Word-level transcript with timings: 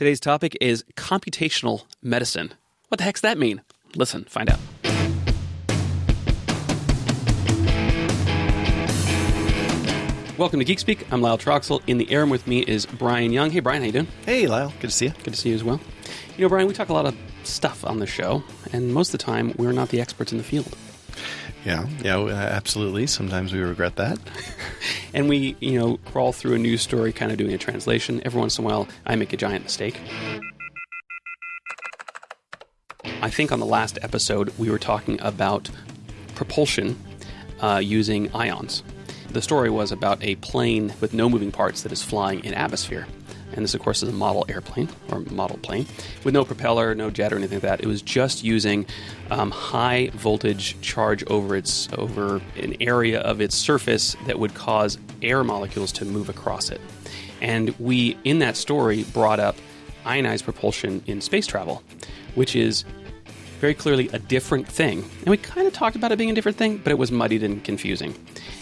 Today's 0.00 0.18
topic 0.18 0.56
is 0.62 0.82
computational 0.96 1.84
medicine. 2.00 2.54
What 2.88 2.96
the 2.96 3.04
heck's 3.04 3.20
that 3.20 3.36
mean? 3.36 3.60
Listen, 3.94 4.24
find 4.24 4.48
out. 4.48 4.58
Welcome 10.38 10.58
to 10.58 10.64
Geek 10.64 10.78
Speak. 10.78 11.06
I'm 11.12 11.20
Lyle 11.20 11.36
Troxell. 11.36 11.82
In 11.86 11.98
the 11.98 12.10
air 12.10 12.24
with 12.24 12.46
me 12.46 12.60
is 12.60 12.86
Brian 12.86 13.30
Young. 13.30 13.50
Hey, 13.50 13.60
Brian, 13.60 13.82
how 13.82 13.86
you 13.88 13.92
doing? 13.92 14.08
Hey, 14.24 14.46
Lyle. 14.46 14.72
Good 14.80 14.88
to 14.88 14.96
see 14.96 15.04
you. 15.08 15.12
Good 15.22 15.34
to 15.34 15.36
see 15.38 15.50
you 15.50 15.54
as 15.54 15.62
well. 15.62 15.78
You 16.38 16.46
know, 16.46 16.48
Brian, 16.48 16.66
we 16.66 16.72
talk 16.72 16.88
a 16.88 16.94
lot 16.94 17.04
of 17.04 17.14
stuff 17.42 17.84
on 17.84 17.98
the 17.98 18.06
show, 18.06 18.42
and 18.72 18.94
most 18.94 19.12
of 19.12 19.20
the 19.20 19.26
time, 19.26 19.52
we're 19.58 19.72
not 19.72 19.90
the 19.90 20.00
experts 20.00 20.32
in 20.32 20.38
the 20.38 20.44
field. 20.44 20.74
Yeah, 21.64 21.86
yeah, 22.02 22.26
absolutely. 22.26 23.06
Sometimes 23.06 23.52
we 23.52 23.60
regret 23.60 23.96
that. 23.96 24.18
and 25.14 25.28
we, 25.28 25.56
you 25.60 25.78
know, 25.78 25.98
crawl 26.06 26.32
through 26.32 26.54
a 26.54 26.58
news 26.58 26.80
story, 26.80 27.12
kind 27.12 27.30
of 27.30 27.38
doing 27.38 27.52
a 27.52 27.58
translation. 27.58 28.22
Every 28.24 28.40
once 28.40 28.58
in 28.58 28.64
a 28.64 28.68
while, 28.68 28.88
I 29.04 29.16
make 29.16 29.32
a 29.32 29.36
giant 29.36 29.64
mistake. 29.64 30.00
I 33.22 33.28
think 33.28 33.52
on 33.52 33.60
the 33.60 33.66
last 33.66 33.98
episode, 34.00 34.56
we 34.58 34.70
were 34.70 34.78
talking 34.78 35.20
about 35.20 35.70
propulsion 36.34 36.98
uh, 37.60 37.80
using 37.84 38.34
ions. 38.34 38.82
The 39.28 39.42
story 39.42 39.68
was 39.68 39.92
about 39.92 40.22
a 40.22 40.36
plane 40.36 40.94
with 41.00 41.12
no 41.12 41.28
moving 41.28 41.52
parts 41.52 41.82
that 41.82 41.92
is 41.92 42.02
flying 42.02 42.42
in 42.44 42.54
atmosphere. 42.54 43.06
And 43.52 43.64
this, 43.64 43.74
of 43.74 43.80
course, 43.80 44.02
is 44.02 44.08
a 44.08 44.12
model 44.12 44.44
airplane 44.48 44.88
or 45.10 45.20
model 45.20 45.58
plane 45.58 45.86
with 46.24 46.34
no 46.34 46.44
propeller, 46.44 46.94
no 46.94 47.10
jet, 47.10 47.32
or 47.32 47.36
anything 47.36 47.56
like 47.56 47.62
that. 47.62 47.80
It 47.80 47.86
was 47.86 48.02
just 48.02 48.44
using 48.44 48.86
um, 49.30 49.50
high 49.50 50.10
voltage 50.14 50.80
charge 50.80 51.24
over 51.24 51.56
its 51.56 51.88
over 51.96 52.40
an 52.56 52.76
area 52.80 53.20
of 53.20 53.40
its 53.40 53.56
surface 53.56 54.16
that 54.26 54.38
would 54.38 54.54
cause 54.54 54.98
air 55.22 55.42
molecules 55.44 55.92
to 55.92 56.04
move 56.04 56.28
across 56.28 56.70
it. 56.70 56.80
And 57.40 57.74
we, 57.78 58.18
in 58.24 58.38
that 58.40 58.56
story, 58.56 59.04
brought 59.04 59.40
up 59.40 59.56
ionized 60.04 60.44
propulsion 60.44 61.02
in 61.06 61.20
space 61.20 61.46
travel, 61.46 61.82
which 62.34 62.54
is 62.54 62.84
very 63.60 63.74
clearly 63.74 64.08
a 64.08 64.18
different 64.18 64.66
thing. 64.66 65.04
And 65.20 65.28
we 65.28 65.36
kind 65.36 65.66
of 65.66 65.74
talked 65.74 65.94
about 65.94 66.12
it 66.12 66.18
being 66.18 66.30
a 66.30 66.34
different 66.34 66.56
thing, 66.56 66.78
but 66.78 66.90
it 66.90 66.98
was 66.98 67.12
muddied 67.12 67.42
and 67.42 67.62
confusing. 67.62 68.14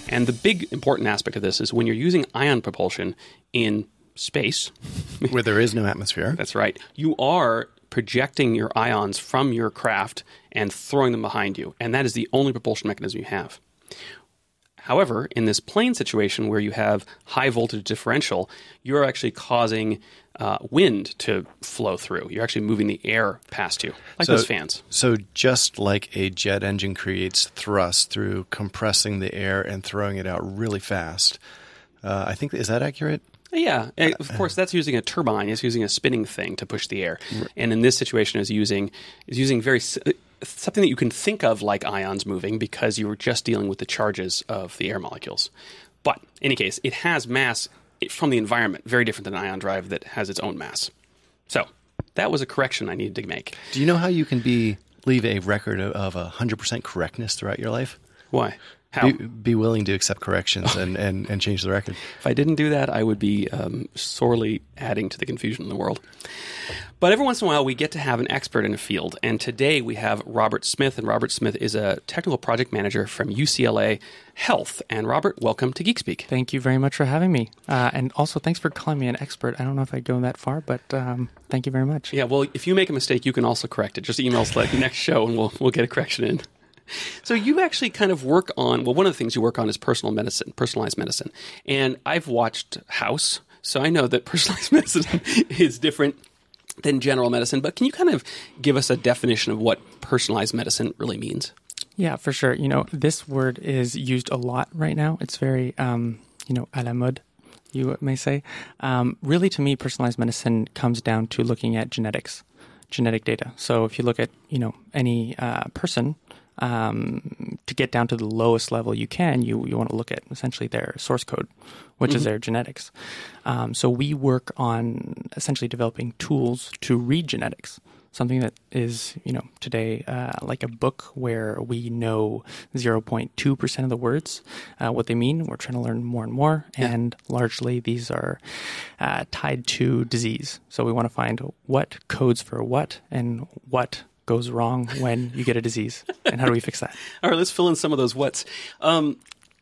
And 0.08 0.26
the 0.26 0.32
big 0.32 0.72
important 0.72 1.08
aspect 1.08 1.36
of 1.36 1.42
this 1.42 1.60
is 1.60 1.72
when 1.72 1.86
you're 1.86 1.94
using 1.94 2.24
ion 2.34 2.62
propulsion 2.62 3.14
in 3.52 3.86
space, 4.18 4.70
where 5.30 5.42
there 5.42 5.60
is 5.60 5.74
no 5.74 5.86
atmosphere. 5.86 6.34
That's 6.36 6.54
right. 6.54 6.78
You 6.94 7.16
are 7.16 7.68
projecting 7.90 8.54
your 8.54 8.70
ions 8.76 9.18
from 9.18 9.52
your 9.52 9.70
craft 9.70 10.24
and 10.52 10.72
throwing 10.72 11.12
them 11.12 11.22
behind 11.22 11.56
you. 11.58 11.74
And 11.80 11.94
that 11.94 12.04
is 12.04 12.12
the 12.12 12.28
only 12.32 12.52
propulsion 12.52 12.88
mechanism 12.88 13.20
you 13.20 13.26
have. 13.26 13.60
However, 14.88 15.28
in 15.36 15.44
this 15.44 15.60
plane 15.60 15.92
situation 15.94 16.48
where 16.48 16.60
you 16.60 16.70
have 16.70 17.04
high 17.26 17.50
voltage 17.50 17.84
differential, 17.84 18.48
you're 18.82 19.04
actually 19.04 19.32
causing 19.32 20.00
uh, 20.40 20.58
wind 20.70 21.18
to 21.18 21.44
flow 21.60 21.98
through. 21.98 22.28
You're 22.30 22.42
actually 22.42 22.62
moving 22.62 22.86
the 22.86 23.00
air 23.04 23.38
past 23.50 23.84
you, 23.84 23.92
like 24.18 24.24
so, 24.24 24.32
those 24.32 24.46
fans. 24.46 24.82
So, 24.88 25.16
just 25.34 25.78
like 25.78 26.16
a 26.16 26.30
jet 26.30 26.62
engine 26.62 26.94
creates 26.94 27.48
thrust 27.48 28.10
through 28.10 28.46
compressing 28.50 29.18
the 29.18 29.34
air 29.34 29.60
and 29.60 29.84
throwing 29.84 30.16
it 30.16 30.26
out 30.26 30.40
really 30.56 30.80
fast, 30.80 31.38
uh, 32.02 32.24
I 32.26 32.34
think 32.34 32.54
is 32.54 32.68
that 32.68 32.82
accurate? 32.82 33.20
Yeah, 33.52 33.90
of 34.20 34.30
course, 34.36 34.54
that's 34.54 34.74
using 34.74 34.96
a 34.96 35.00
turbine. 35.00 35.48
It's 35.48 35.62
using 35.62 35.82
a 35.82 35.88
spinning 35.88 36.24
thing 36.24 36.56
to 36.56 36.66
push 36.66 36.86
the 36.86 37.02
air, 37.02 37.18
and 37.56 37.72
in 37.72 37.80
this 37.80 37.96
situation, 37.96 38.40
is 38.40 38.50
using 38.50 38.90
is 39.26 39.38
using 39.38 39.60
very 39.62 39.80
something 39.80 40.82
that 40.82 40.88
you 40.88 40.96
can 40.96 41.10
think 41.10 41.42
of 41.42 41.62
like 41.62 41.84
ions 41.84 42.26
moving 42.26 42.58
because 42.58 42.98
you 42.98 43.08
were 43.08 43.16
just 43.16 43.44
dealing 43.44 43.68
with 43.68 43.78
the 43.78 43.86
charges 43.86 44.44
of 44.48 44.76
the 44.78 44.90
air 44.90 44.98
molecules. 44.98 45.50
But 46.02 46.20
in 46.40 46.46
any 46.46 46.56
case, 46.56 46.78
it 46.84 46.92
has 46.92 47.26
mass 47.26 47.68
from 48.10 48.30
the 48.30 48.38
environment, 48.38 48.84
very 48.84 49.04
different 49.04 49.24
than 49.24 49.34
an 49.34 49.44
ion 49.44 49.58
drive 49.58 49.88
that 49.88 50.04
has 50.04 50.30
its 50.30 50.38
own 50.40 50.56
mass. 50.56 50.90
So 51.48 51.66
that 52.14 52.30
was 52.30 52.40
a 52.40 52.46
correction 52.46 52.88
I 52.88 52.94
needed 52.94 53.16
to 53.16 53.26
make. 53.26 53.56
Do 53.72 53.80
you 53.80 53.86
know 53.86 53.96
how 53.96 54.08
you 54.08 54.24
can 54.24 54.40
be 54.40 54.76
leave 55.06 55.24
a 55.24 55.40
record 55.40 55.80
of 55.80 56.14
hundred 56.14 56.58
percent 56.58 56.84
correctness 56.84 57.34
throughout 57.34 57.58
your 57.58 57.70
life? 57.70 57.98
Why? 58.30 58.56
How? 58.90 59.12
Be, 59.12 59.26
be, 59.26 59.54
willing 59.54 59.84
to 59.84 59.92
accept 59.92 60.20
corrections 60.20 60.74
and, 60.74 60.96
and, 60.96 61.28
and 61.28 61.42
change 61.42 61.62
the 61.62 61.70
record. 61.70 61.94
If 62.20 62.26
I 62.26 62.32
didn't 62.32 62.54
do 62.54 62.70
that, 62.70 62.88
I 62.88 63.02
would 63.02 63.18
be 63.18 63.46
um, 63.50 63.86
sorely 63.94 64.62
adding 64.78 65.10
to 65.10 65.18
the 65.18 65.26
confusion 65.26 65.64
in 65.64 65.68
the 65.68 65.76
world. 65.76 66.00
But 66.98 67.12
every 67.12 67.24
once 67.24 67.42
in 67.42 67.46
a 67.46 67.48
while, 67.48 67.64
we 67.64 67.74
get 67.74 67.92
to 67.92 67.98
have 67.98 68.18
an 68.18 68.30
expert 68.30 68.64
in 68.64 68.72
a 68.72 68.78
field. 68.78 69.16
And 69.22 69.38
today 69.40 69.82
we 69.82 69.96
have 69.96 70.22
Robert 70.24 70.64
Smith. 70.64 70.96
And 70.96 71.06
Robert 71.06 71.30
Smith 71.30 71.54
is 71.56 71.74
a 71.74 72.00
technical 72.06 72.38
project 72.38 72.72
manager 72.72 73.06
from 73.06 73.28
UCLA 73.28 74.00
Health. 74.34 74.80
And 74.88 75.06
Robert, 75.06 75.40
welcome 75.42 75.74
to 75.74 75.84
GeekSpeak. 75.84 76.22
Thank 76.22 76.54
you 76.54 76.60
very 76.60 76.78
much 76.78 76.96
for 76.96 77.04
having 77.04 77.30
me. 77.30 77.50
Uh, 77.68 77.90
and 77.92 78.10
also, 78.16 78.40
thanks 78.40 78.58
for 78.58 78.70
calling 78.70 78.98
me 78.98 79.06
an 79.06 79.20
expert. 79.20 79.54
I 79.60 79.64
don't 79.64 79.76
know 79.76 79.82
if 79.82 79.92
I'd 79.92 80.04
go 80.04 80.18
that 80.20 80.38
far, 80.38 80.62
but 80.62 80.80
um, 80.94 81.28
thank 81.50 81.66
you 81.66 81.72
very 81.72 81.86
much. 81.86 82.12
Yeah, 82.14 82.24
well, 82.24 82.46
if 82.54 82.66
you 82.66 82.74
make 82.74 82.88
a 82.88 82.94
mistake, 82.94 83.26
you 83.26 83.34
can 83.34 83.44
also 83.44 83.68
correct 83.68 83.98
it. 83.98 84.00
Just 84.00 84.18
email 84.18 84.40
us 84.40 84.56
like 84.56 84.72
next 84.72 84.96
show 84.96 85.26
and 85.26 85.36
we'll, 85.36 85.52
we'll 85.60 85.70
get 85.70 85.84
a 85.84 85.88
correction 85.88 86.24
in. 86.24 86.40
So 87.22 87.34
you 87.34 87.60
actually 87.60 87.90
kind 87.90 88.10
of 88.10 88.24
work 88.24 88.50
on 88.56 88.84
well, 88.84 88.94
one 88.94 89.06
of 89.06 89.12
the 89.12 89.16
things 89.16 89.34
you 89.34 89.42
work 89.42 89.58
on 89.58 89.68
is 89.68 89.76
personal 89.76 90.12
medicine, 90.12 90.52
personalized 90.56 90.98
medicine, 90.98 91.30
and 91.66 91.96
I've 92.06 92.28
watched 92.28 92.78
House, 92.88 93.40
so 93.62 93.80
I 93.80 93.90
know 93.90 94.06
that 94.06 94.24
personalized 94.24 94.72
medicine 94.72 95.20
is 95.50 95.78
different 95.78 96.16
than 96.82 97.00
general 97.00 97.30
medicine. 97.30 97.60
But 97.60 97.76
can 97.76 97.86
you 97.86 97.92
kind 97.92 98.10
of 98.10 98.24
give 98.62 98.76
us 98.76 98.90
a 98.90 98.96
definition 98.96 99.52
of 99.52 99.58
what 99.58 99.80
personalized 100.00 100.54
medicine 100.54 100.94
really 100.98 101.18
means? 101.18 101.52
Yeah, 101.96 102.16
for 102.16 102.32
sure. 102.32 102.54
You 102.54 102.68
know, 102.68 102.86
this 102.92 103.26
word 103.26 103.58
is 103.58 103.96
used 103.96 104.30
a 104.30 104.36
lot 104.36 104.68
right 104.72 104.96
now. 104.96 105.18
It's 105.20 105.36
very, 105.36 105.76
um, 105.78 106.20
you 106.46 106.54
know, 106.54 106.68
à 106.72 106.84
la 106.84 106.92
mode 106.92 107.20
you 107.72 107.96
may 108.00 108.16
say. 108.16 108.42
Um, 108.80 109.16
really, 109.22 109.48
to 109.50 109.62
me, 109.62 109.76
personalized 109.76 110.18
medicine 110.18 110.68
comes 110.74 111.00
down 111.02 111.26
to 111.28 111.42
looking 111.42 111.76
at 111.76 111.90
genetics, 111.90 112.42
genetic 112.90 113.24
data. 113.24 113.52
So 113.56 113.84
if 113.84 113.98
you 113.98 114.04
look 114.04 114.18
at 114.18 114.30
you 114.48 114.58
know 114.58 114.74
any 114.94 115.36
uh, 115.38 115.64
person, 115.74 116.16
um, 116.58 117.58
to 117.66 117.74
get 117.74 117.92
down 117.92 118.08
to 118.08 118.16
the 118.16 118.26
lowest 118.26 118.72
level 118.72 118.94
you 118.94 119.06
can, 119.06 119.42
you, 119.42 119.66
you 119.66 119.76
want 119.76 119.90
to 119.90 119.96
look 119.96 120.10
at 120.10 120.22
essentially 120.30 120.68
their 120.68 120.94
source 120.96 121.24
code, 121.24 121.48
which 121.98 122.10
mm-hmm. 122.10 122.16
is 122.16 122.24
their 122.24 122.38
genetics. 122.38 122.90
Um, 123.44 123.74
so 123.74 123.88
we 123.88 124.14
work 124.14 124.52
on 124.56 125.28
essentially 125.36 125.68
developing 125.68 126.12
tools 126.18 126.72
to 126.82 126.96
read 126.96 127.26
genetics. 127.26 127.80
Something 128.10 128.40
that 128.40 128.54
is, 128.72 129.14
you 129.22 129.32
know, 129.32 129.44
today 129.60 130.02
uh, 130.08 130.32
like 130.42 130.62
a 130.62 130.68
book 130.68 131.04
where 131.14 131.60
we 131.60 131.90
know 131.90 132.42
0.2% 132.74 133.82
of 133.84 133.88
the 133.90 133.96
words, 133.96 134.42
uh, 134.80 134.90
what 134.90 135.06
they 135.06 135.14
mean. 135.14 135.44
We're 135.44 135.56
trying 135.56 135.74
to 135.74 135.80
learn 135.80 136.02
more 136.02 136.24
and 136.24 136.32
more. 136.32 136.64
Yeah. 136.76 136.90
And 136.90 137.14
largely 137.28 137.80
these 137.80 138.10
are 138.10 138.40
uh, 138.98 139.24
tied 139.30 139.66
to 139.68 140.06
disease. 140.06 140.58
So 140.68 140.84
we 140.84 140.90
want 140.90 141.04
to 141.04 141.14
find 141.14 141.52
what 141.66 142.08
codes 142.08 142.40
for 142.42 142.64
what 142.64 143.00
and 143.10 143.46
what 143.68 144.04
goes 144.28 144.50
wrong 144.50 144.86
when 145.00 145.32
you 145.34 145.42
get 145.42 145.56
a 145.56 145.62
disease, 145.62 146.04
and 146.26 146.38
how 146.38 146.46
do 146.46 146.52
we 146.52 146.60
fix 146.60 146.80
that? 146.80 146.94
All 147.22 147.30
right, 147.30 147.36
let's 147.36 147.50
fill 147.50 147.68
in 147.68 147.74
some 147.76 147.92
of 147.92 147.98
those 147.98 148.14
what's. 148.14 148.44
Um, 148.82 149.16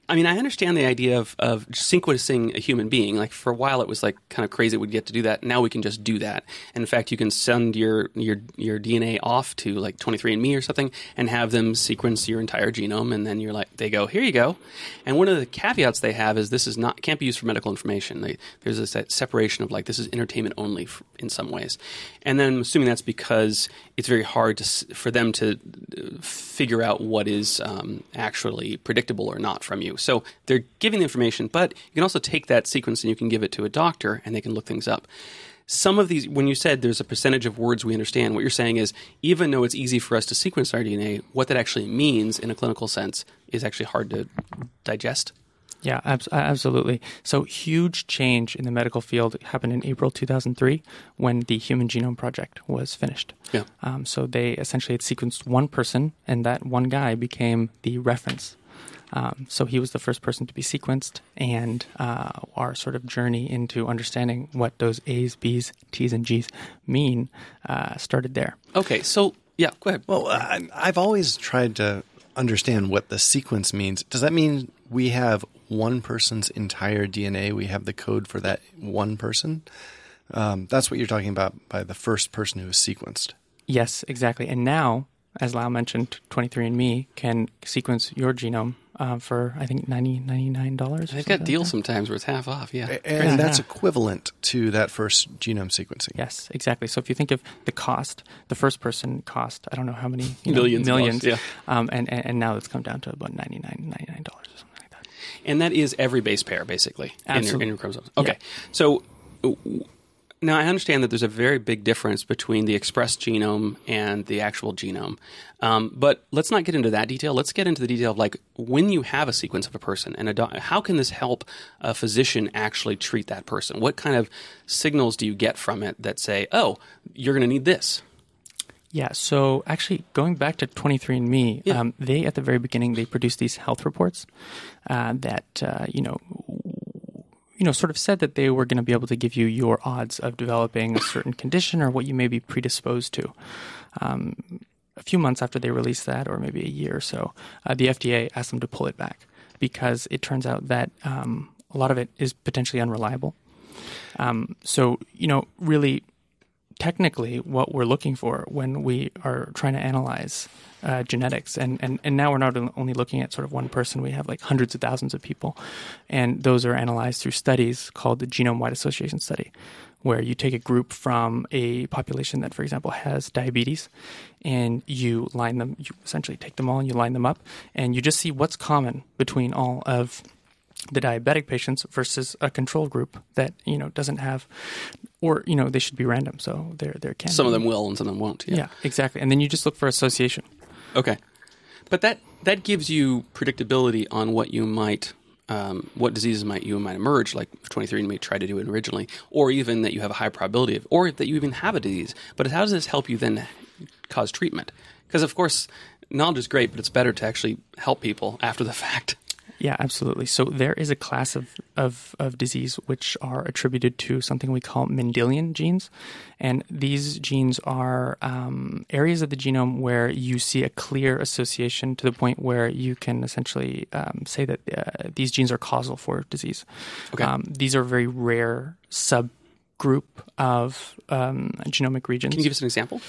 I 0.09 0.15
mean, 0.15 0.27
I 0.27 0.39
understand 0.39 0.77
the 0.77 0.85
idea 0.85 1.19
of, 1.19 1.35
of 1.39 1.67
sequencing 1.69 2.55
a 2.55 2.61
human 2.61 2.89
being. 2.89 3.17
Like 3.17 3.33
for 3.33 3.51
a 3.51 3.55
while, 3.55 3.83
it 3.83 3.89
was 3.89 4.03
like 4.03 4.17
kind 4.29 4.45
of 4.45 4.51
crazy 4.51 4.77
we'd 4.77 4.93
get 4.93 5.07
to 5.07 5.13
do 5.13 5.23
that. 5.23 5.43
Now 5.43 5.61
we 5.61 5.69
can 5.69 5.83
just 5.83 6.05
do 6.05 6.19
that. 6.21 6.45
And 6.75 6.83
in 6.83 6.87
fact, 6.87 7.11
you 7.11 7.17
can 7.17 7.31
send 7.31 7.75
your 7.75 8.11
your 8.15 8.37
your 8.57 8.79
DNA 8.79 9.19
off 9.23 9.57
to 9.57 9.75
like 9.75 9.97
23andMe 9.97 10.57
or 10.57 10.61
something 10.61 10.93
and 11.17 11.29
have 11.29 11.51
them 11.51 11.75
sequence 11.75 12.29
your 12.29 12.41
entire 12.41 12.71
genome. 12.71 13.13
And 13.13 13.27
then 13.27 13.41
you're 13.41 13.53
like, 13.53 13.77
they 13.77 13.91
go, 13.91 14.07
here 14.07 14.23
you 14.23 14.33
go. 14.33 14.57
And 15.05 15.17
one 15.17 15.29
of 15.29 15.39
the 15.39 15.47
caveats 15.47 16.01
they 16.01 16.13
have 16.13 16.39
is 16.39 16.51
this 16.51 16.69
is 16.69 16.79
not 16.79 17.03
can't 17.03 17.19
be 17.19 17.27
used 17.27 17.41
for 17.41 17.47
medical 17.47 17.73
information. 17.73 18.21
They, 18.21 18.39
there's 18.61 18.79
this 18.79 18.97
separation 19.09 19.65
of 19.65 19.73
like 19.73 19.87
this 19.87 19.99
is 19.99 20.09
entertainment 20.13 20.55
only 20.57 20.87
for, 20.87 21.05
in 21.19 21.29
some 21.29 21.51
ways. 21.51 21.79
And 22.23 22.39
then 22.39 22.55
I'm 22.55 22.61
assuming 22.61 22.89
that's 22.89 23.03
because 23.03 23.69
it's 23.97 24.09
very 24.09 24.23
hard 24.23 24.59
to, 24.59 24.95
for 24.95 25.11
them 25.11 25.33
to 25.33 25.59
uh, 25.97 26.21
figure 26.21 26.83
out 26.83 27.01
what 27.01 27.27
is 27.27 27.61
um, 27.61 28.05
actually 28.15 28.77
predictable 28.77 29.27
or 29.29 29.39
not 29.39 29.65
from 29.65 29.83
you. 29.83 29.96
So 29.97 30.23
they're 30.47 30.65
giving 30.79 31.01
the 31.01 31.05
information, 31.05 31.49
but 31.49 31.73
you 31.73 31.95
can 31.95 32.03
also 32.03 32.19
take 32.19 32.47
that 32.47 32.67
sequence 32.67 33.03
and 33.03 33.09
you 33.09 33.17
can 33.17 33.29
give 33.29 33.43
it 33.43 33.53
to 33.53 33.65
a 33.65 33.69
doctor 33.69 34.23
and 34.25 34.35
they 34.35 34.41
can 34.41 34.55
look 34.55 34.67
things 34.67 34.89
up. 34.89 35.07
Some 35.69 35.99
of 35.99 36.07
these, 36.07 36.29
when 36.29 36.47
you 36.47 36.55
said 36.55 36.81
there's 36.81 37.01
a 37.01 37.05
percentage 37.05 37.45
of 37.45 37.59
words 37.59 37.85
we 37.85 37.93
understand, 37.93 38.35
what 38.35 38.41
you're 38.41 38.51
saying 38.51 38.77
is 38.77 38.93
even 39.23 39.51
though 39.51 39.65
it's 39.65 39.75
easy 39.75 39.99
for 39.99 40.17
us 40.17 40.25
to 40.27 40.35
sequence 40.35 40.73
our 40.73 40.81
DNA, 40.81 41.23
what 41.33 41.49
that 41.49 41.57
actually 41.57 41.87
means 41.87 42.39
in 42.39 42.51
a 42.53 42.55
clinical 42.55 42.87
sense 42.87 43.25
is 43.49 43.65
actually 43.65 43.87
hard 43.87 44.11
to 44.11 44.29
digest. 44.85 45.33
Yeah, 45.83 46.01
ab- 46.05 46.23
absolutely. 46.33 47.01
So, 47.23 47.45
huge 47.45 48.07
change 48.07 48.57
in 48.57 48.65
the 48.65 48.71
medical 48.71 49.01
field 49.01 49.37
happened 49.43 49.73
in 49.73 49.87
April 49.87 50.11
2003 50.11 50.83
when 51.17 51.41
the 51.41 51.59
Human 51.59 51.89
Genome 51.89 52.17
Project 52.17 52.67
was 52.69 52.95
finished. 52.95 53.35
Yeah. 53.53 53.65
Um, 53.83 54.07
so, 54.07 54.27
they 54.27 54.53
essentially 54.53 54.95
had 54.95 55.01
sequenced 55.01 55.47
one 55.47 55.69
person, 55.69 56.13
and 56.27 56.45
that 56.45 56.67
one 56.67 56.85
guy 56.85 57.15
became 57.15 57.71
the 57.83 57.99
reference 57.99 58.57
um, 59.13 59.47
so 59.49 59.65
he 59.65 59.79
was 59.79 59.93
the 59.93 59.99
first 59.99 60.23
person 60.23 60.47
to 60.47 60.55
be 60.55 60.63
sequenced, 60.63 61.21
and 61.37 61.87
uh, 61.99 62.31
our 62.57 62.75
sort 62.75 62.97
of 62.97 63.07
journey 63.07 63.51
into 63.51 63.87
understanding 63.87 64.49
what 64.53 64.79
those 64.79 65.01
A's, 65.07 65.37
B's, 65.37 65.73
T's, 65.93 66.13
and 66.13 66.25
G's 66.25 66.49
mean 66.87 67.29
uh, 67.69 67.97
started 67.97 68.35
there. 68.35 68.57
Okay, 68.75 69.03
so 69.03 69.35
yeah, 69.57 69.71
go 69.81 69.91
ahead. 69.91 70.03
Well, 70.07 70.27
I've 70.29 70.99
always 70.99 71.37
tried 71.37 71.77
to 71.77 72.03
understand 72.37 72.91
what 72.91 73.09
the 73.09 73.19
sequence 73.19 73.73
means. 73.73 74.03
Does 74.05 74.21
that 74.21 74.33
mean 74.33 74.71
we 74.91 75.11
have 75.11 75.45
one 75.69 76.03
person's 76.03 76.51
entire 76.51 77.07
DNA? 77.07 77.53
We 77.53 77.67
have 77.67 77.85
the 77.85 77.93
code 77.93 78.29
for 78.29 78.41
that 78.41 78.61
one 78.79 79.17
person? 79.17 79.63
Um, 80.33 80.67
that's 80.67 80.91
what 80.91 80.99
you're 80.99 81.07
talking 81.07 81.29
about 81.29 81.55
by 81.69 81.85
the 81.85 81.95
first 81.95 82.33
person 82.33 82.61
who 82.61 82.67
was 82.67 82.77
sequenced. 82.77 83.33
Yes, 83.67 84.05
exactly. 84.09 84.49
And 84.49 84.65
now, 84.65 85.07
as 85.41 85.55
Lyle 85.55 85.71
mentioned, 85.71 86.19
23andMe 86.31 87.07
can 87.17 87.49
sequence 87.65 88.13
your 88.17 88.33
genome 88.33 88.75
uh, 88.99 89.19
for 89.19 89.55
I 89.59 89.67
think 89.67 89.87
90 89.89 90.21
dollars. 90.77 91.11
They've 91.11 91.27
got 91.27 91.45
deals 91.45 91.69
sometimes 91.69 92.09
where 92.09 92.17
it's 92.17 92.25
half 92.25 92.49
off. 92.49 92.73
Yeah, 92.73 92.89
A- 92.89 93.07
and 93.07 93.39
that's 93.39 93.59
equivalent 93.59 94.33
to 94.43 94.71
that 94.71 94.91
first 94.91 95.39
genome 95.39 95.69
sequencing. 95.71 96.13
Yes, 96.17 96.49
exactly. 96.53 96.89
So 96.89 96.99
if 97.01 97.09
you 97.09 97.15
think 97.15 97.31
of 97.31 97.43
the 97.67 97.73
cost, 97.73 98.23
the 98.49 98.55
first 98.55 98.81
person 98.81 99.23
cost, 99.23 99.67
I 99.71 99.77
don't 99.77 99.85
know 99.87 99.93
how 99.93 100.09
many 100.09 100.25
you 100.45 100.53
know, 100.53 100.63
Millions 100.63 100.89
of 100.89 100.95
millions, 100.95 101.23
dollars, 101.23 101.41
um, 101.69 101.89
and, 101.93 102.11
and 102.11 102.27
and 102.27 102.39
now 102.39 102.57
it's 102.57 102.69
come 102.69 102.83
down 102.83 103.01
to 103.03 103.11
about 103.13 103.35
99 103.35 103.63
dollars 104.25 104.47
or 104.47 104.57
something 104.59 104.77
like 104.81 104.91
that. 104.91 105.07
and 105.45 105.61
that 105.61 105.73
is 105.73 105.95
every 105.99 106.21
base 106.23 106.43
pair 106.43 106.65
basically 106.65 107.13
in 107.29 107.43
your, 107.45 107.61
in 107.63 107.69
your 107.69 107.77
chromosomes. 107.77 108.11
Okay, 108.17 108.39
so 108.73 109.03
w- 109.43 109.85
now 110.47 110.59
I 110.59 110.65
understand 110.67 111.03
that 111.03 111.09
there's 111.09 111.23
a 111.23 111.29
very 111.29 111.59
big 111.59 111.85
difference 111.85 112.25
between 112.25 112.65
the 112.65 112.75
expressed 112.75 113.21
genome 113.21 113.77
and 113.87 114.25
the 114.27 114.41
actual 114.41 114.73
genome. 114.73 115.19
Um, 115.61 115.93
but 115.95 116.25
let's 116.31 116.51
not 116.51 116.65
get 116.65 116.75
into 116.75 116.91
that 116.91 117.09
detail. 117.09 117.35
Let's 117.35 117.53
get 117.53 117.67
into 117.67 117.81
the 117.81 117.89
detail 117.89 118.13
of 118.13 118.19
like 118.19 118.37
when 118.57 118.89
you 118.91 119.03
have 119.03 119.29
a 119.29 119.33
sequence 119.33 119.67
of 119.67 119.75
a 119.75 119.79
person 119.79 120.15
and 120.17 120.29
a 120.29 120.35
doc- 120.35 120.57
how 120.57 120.81
can 120.81 120.97
this 120.97 121.11
help 121.11 121.45
a 121.81 121.95
physician 121.95 122.51
actually 122.55 122.97
treat 122.97 123.27
that 123.29 123.47
person? 123.47 123.81
What 123.81 123.97
kind 123.97 124.17
of 124.17 124.31
signals 124.67 125.17
do 125.17 125.27
you 125.27 125.35
get 125.35 125.59
from 125.59 125.83
it 125.83 125.97
that 126.01 126.19
say, 126.19 126.47
oh, 126.53 126.77
you're 127.15 127.35
going 127.35 127.41
to 127.43 127.47
need 127.47 127.65
this? 127.65 128.03
Yeah. 128.93 129.13
So 129.13 129.63
actually, 129.67 130.05
going 130.13 130.37
back 130.37 130.57
to 130.59 130.67
23andMe, 130.67 131.63
Yeah. 131.65 131.81
um, 131.81 131.95
they 131.99 132.25
at 132.25 132.35
the 132.35 132.41
very 132.41 132.59
beginning 132.59 132.95
they 132.95 133.05
produced 133.05 133.39
these 133.39 133.57
health 133.57 133.85
reports 133.85 134.27
uh, 134.89 135.13
that 135.19 135.45
uh, 135.63 135.87
you 135.89 136.03
know. 136.03 136.19
You 137.57 137.65
know, 137.65 137.73
sort 137.73 137.91
of 137.91 137.99
said 137.99 138.19
that 138.19 138.35
they 138.35 138.51
were 138.51 138.67
going 138.67 138.77
to 138.77 138.83
be 138.83 138.93
able 138.93 139.07
to 139.09 139.17
give 139.17 139.35
you 139.35 139.47
your 139.47 139.79
odds 139.85 140.19
of 140.19 140.37
developing 140.37 140.97
a 140.97 141.01
certain 141.01 141.33
condition 141.33 141.81
or 141.81 141.91
what 141.91 142.07
you 142.07 142.15
may 142.15 142.29
be 142.29 142.41
predisposed 142.41 143.15
to. 143.15 143.33
Um, 144.01 144.61
a 144.97 145.03
few 145.03 145.19
months 145.19 145.43
after 145.43 145.59
they 145.59 145.71
released 145.71 146.07
that, 146.07 146.29
or 146.29 146.39
maybe 146.39 146.63
a 146.63 146.69
year 146.69 146.97
or 146.97 147.01
so, 147.01 147.33
uh, 147.65 147.75
the 147.75 147.89
FDA 147.89 148.31
asked 148.35 148.51
them 148.51 148.61
to 148.61 148.69
pull 148.69 148.87
it 148.87 148.97
back 148.97 149.27
because 149.59 150.07
it 150.11 150.23
turns 150.23 150.47
out 150.47 150.69
that 150.69 150.91
um, 151.05 151.51
a 151.71 151.79
lot 151.79 151.91
of 151.91 151.99
it 151.99 152.09
is 152.19 152.33
potentially 152.33 152.81
unreliable. 152.81 153.35
Um, 154.19 154.57
so, 154.65 154.99
you 155.13 155.27
know, 155.27 155.45
really, 155.59 156.03
technically, 156.79 157.39
what 157.39 157.75
we're 157.75 157.85
looking 157.85 158.15
for 158.15 158.45
when 158.49 158.83
we 158.83 159.11
are 159.25 159.51
trying 159.55 159.73
to 159.73 159.79
analyze 159.79 160.49
uh, 160.83 161.03
genetics, 161.03 161.57
and, 161.57 161.83
and, 161.83 161.99
and 162.05 162.17
now 162.17 162.31
we're 162.31 162.39
not 162.39 162.57
only 162.77 162.93
looking 162.93 163.21
at 163.21 163.33
sort 163.33 163.45
of 163.45 163.53
one 163.53 163.69
person, 163.69 164.03
we 164.03 164.11
have 164.11 164.29
like 164.29 164.41
hundreds 164.43 164.75
of 164.75 164.81
thousands 164.81 165.15
of 165.15 165.23
people, 165.23 165.57
and 166.09 166.43
those 166.43 166.65
are 166.65 166.75
analyzed 166.75 167.23
through 167.23 167.33
studies 167.33 167.91
called 167.91 168.19
the 168.19 168.27
genome 168.27 168.59
wide 168.59 168.73
association 168.73 169.19
study, 169.19 169.51
where 170.03 170.23
you 170.23 170.35
take 170.35 170.55
a 170.55 170.59
group 170.59 170.93
from 170.93 171.47
a 171.51 171.87
population 171.89 172.41
that, 172.41 172.55
for 172.55 172.63
example, 172.63 172.91
has 172.91 173.31
diabetes, 173.31 173.89
and 174.43 174.83
you 174.87 175.29
line 175.33 175.59
them, 175.59 175.77
you 175.79 175.87
essentially 176.05 176.37
take 176.37 176.57
them 176.57 176.69
all 176.69 176.79
and 176.79 176.89
you 176.89 176.95
line 176.95 177.15
them 177.15 177.27
up, 177.27 177.39
and 177.75 177.97
you 177.97 178.03
just 178.03 178.21
see 178.21 178.31
what's 178.31 178.57
common 178.57 179.03
between 179.17 179.53
all 179.53 179.83
of 179.87 180.23
the 180.93 181.01
diabetic 181.01 181.47
patients 181.47 181.85
versus 181.91 182.37
a 182.41 182.51
control 182.51 182.87
group 182.89 183.23
that 183.35 183.55
you 183.65 183.79
know 183.79 183.89
doesn't 183.91 184.19
have, 184.19 184.47
or 185.21 185.43
you 185.47 185.57
know 185.57 185.69
they 185.69 185.79
should 185.79 185.97
be 185.97 186.05
random. 186.05 186.39
So 186.39 186.73
there 186.79 186.95
there 187.01 187.15
can 187.15 187.31
Some 187.31 187.47
of 187.47 187.53
them 187.53 187.65
will 187.65 187.87
and 187.89 187.97
some 187.99 188.07
of 188.07 188.13
them 188.15 188.21
won't. 188.21 188.45
yeah. 188.47 188.69
exactly. 188.83 189.21
And 189.21 189.31
then 189.31 189.41
you 189.41 189.49
just 189.49 189.65
look 189.67 189.77
for 189.77 189.89
association. 189.89 190.45
Okay, 190.95 191.17
but 191.91 192.01
that 192.01 192.21
that 192.45 192.63
gives 192.65 192.89
you 192.89 193.25
predictability 193.35 194.07
on 194.11 194.33
what 194.33 194.53
you 194.55 194.67
might, 194.67 195.13
um, 195.49 195.91
what 195.95 196.15
diseases 196.15 196.45
might 196.45 196.63
you 196.63 196.79
might 196.79 196.97
emerge, 196.97 197.35
like 197.35 197.51
23andMe 197.71 198.21
tried 198.21 198.41
to 198.41 198.47
do 198.47 198.59
it 198.59 198.69
originally, 198.69 199.09
or 199.31 199.51
even 199.51 199.83
that 199.83 199.93
you 199.93 200.01
have 200.01 200.11
a 200.11 200.15
high 200.15 200.29
probability 200.29 200.77
of, 200.77 200.87
or 200.91 201.11
that 201.11 201.27
you 201.27 201.35
even 201.37 201.53
have 201.53 201.75
a 201.75 201.81
disease. 201.81 202.15
But 202.37 202.47
how 202.49 202.61
does 202.63 202.71
this 202.73 202.87
help 202.87 203.09
you 203.09 203.17
then 203.19 203.47
cause 204.09 204.31
treatment? 204.31 204.71
Because 205.09 205.23
of 205.23 205.35
course, 205.35 205.67
knowledge 206.11 206.39
is 206.39 206.47
great, 206.49 206.71
but 206.71 206.79
it's 206.79 206.89
better 206.89 207.13
to 207.13 207.25
actually 207.27 207.59
help 207.79 208.01
people 208.01 208.39
after 208.43 208.65
the 208.65 208.73
fact. 208.85 209.17
Yeah, 209.59 209.77
absolutely. 209.79 210.27
So 210.27 210.45
there 210.45 210.75
is 210.75 210.91
a 210.91 210.97
class 210.97 211.37
of, 211.37 211.55
of, 211.77 212.15
of 212.19 212.37
disease 212.37 212.77
which 212.87 213.17
are 213.21 213.43
attributed 213.47 213.99
to 213.99 214.21
something 214.21 214.53
we 214.53 214.61
call 214.61 214.87
Mendelian 214.87 215.53
genes. 215.55 215.91
And 216.39 216.63
these 216.71 217.19
genes 217.19 217.59
are 217.61 218.19
um, 218.21 218.85
areas 218.91 219.23
of 219.23 219.31
the 219.31 219.37
genome 219.37 219.81
where 219.81 220.09
you 220.09 220.39
see 220.39 220.63
a 220.63 220.69
clear 220.69 221.19
association 221.19 221.97
to 221.97 222.05
the 222.05 222.13
point 222.13 222.39
where 222.39 222.69
you 222.69 222.95
can 222.95 223.25
essentially 223.25 223.89
um, 223.93 224.25
say 224.27 224.45
that 224.45 224.61
uh, 224.77 225.09
these 225.15 225.31
genes 225.31 225.51
are 225.51 225.59
causal 225.59 225.97
for 225.97 226.25
disease. 226.29 226.67
Okay. 227.15 227.25
Um, 227.25 227.45
these 227.47 227.75
are 227.75 227.81
a 227.81 227.85
very 227.85 228.07
rare 228.07 228.77
subgroup 228.91 230.05
of 230.37 230.95
um, 231.09 231.53
genomic 231.69 232.09
regions. 232.09 232.35
Can 232.35 232.41
you 232.41 232.45
give 232.45 232.53
us 232.53 232.61
an 232.61 232.67
example? 232.67 233.01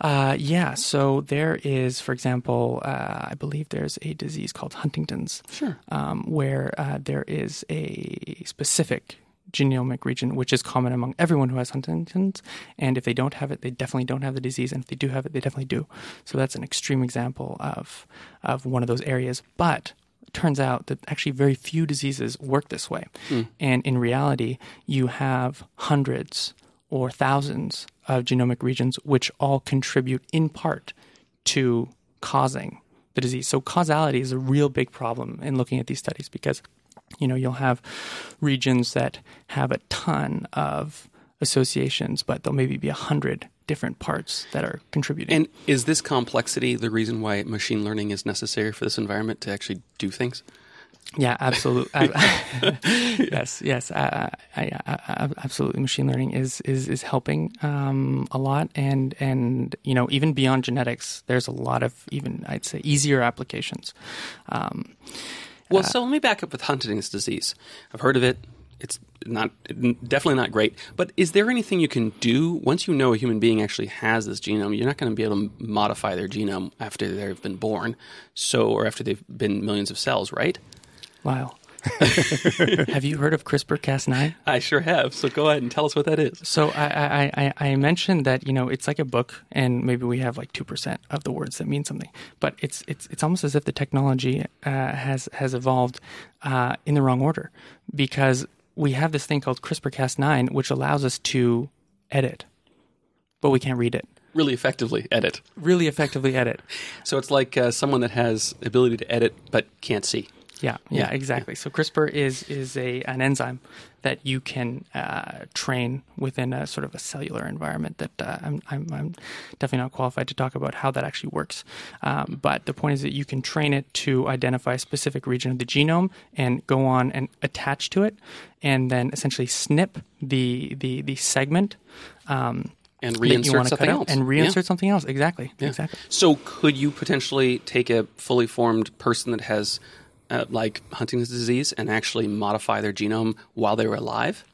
Uh, 0.00 0.36
yeah. 0.38 0.74
So 0.74 1.20
there 1.22 1.58
is, 1.62 2.00
for 2.00 2.12
example, 2.12 2.80
uh, 2.84 3.28
I 3.30 3.34
believe 3.38 3.68
there's 3.68 3.98
a 4.02 4.14
disease 4.14 4.52
called 4.52 4.74
Huntington's, 4.74 5.42
Sure. 5.50 5.78
um, 5.90 6.24
where 6.24 6.74
uh, 6.78 6.98
there 7.00 7.22
is 7.28 7.64
a 7.70 8.42
specific 8.44 9.18
genomic 9.52 10.04
region 10.04 10.34
which 10.34 10.52
is 10.52 10.62
common 10.62 10.92
among 10.92 11.14
everyone 11.16 11.48
who 11.48 11.56
has 11.58 11.70
Huntington's, 11.70 12.42
and 12.76 12.98
if 12.98 13.04
they 13.04 13.14
don't 13.14 13.34
have 13.34 13.52
it, 13.52 13.60
they 13.60 13.70
definitely 13.70 14.04
don't 14.04 14.22
have 14.22 14.34
the 14.34 14.40
disease, 14.40 14.72
and 14.72 14.82
if 14.82 14.88
they 14.88 14.96
do 14.96 15.08
have 15.08 15.26
it, 15.26 15.32
they 15.32 15.38
definitely 15.38 15.64
do. 15.66 15.86
So 16.24 16.36
that's 16.38 16.56
an 16.56 16.64
extreme 16.64 17.04
example 17.04 17.56
of 17.60 18.06
of 18.42 18.66
one 18.66 18.82
of 18.82 18.88
those 18.88 19.02
areas, 19.02 19.42
but. 19.56 19.92
it 20.26 20.32
Turns 20.34 20.58
out 20.58 20.86
that 20.88 20.98
actually 21.06 21.30
very 21.32 21.54
few 21.54 21.86
diseases 21.86 22.36
work 22.40 22.68
this 22.68 22.90
way. 22.90 23.04
And 23.60 23.86
in 23.86 23.98
reality, 23.98 24.58
you 24.84 25.06
have 25.06 25.62
hundreds 25.76 26.54
or 26.90 27.08
thousands 27.12 27.86
of 28.08 28.24
genomic 28.24 28.62
regions 28.62 28.96
which 29.04 29.30
all 29.40 29.60
contribute 29.60 30.22
in 30.32 30.48
part 30.48 30.92
to 31.44 31.88
causing 32.20 32.80
the 33.14 33.20
disease. 33.20 33.48
So 33.48 33.60
causality 33.60 34.20
is 34.20 34.32
a 34.32 34.38
real 34.38 34.68
big 34.68 34.90
problem 34.90 35.38
in 35.42 35.56
looking 35.56 35.78
at 35.78 35.86
these 35.86 35.98
studies 35.98 36.28
because 36.28 36.62
you 37.18 37.28
know 37.28 37.34
you'll 37.34 37.52
have 37.52 37.80
regions 38.40 38.92
that 38.94 39.18
have 39.48 39.70
a 39.70 39.78
ton 39.88 40.46
of 40.52 41.08
associations, 41.40 42.22
but 42.22 42.42
there'll 42.42 42.56
maybe 42.56 42.76
be 42.76 42.88
a 42.88 42.94
hundred 42.94 43.48
different 43.66 43.98
parts 43.98 44.46
that 44.52 44.64
are 44.64 44.80
contributing. 44.90 45.34
And 45.34 45.48
is 45.66 45.84
this 45.84 46.00
complexity 46.00 46.76
the 46.76 46.90
reason 46.90 47.20
why 47.20 47.42
machine 47.44 47.84
learning 47.84 48.10
is 48.10 48.26
necessary 48.26 48.72
for 48.72 48.84
this 48.84 48.98
environment 48.98 49.40
to 49.42 49.50
actually 49.50 49.82
do 49.98 50.10
things? 50.10 50.42
Yeah, 51.16 51.36
absolutely. 51.40 51.90
yes, 52.82 53.62
yes, 53.64 53.90
I, 53.92 54.30
I, 54.56 54.70
I, 54.86 55.28
absolutely. 55.44 55.80
Machine 55.80 56.08
learning 56.08 56.32
is 56.32 56.60
is 56.62 56.88
is 56.88 57.02
helping 57.02 57.52
um, 57.62 58.26
a 58.32 58.38
lot, 58.38 58.68
and 58.74 59.14
and 59.20 59.76
you 59.84 59.94
know 59.94 60.08
even 60.10 60.32
beyond 60.32 60.64
genetics, 60.64 61.22
there's 61.26 61.46
a 61.46 61.52
lot 61.52 61.82
of 61.82 62.04
even 62.10 62.44
I'd 62.48 62.64
say 62.64 62.80
easier 62.82 63.20
applications. 63.22 63.94
Um, 64.48 64.96
Well, 65.70 65.82
so 65.82 66.02
let 66.02 66.10
me 66.10 66.18
back 66.18 66.42
up 66.42 66.52
with 66.52 66.62
Huntington's 66.62 67.08
disease. 67.08 67.54
I've 67.92 68.00
heard 68.00 68.16
of 68.16 68.22
it. 68.24 68.38
It's 68.80 68.98
not 69.24 69.50
definitely 69.72 70.34
not 70.34 70.50
great. 70.52 70.76
But 70.96 71.12
is 71.16 71.32
there 71.32 71.48
anything 71.48 71.80
you 71.80 71.88
can 71.88 72.10
do 72.20 72.54
once 72.64 72.86
you 72.86 72.94
know 72.94 73.14
a 73.14 73.16
human 73.16 73.38
being 73.40 73.62
actually 73.62 73.86
has 73.86 74.26
this 74.26 74.40
genome? 74.40 74.76
You're 74.76 74.86
not 74.86 74.98
going 74.98 75.10
to 75.10 75.16
be 75.16 75.22
able 75.22 75.48
to 75.48 75.50
modify 75.58 76.14
their 76.16 76.28
genome 76.28 76.72
after 76.80 77.08
they've 77.10 77.40
been 77.40 77.56
born, 77.56 77.96
so 78.34 78.68
or 78.68 78.84
after 78.86 79.02
they've 79.04 79.22
been 79.28 79.64
millions 79.64 79.90
of 79.90 79.98
cells, 79.98 80.32
right? 80.32 80.58
Wow. 81.24 81.56
Have 82.88 83.04
you 83.04 83.18
heard 83.18 83.34
of 83.34 83.44
CRISPR-Cas9? 83.44 84.34
I 84.46 84.58
sure 84.58 84.80
have. 84.80 85.12
So 85.12 85.28
go 85.28 85.50
ahead 85.50 85.62
and 85.62 85.70
tell 85.70 85.84
us 85.84 85.94
what 85.94 86.06
that 86.06 86.18
is. 86.18 86.40
So 86.42 86.70
I, 86.70 86.86
I, 86.86 87.30
I, 87.36 87.70
I 87.70 87.76
mentioned 87.76 88.24
that 88.24 88.46
you 88.46 88.54
know 88.54 88.68
it's 88.68 88.88
like 88.88 88.98
a 88.98 89.04
book, 89.04 89.42
and 89.52 89.84
maybe 89.84 90.06
we 90.06 90.18
have 90.20 90.38
like 90.38 90.52
two 90.52 90.64
percent 90.64 91.00
of 91.10 91.24
the 91.24 91.32
words 91.32 91.58
that 91.58 91.66
mean 91.66 91.84
something, 91.84 92.08
but 92.40 92.54
it's 92.58 92.82
it's 92.88 93.06
it's 93.08 93.22
almost 93.22 93.44
as 93.44 93.54
if 93.54 93.64
the 93.64 93.72
technology 93.72 94.46
uh, 94.64 94.70
has 94.92 95.28
has 95.34 95.52
evolved 95.52 96.00
uh, 96.42 96.76
in 96.86 96.94
the 96.94 97.02
wrong 97.02 97.20
order 97.20 97.50
because 97.94 98.46
we 98.76 98.92
have 98.92 99.12
this 99.12 99.26
thing 99.26 99.40
called 99.40 99.62
CRISPR-Cas9, 99.62 100.50
which 100.52 100.70
allows 100.70 101.04
us 101.04 101.18
to 101.18 101.68
edit, 102.10 102.44
but 103.40 103.50
we 103.50 103.60
can't 103.60 103.78
read 103.78 103.94
it. 103.94 104.08
Really 104.34 104.54
effectively 104.54 105.06
edit. 105.12 105.42
Really 105.54 105.86
effectively 105.86 106.34
edit. 106.34 106.60
So 107.04 107.18
it's 107.18 107.30
like 107.30 107.56
uh, 107.56 107.70
someone 107.70 108.00
that 108.00 108.10
has 108.12 108.54
ability 108.62 108.96
to 108.96 109.12
edit 109.12 109.34
but 109.52 109.66
can't 109.80 110.04
see. 110.04 110.28
Yeah, 110.60 110.76
yeah, 110.90 111.10
exactly. 111.10 111.54
So 111.54 111.68
CRISPR 111.70 112.08
is 112.10 112.42
is 112.44 112.76
a 112.76 113.02
an 113.02 113.20
enzyme 113.20 113.58
that 114.02 114.18
you 114.22 114.40
can 114.40 114.84
uh, 114.94 115.46
train 115.54 116.02
within 116.18 116.52
a 116.52 116.66
sort 116.66 116.84
of 116.84 116.94
a 116.94 116.98
cellular 116.98 117.46
environment. 117.46 117.98
That 117.98 118.10
uh, 118.20 118.38
I'm, 118.42 118.62
I'm 118.70 118.86
I'm 118.92 119.14
definitely 119.58 119.78
not 119.84 119.92
qualified 119.92 120.28
to 120.28 120.34
talk 120.34 120.54
about 120.54 120.74
how 120.76 120.90
that 120.92 121.04
actually 121.04 121.30
works. 121.32 121.64
Um, 122.02 122.38
but 122.40 122.66
the 122.66 122.72
point 122.74 122.94
is 122.94 123.02
that 123.02 123.12
you 123.12 123.24
can 123.24 123.42
train 123.42 123.72
it 123.74 123.92
to 124.04 124.28
identify 124.28 124.74
a 124.74 124.78
specific 124.78 125.26
region 125.26 125.50
of 125.50 125.58
the 125.58 125.66
genome 125.66 126.10
and 126.36 126.64
go 126.66 126.86
on 126.86 127.10
and 127.12 127.28
attach 127.42 127.90
to 127.90 128.02
it, 128.04 128.14
and 128.62 128.90
then 128.90 129.10
essentially 129.12 129.46
snip 129.48 129.98
the 130.22 130.74
the 130.78 131.02
the 131.02 131.16
segment. 131.16 131.76
Um, 132.28 132.70
And 133.02 133.16
reinsert 133.16 133.68
something 133.68 133.78
cut 133.78 133.88
else. 133.88 134.08
and 134.08 134.20
Yeah. 134.20 134.46
reinsert 134.46 134.64
something 134.64 134.88
else. 134.88 135.04
Exactly, 135.04 135.52
Yeah. 135.60 135.68
exactly. 135.68 135.98
So 136.08 136.38
could 136.44 136.76
you 136.76 136.90
potentially 136.90 137.58
take 137.66 137.90
a 137.90 138.04
fully 138.16 138.46
formed 138.46 138.96
person 138.98 139.32
that 139.32 139.42
has 139.42 139.78
uh, 140.30 140.44
like 140.48 140.82
Huntington's 140.92 141.28
disease 141.28 141.72
and 141.72 141.90
actually 141.90 142.26
modify 142.26 142.80
their 142.80 142.92
genome 142.92 143.36
while 143.54 143.76
they 143.76 143.86
were 143.86 143.96
alive? 143.96 144.44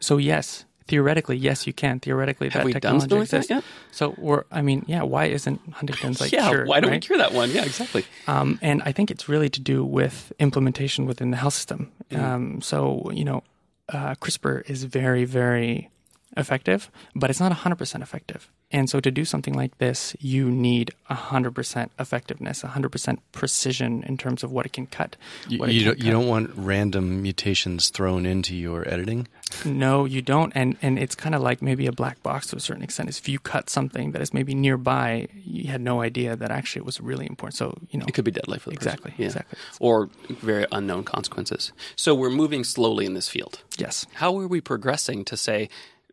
So 0.00 0.16
yes, 0.16 0.64
theoretically, 0.86 1.36
yes, 1.36 1.66
you 1.66 1.72
can. 1.72 2.00
Theoretically, 2.00 2.48
Have 2.48 2.60
that 2.60 2.64
we 2.66 2.72
done 2.72 3.00
technology 3.00 3.08
that 3.14 3.22
exists. 3.22 3.50
yet? 3.50 3.64
So 3.90 4.14
we're, 4.18 4.44
I 4.50 4.62
mean, 4.62 4.84
yeah. 4.86 5.02
Why 5.02 5.26
isn't 5.26 5.60
Huntington's 5.72 6.20
like 6.20 6.32
yeah, 6.38 6.48
cured, 6.48 6.68
why 6.68 6.80
don't 6.80 6.90
we 6.90 6.98
cure 7.00 7.18
that 7.18 7.32
one? 7.32 7.50
Yeah, 7.50 7.64
exactly. 7.64 8.04
Um, 8.26 8.58
and 8.62 8.82
I 8.84 8.92
think 8.92 9.10
it's 9.10 9.28
really 9.28 9.48
to 9.50 9.60
do 9.60 9.84
with 9.84 10.32
implementation 10.38 11.06
within 11.06 11.30
the 11.30 11.36
health 11.36 11.54
system. 11.54 11.92
Um, 12.14 12.60
so, 12.62 13.10
you 13.12 13.24
know, 13.24 13.42
uh, 13.90 14.14
CRISPR 14.14 14.68
is 14.68 14.84
very, 14.84 15.24
very 15.24 15.90
effective, 16.38 16.90
but 17.14 17.28
it's 17.30 17.40
not 17.40 17.52
100% 17.52 18.02
effective. 18.02 18.50
And 18.70 18.88
so 18.88 19.00
to 19.00 19.10
do 19.10 19.24
something 19.24 19.54
like 19.54 19.78
this, 19.78 20.14
you 20.20 20.50
need 20.50 20.92
100% 21.10 21.88
effectiveness, 21.98 22.62
100% 22.62 23.18
precision 23.32 24.02
in 24.04 24.16
terms 24.18 24.42
of 24.44 24.52
what 24.52 24.66
it 24.66 24.72
can 24.72 24.86
cut. 24.86 25.16
You, 25.48 25.64
you, 25.66 25.84
don't, 25.86 25.98
you 25.98 26.10
don't 26.10 26.28
want 26.28 26.50
random 26.54 27.22
mutations 27.22 27.88
thrown 27.90 28.26
into 28.26 28.54
your 28.54 28.86
editing. 28.88 29.26
No, 29.64 30.04
you 30.04 30.20
don't. 30.20 30.52
And 30.54 30.76
and 30.82 30.98
it's 30.98 31.14
kind 31.14 31.34
of 31.34 31.40
like 31.40 31.62
maybe 31.62 31.86
a 31.86 31.92
black 31.92 32.22
box 32.22 32.48
to 32.48 32.56
a 32.56 32.60
certain 32.60 32.82
extent. 32.82 33.08
If 33.08 33.26
you 33.30 33.38
cut 33.38 33.70
something 33.70 34.12
that 34.12 34.20
is 34.20 34.34
maybe 34.34 34.54
nearby, 34.54 35.28
you 35.42 35.70
had 35.70 35.80
no 35.80 36.02
idea 36.02 36.36
that 36.36 36.50
actually 36.50 36.80
it 36.80 36.84
was 36.84 37.00
really 37.00 37.24
important. 37.26 37.54
So 37.56 37.78
you 37.90 37.98
know, 37.98 38.04
It 38.06 38.12
could 38.12 38.26
be 38.26 38.30
deadly 38.30 38.58
for 38.58 38.68
the 38.68 38.76
person. 38.76 38.88
exactly, 38.92 39.14
Yeah. 39.16 39.26
exactly. 39.26 39.58
Or 39.80 40.10
very 40.28 40.66
unknown 40.70 41.04
consequences. 41.04 41.72
So 41.96 42.14
we're 42.14 42.28
moving 42.28 42.62
slowly 42.62 43.06
in 43.06 43.14
this 43.14 43.30
field. 43.30 43.62
Yes. 43.78 44.04
How 44.14 44.38
are 44.38 44.46
we 44.46 44.60
progressing 44.60 45.24
to 45.24 45.36
say 45.38 45.70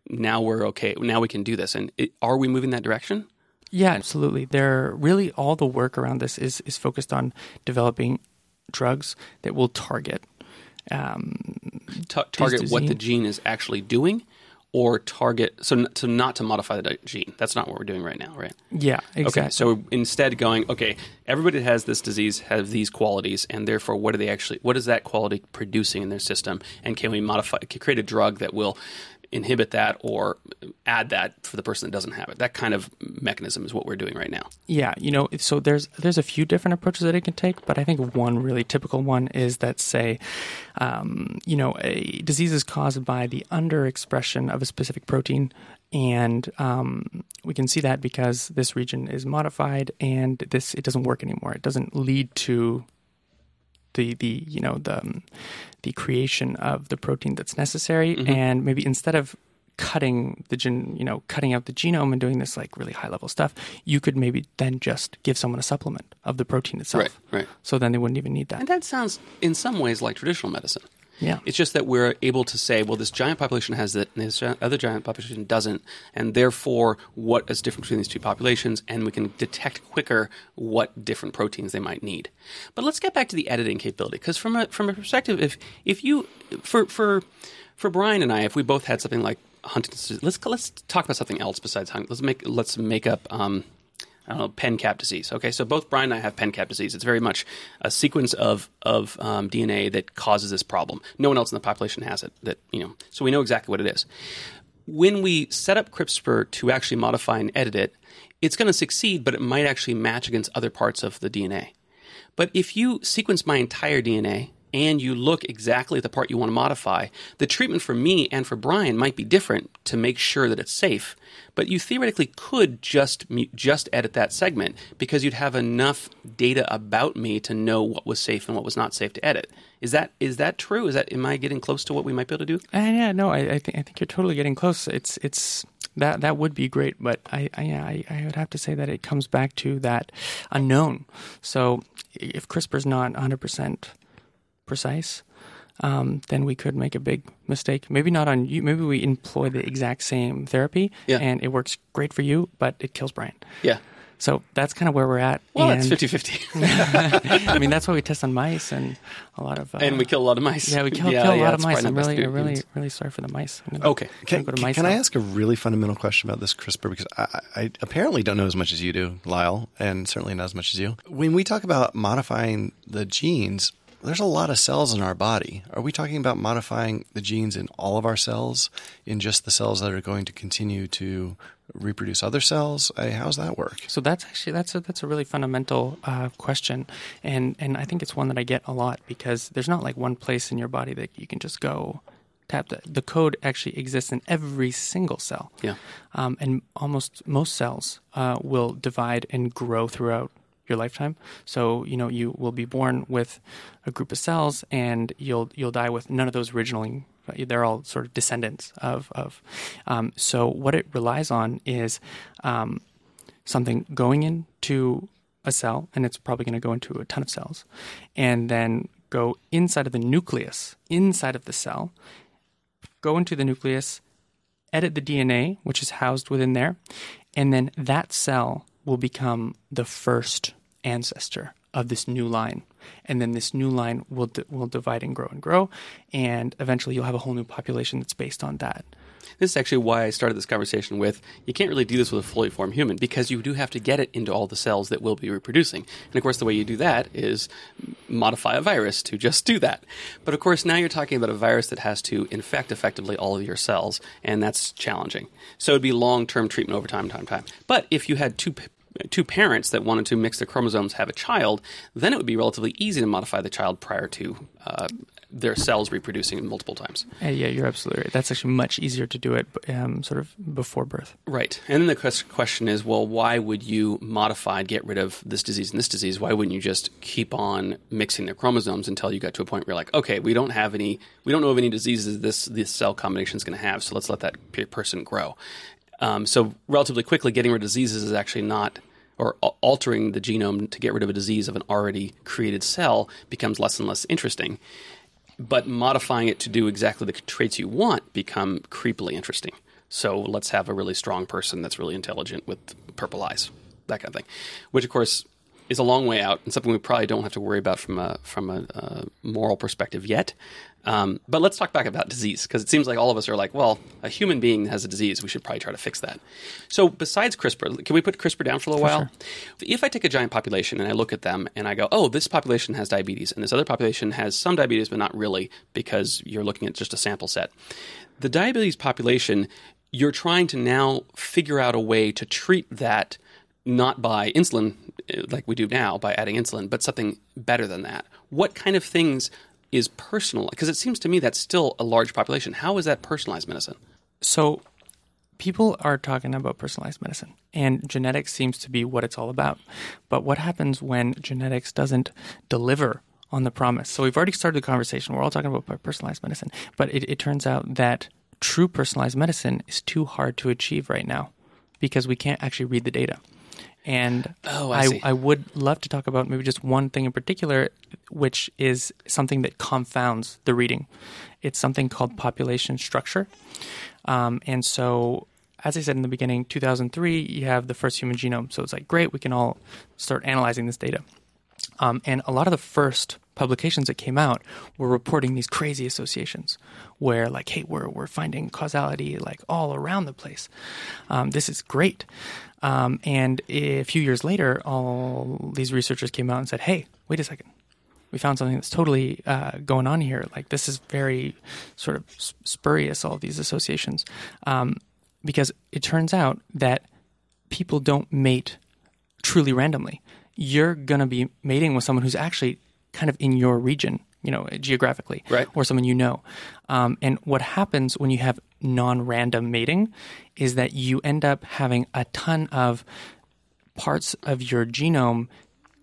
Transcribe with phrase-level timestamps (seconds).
[0.09, 0.95] now we're okay?
[0.97, 3.27] Now we can do this, and it, are we moving that direction?
[3.71, 4.45] Yeah, absolutely.
[4.45, 7.33] There really all the work around this is is focused on
[7.65, 8.19] developing
[8.71, 10.23] drugs that will target.
[10.91, 11.35] Um,
[12.07, 14.23] Ta- target what the gene is actually doing,
[14.71, 17.33] or target so n- so not to modify the gene.
[17.37, 18.53] That's not what we're doing right now, right?
[18.71, 19.41] yeah, exactly.
[19.41, 20.95] Okay, so instead going, okay,
[21.25, 24.59] everybody that has this disease has these qualities, and therefore, what are they actually?
[24.61, 26.61] What is that quality producing in their system?
[26.83, 28.77] And can we modify, can create a drug that will
[29.35, 30.37] inhibit that or
[30.85, 32.39] add that for the person that doesn't have it?
[32.39, 32.89] That kind of
[33.21, 34.49] mechanism is what we're doing right now.
[34.67, 37.77] Yeah, you know, so there's there's a few different approaches that it can take, but
[37.77, 40.19] I think one really typical one is that say,
[40.79, 45.51] um, you know, a disease is caused by the underexpression of a specific protein,
[45.91, 51.03] and um, we can see that because this region is modified and this it doesn't
[51.03, 51.53] work anymore.
[51.53, 52.85] It doesn't lead to
[53.95, 55.23] the the you know the um,
[55.81, 59.35] the creation of the protein that's necessary, and maybe instead of
[59.77, 63.09] cutting the gen, you know, cutting out the genome and doing this like really high
[63.09, 67.19] level stuff, you could maybe then just give someone a supplement of the protein itself.
[67.31, 67.47] Right, right.
[67.63, 68.59] So then they wouldn't even need that.
[68.59, 70.83] And that sounds, in some ways, like traditional medicine.
[71.19, 71.39] Yeah.
[71.45, 74.43] It's just that we're able to say, well, this giant population has it, and this
[74.43, 75.81] other giant population doesn't,
[76.13, 81.05] and therefore, what is different between these two populations, and we can detect quicker what
[81.05, 82.29] different proteins they might need.
[82.73, 85.57] But let's get back to the editing capability, because from a from a perspective, if
[85.85, 86.27] if you
[86.61, 87.23] for for
[87.75, 91.15] for Brian and I, if we both had something like Huntington's, let's let's talk about
[91.15, 92.13] something else besides Huntington.
[92.13, 93.27] Let's make let's make up.
[93.31, 93.63] Um,
[94.27, 95.31] I don't know, pen cap disease.
[95.31, 96.95] Okay, so both Brian and I have pen cap disease.
[96.95, 97.45] It's very much
[97.81, 101.01] a sequence of of um, DNA that causes this problem.
[101.17, 102.33] No one else in the population has it.
[102.43, 104.05] That you know, so we know exactly what it is.
[104.87, 107.95] When we set up CRISPR to actually modify and edit it,
[108.41, 111.69] it's going to succeed, but it might actually match against other parts of the DNA.
[112.35, 116.37] But if you sequence my entire DNA and you look exactly at the part you
[116.37, 120.17] want to modify, the treatment for me and for Brian might be different to make
[120.17, 121.15] sure that it's safe.
[121.55, 127.15] But you theoretically could just just edit that segment because you'd have enough data about
[127.15, 129.49] me to know what was safe and what was not safe to edit.
[129.79, 130.87] Is that is that true?
[130.87, 132.59] Is that am I getting close to what we might be able to do?
[132.73, 134.89] And yeah, no, I, I think I think you're totally getting close.
[134.89, 135.65] It's it's
[135.95, 138.89] that that would be great, but I I, I I would have to say that
[138.89, 140.11] it comes back to that
[140.51, 141.05] unknown.
[141.41, 141.81] So
[142.13, 143.91] if CRISPR's not 100 percent
[144.65, 145.23] precise,
[145.81, 147.89] um, then we could make a big mistake.
[147.89, 148.61] Maybe not on you.
[148.63, 151.17] Maybe we employ the exact same therapy, Yeah.
[151.19, 153.33] and it works great for you, but it kills Brian.
[153.61, 153.77] Yeah.
[154.17, 155.41] So that's kind of where we're at.
[155.53, 157.47] Well, and, that's 50-50.
[157.53, 158.97] I mean, that's why we test on mice and
[159.37, 159.75] a lot of.
[159.75, 160.69] Uh, and we kill a lot of mice.
[160.73, 161.83] yeah, we kill, yeah, kill a yeah, lot of mice.
[161.83, 163.61] I'm really, to do I'm really, really sorry for the mice.
[163.67, 164.07] I'm gonna- Okay.
[164.21, 166.53] I'm Can, go to can- mice can I ask a really fundamental question about this
[166.53, 166.89] CRISPR?
[166.91, 167.23] Because I,
[167.57, 170.55] I I apparently don't know as much as you do, Lyle, and certainly not as
[170.55, 170.95] much as you.
[171.09, 173.73] When we talk about modifying the genes,
[174.05, 175.63] there's a lot of cells in our body.
[175.73, 178.69] Are we talking about modifying the genes in all of our cells,
[179.05, 181.35] in just the cells that are going to continue to
[181.73, 182.91] reproduce other cells?
[182.97, 183.81] How does that work?
[183.87, 186.87] So that's actually that's a that's a really fundamental uh, question,
[187.23, 189.97] and and I think it's one that I get a lot because there's not like
[189.97, 192.01] one place in your body that you can just go
[192.47, 195.51] tap the the code actually exists in every single cell.
[195.61, 195.75] Yeah.
[196.13, 200.31] um, and almost most cells uh, will divide and grow throughout
[200.67, 201.15] your lifetime.
[201.45, 203.39] So you know you will be born with
[203.85, 207.05] a group of cells, and you'll you'll die with none of those originally.
[207.37, 209.41] They're all sort of descendants of of.
[209.87, 211.99] Um, so what it relies on is
[212.43, 212.81] um,
[213.45, 215.07] something going into
[215.43, 217.65] a cell, and it's probably going to go into a ton of cells,
[218.15, 221.93] and then go inside of the nucleus, inside of the cell,
[223.01, 224.01] go into the nucleus,
[224.73, 226.75] edit the DNA, which is housed within there,
[227.35, 232.63] and then that cell will become the first ancestor of this new line.
[233.05, 235.69] And then this new line will will divide and grow and grow,
[236.13, 238.85] and eventually you'll have a whole new population that's based on that.
[239.39, 242.23] This is actually why I started this conversation with you can't really do this with
[242.23, 244.89] a fully formed human because you do have to get it into all the cells
[244.89, 245.81] that will be reproducing.
[246.07, 247.49] And of course, the way you do that is
[248.07, 249.83] modify a virus to just do that.
[250.23, 253.35] But of course, now you're talking about a virus that has to infect effectively all
[253.35, 255.27] of your cells, and that's challenging.
[255.57, 257.45] So it'd be long term treatment over time, time, time.
[257.67, 258.53] But if you had two
[259.09, 261.61] two parents that wanted to mix their chromosomes have a child,
[261.95, 264.87] then it would be relatively easy to modify the child prior to uh,
[265.31, 267.05] their cells reproducing multiple times.
[267.21, 268.13] Uh, yeah, you're absolutely right.
[268.13, 271.15] That's actually much easier to do it um, sort of before birth.
[271.27, 271.59] Right.
[271.67, 275.71] And then the question is, well, why would you modify, get rid of this disease
[275.71, 276.19] and this disease?
[276.19, 279.67] Why wouldn't you just keep on mixing their chromosomes until you got to a point
[279.67, 282.45] where you're like, okay, we don't have any, we don't know of any diseases this
[282.45, 284.35] this cell combination is going to have, so let's let that
[284.71, 285.35] person grow.
[285.99, 288.79] Um, so relatively quickly, getting rid of diseases is actually not
[289.17, 293.09] or altering the genome to get rid of a disease of an already created cell
[293.29, 294.59] becomes less and less interesting.
[295.37, 299.53] But modifying it to do exactly the traits you want become creepily interesting.
[299.89, 302.59] So let's have a really strong person that's really intelligent with
[302.95, 303.51] purple eyes,
[303.87, 304.29] that kind of thing.
[304.71, 305.25] Which, of course,
[305.69, 307.97] is a long way out and something we probably don't have to worry about from
[307.97, 310.33] a from a, a moral perspective yet.
[310.85, 313.35] Um, but let's talk back about disease because it seems like all of us are
[313.35, 315.23] like, well, a human being has a disease.
[315.23, 316.19] We should probably try to fix that.
[316.67, 318.99] So, besides CRISPR, can we put CRISPR down for a little for while?
[318.99, 319.09] Sure.
[319.61, 322.07] If I take a giant population and I look at them and I go, oh,
[322.07, 326.21] this population has diabetes and this other population has some diabetes, but not really because
[326.25, 327.51] you're looking at just a sample set.
[328.19, 329.47] The diabetes population,
[329.91, 333.17] you're trying to now figure out a way to treat that
[333.65, 334.75] not by insulin
[335.13, 338.05] uh, like we do now by adding insulin, but something better than that.
[338.29, 339.31] What kind of things
[339.75, 340.47] is personal?
[340.49, 342.53] Because it seems to me that's still a large population.
[342.53, 343.75] How is that personalized medicine?
[344.21, 344.61] So,
[345.37, 349.59] people are talking about personalized medicine, and genetics seems to be what it's all about.
[350.09, 352.11] But what happens when genetics doesn't
[352.49, 353.01] deliver
[353.31, 353.89] on the promise?
[353.89, 355.15] So, we've already started the conversation.
[355.15, 359.61] We're all talking about personalized medicine, but it, it turns out that true personalized medicine
[359.67, 361.31] is too hard to achieve right now
[361.79, 363.17] because we can't actually read the data.
[363.85, 367.11] And oh, I, I, I, would love to talk about maybe just one thing in
[367.11, 367.69] particular,
[368.09, 370.87] which is something that confounds the reading.
[371.43, 373.27] It's something called population structure.
[374.05, 375.27] Um, and so,
[375.63, 378.51] as I said in the beginning, 2003, you have the first human genome.
[378.51, 379.57] So it's like, great, we can all
[379.97, 381.01] start analyzing this data.
[381.77, 384.41] Um, and a lot of the first publications that came out
[384.77, 386.57] were reporting these crazy associations
[386.99, 390.49] where like hey we're, we're finding causality like all around the place.
[391.09, 392.05] Um, this is great.
[392.61, 397.19] Um, and a few years later all these researchers came out and said hey wait
[397.19, 397.49] a second.
[398.11, 400.25] We found something that's totally uh, going on here.
[400.35, 401.35] Like this is very
[401.75, 404.05] sort of spurious all of these associations.
[404.47, 404.77] Um,
[405.25, 406.83] because it turns out that
[407.49, 408.57] people don't mate
[409.23, 410.01] truly randomly.
[410.35, 412.59] You're going to be mating with someone who's actually
[412.95, 415.47] kind of in your region, you know, geographically, right.
[415.53, 416.23] or someone you know.
[416.69, 419.93] Um, and what happens when you have non-random mating
[420.35, 422.83] is that you end up having a ton of
[423.75, 425.27] parts of your genome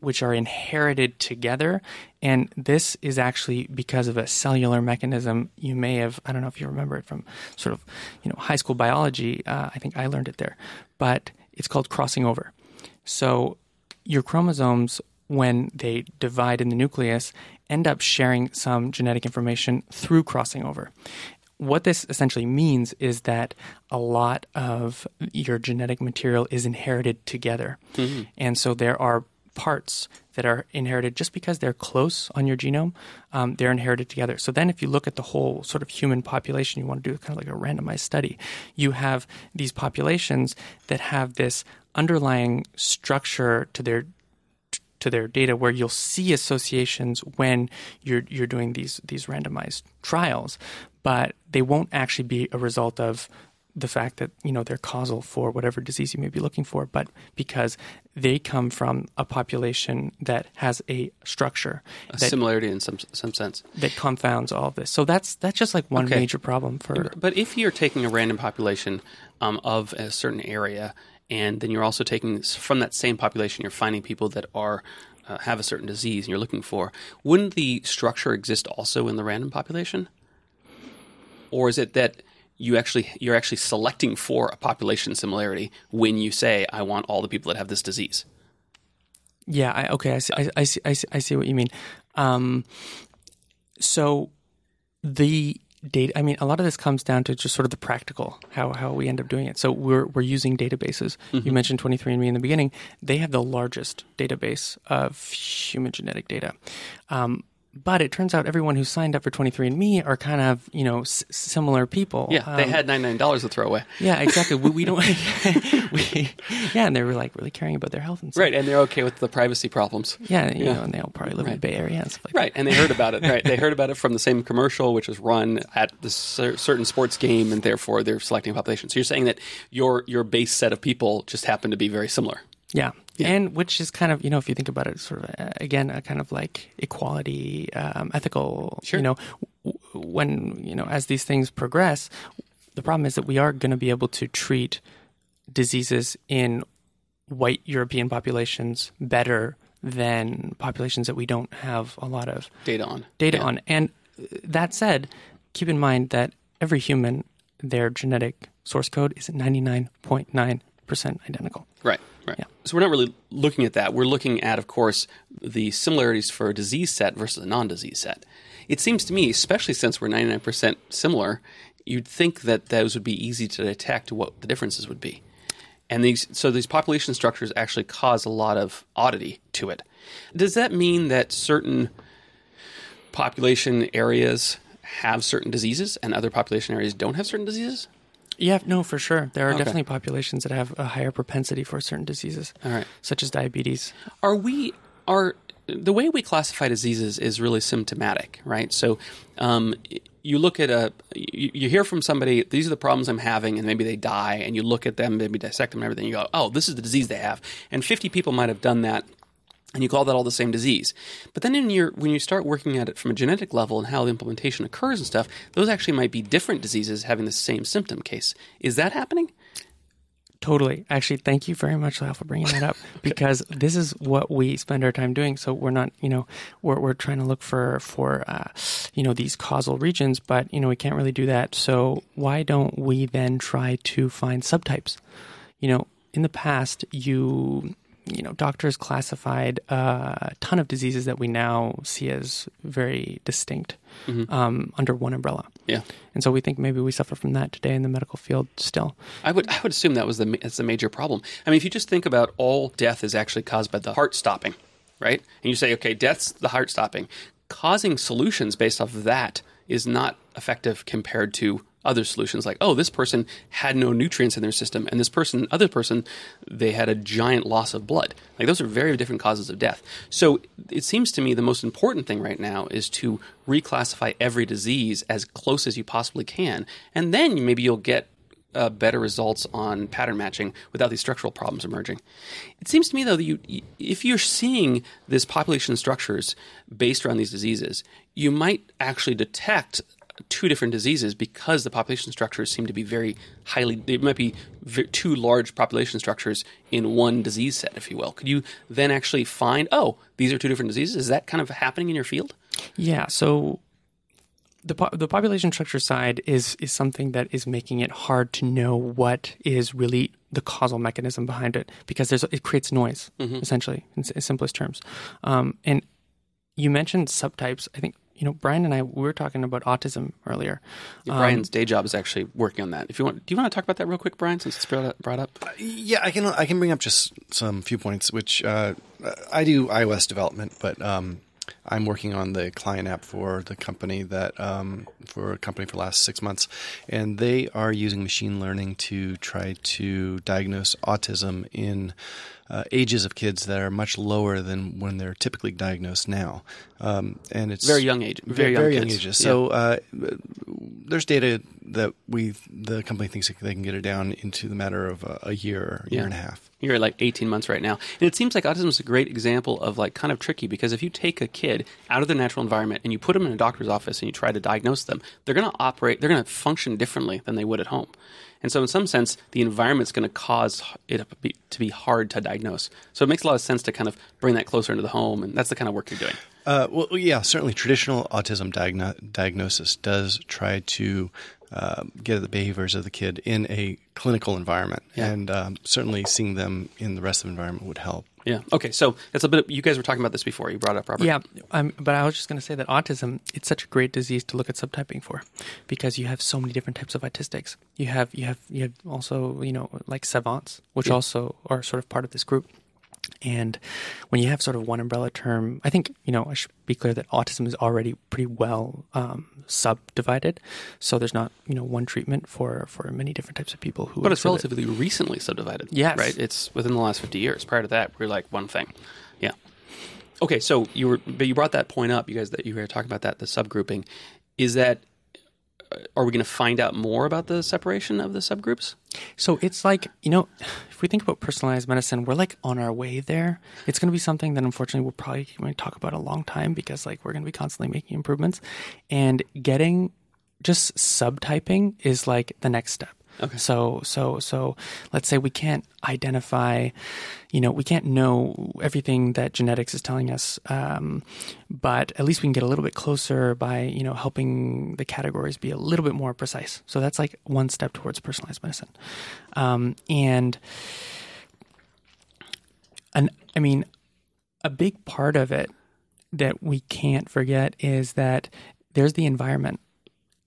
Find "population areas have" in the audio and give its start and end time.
183.11-185.25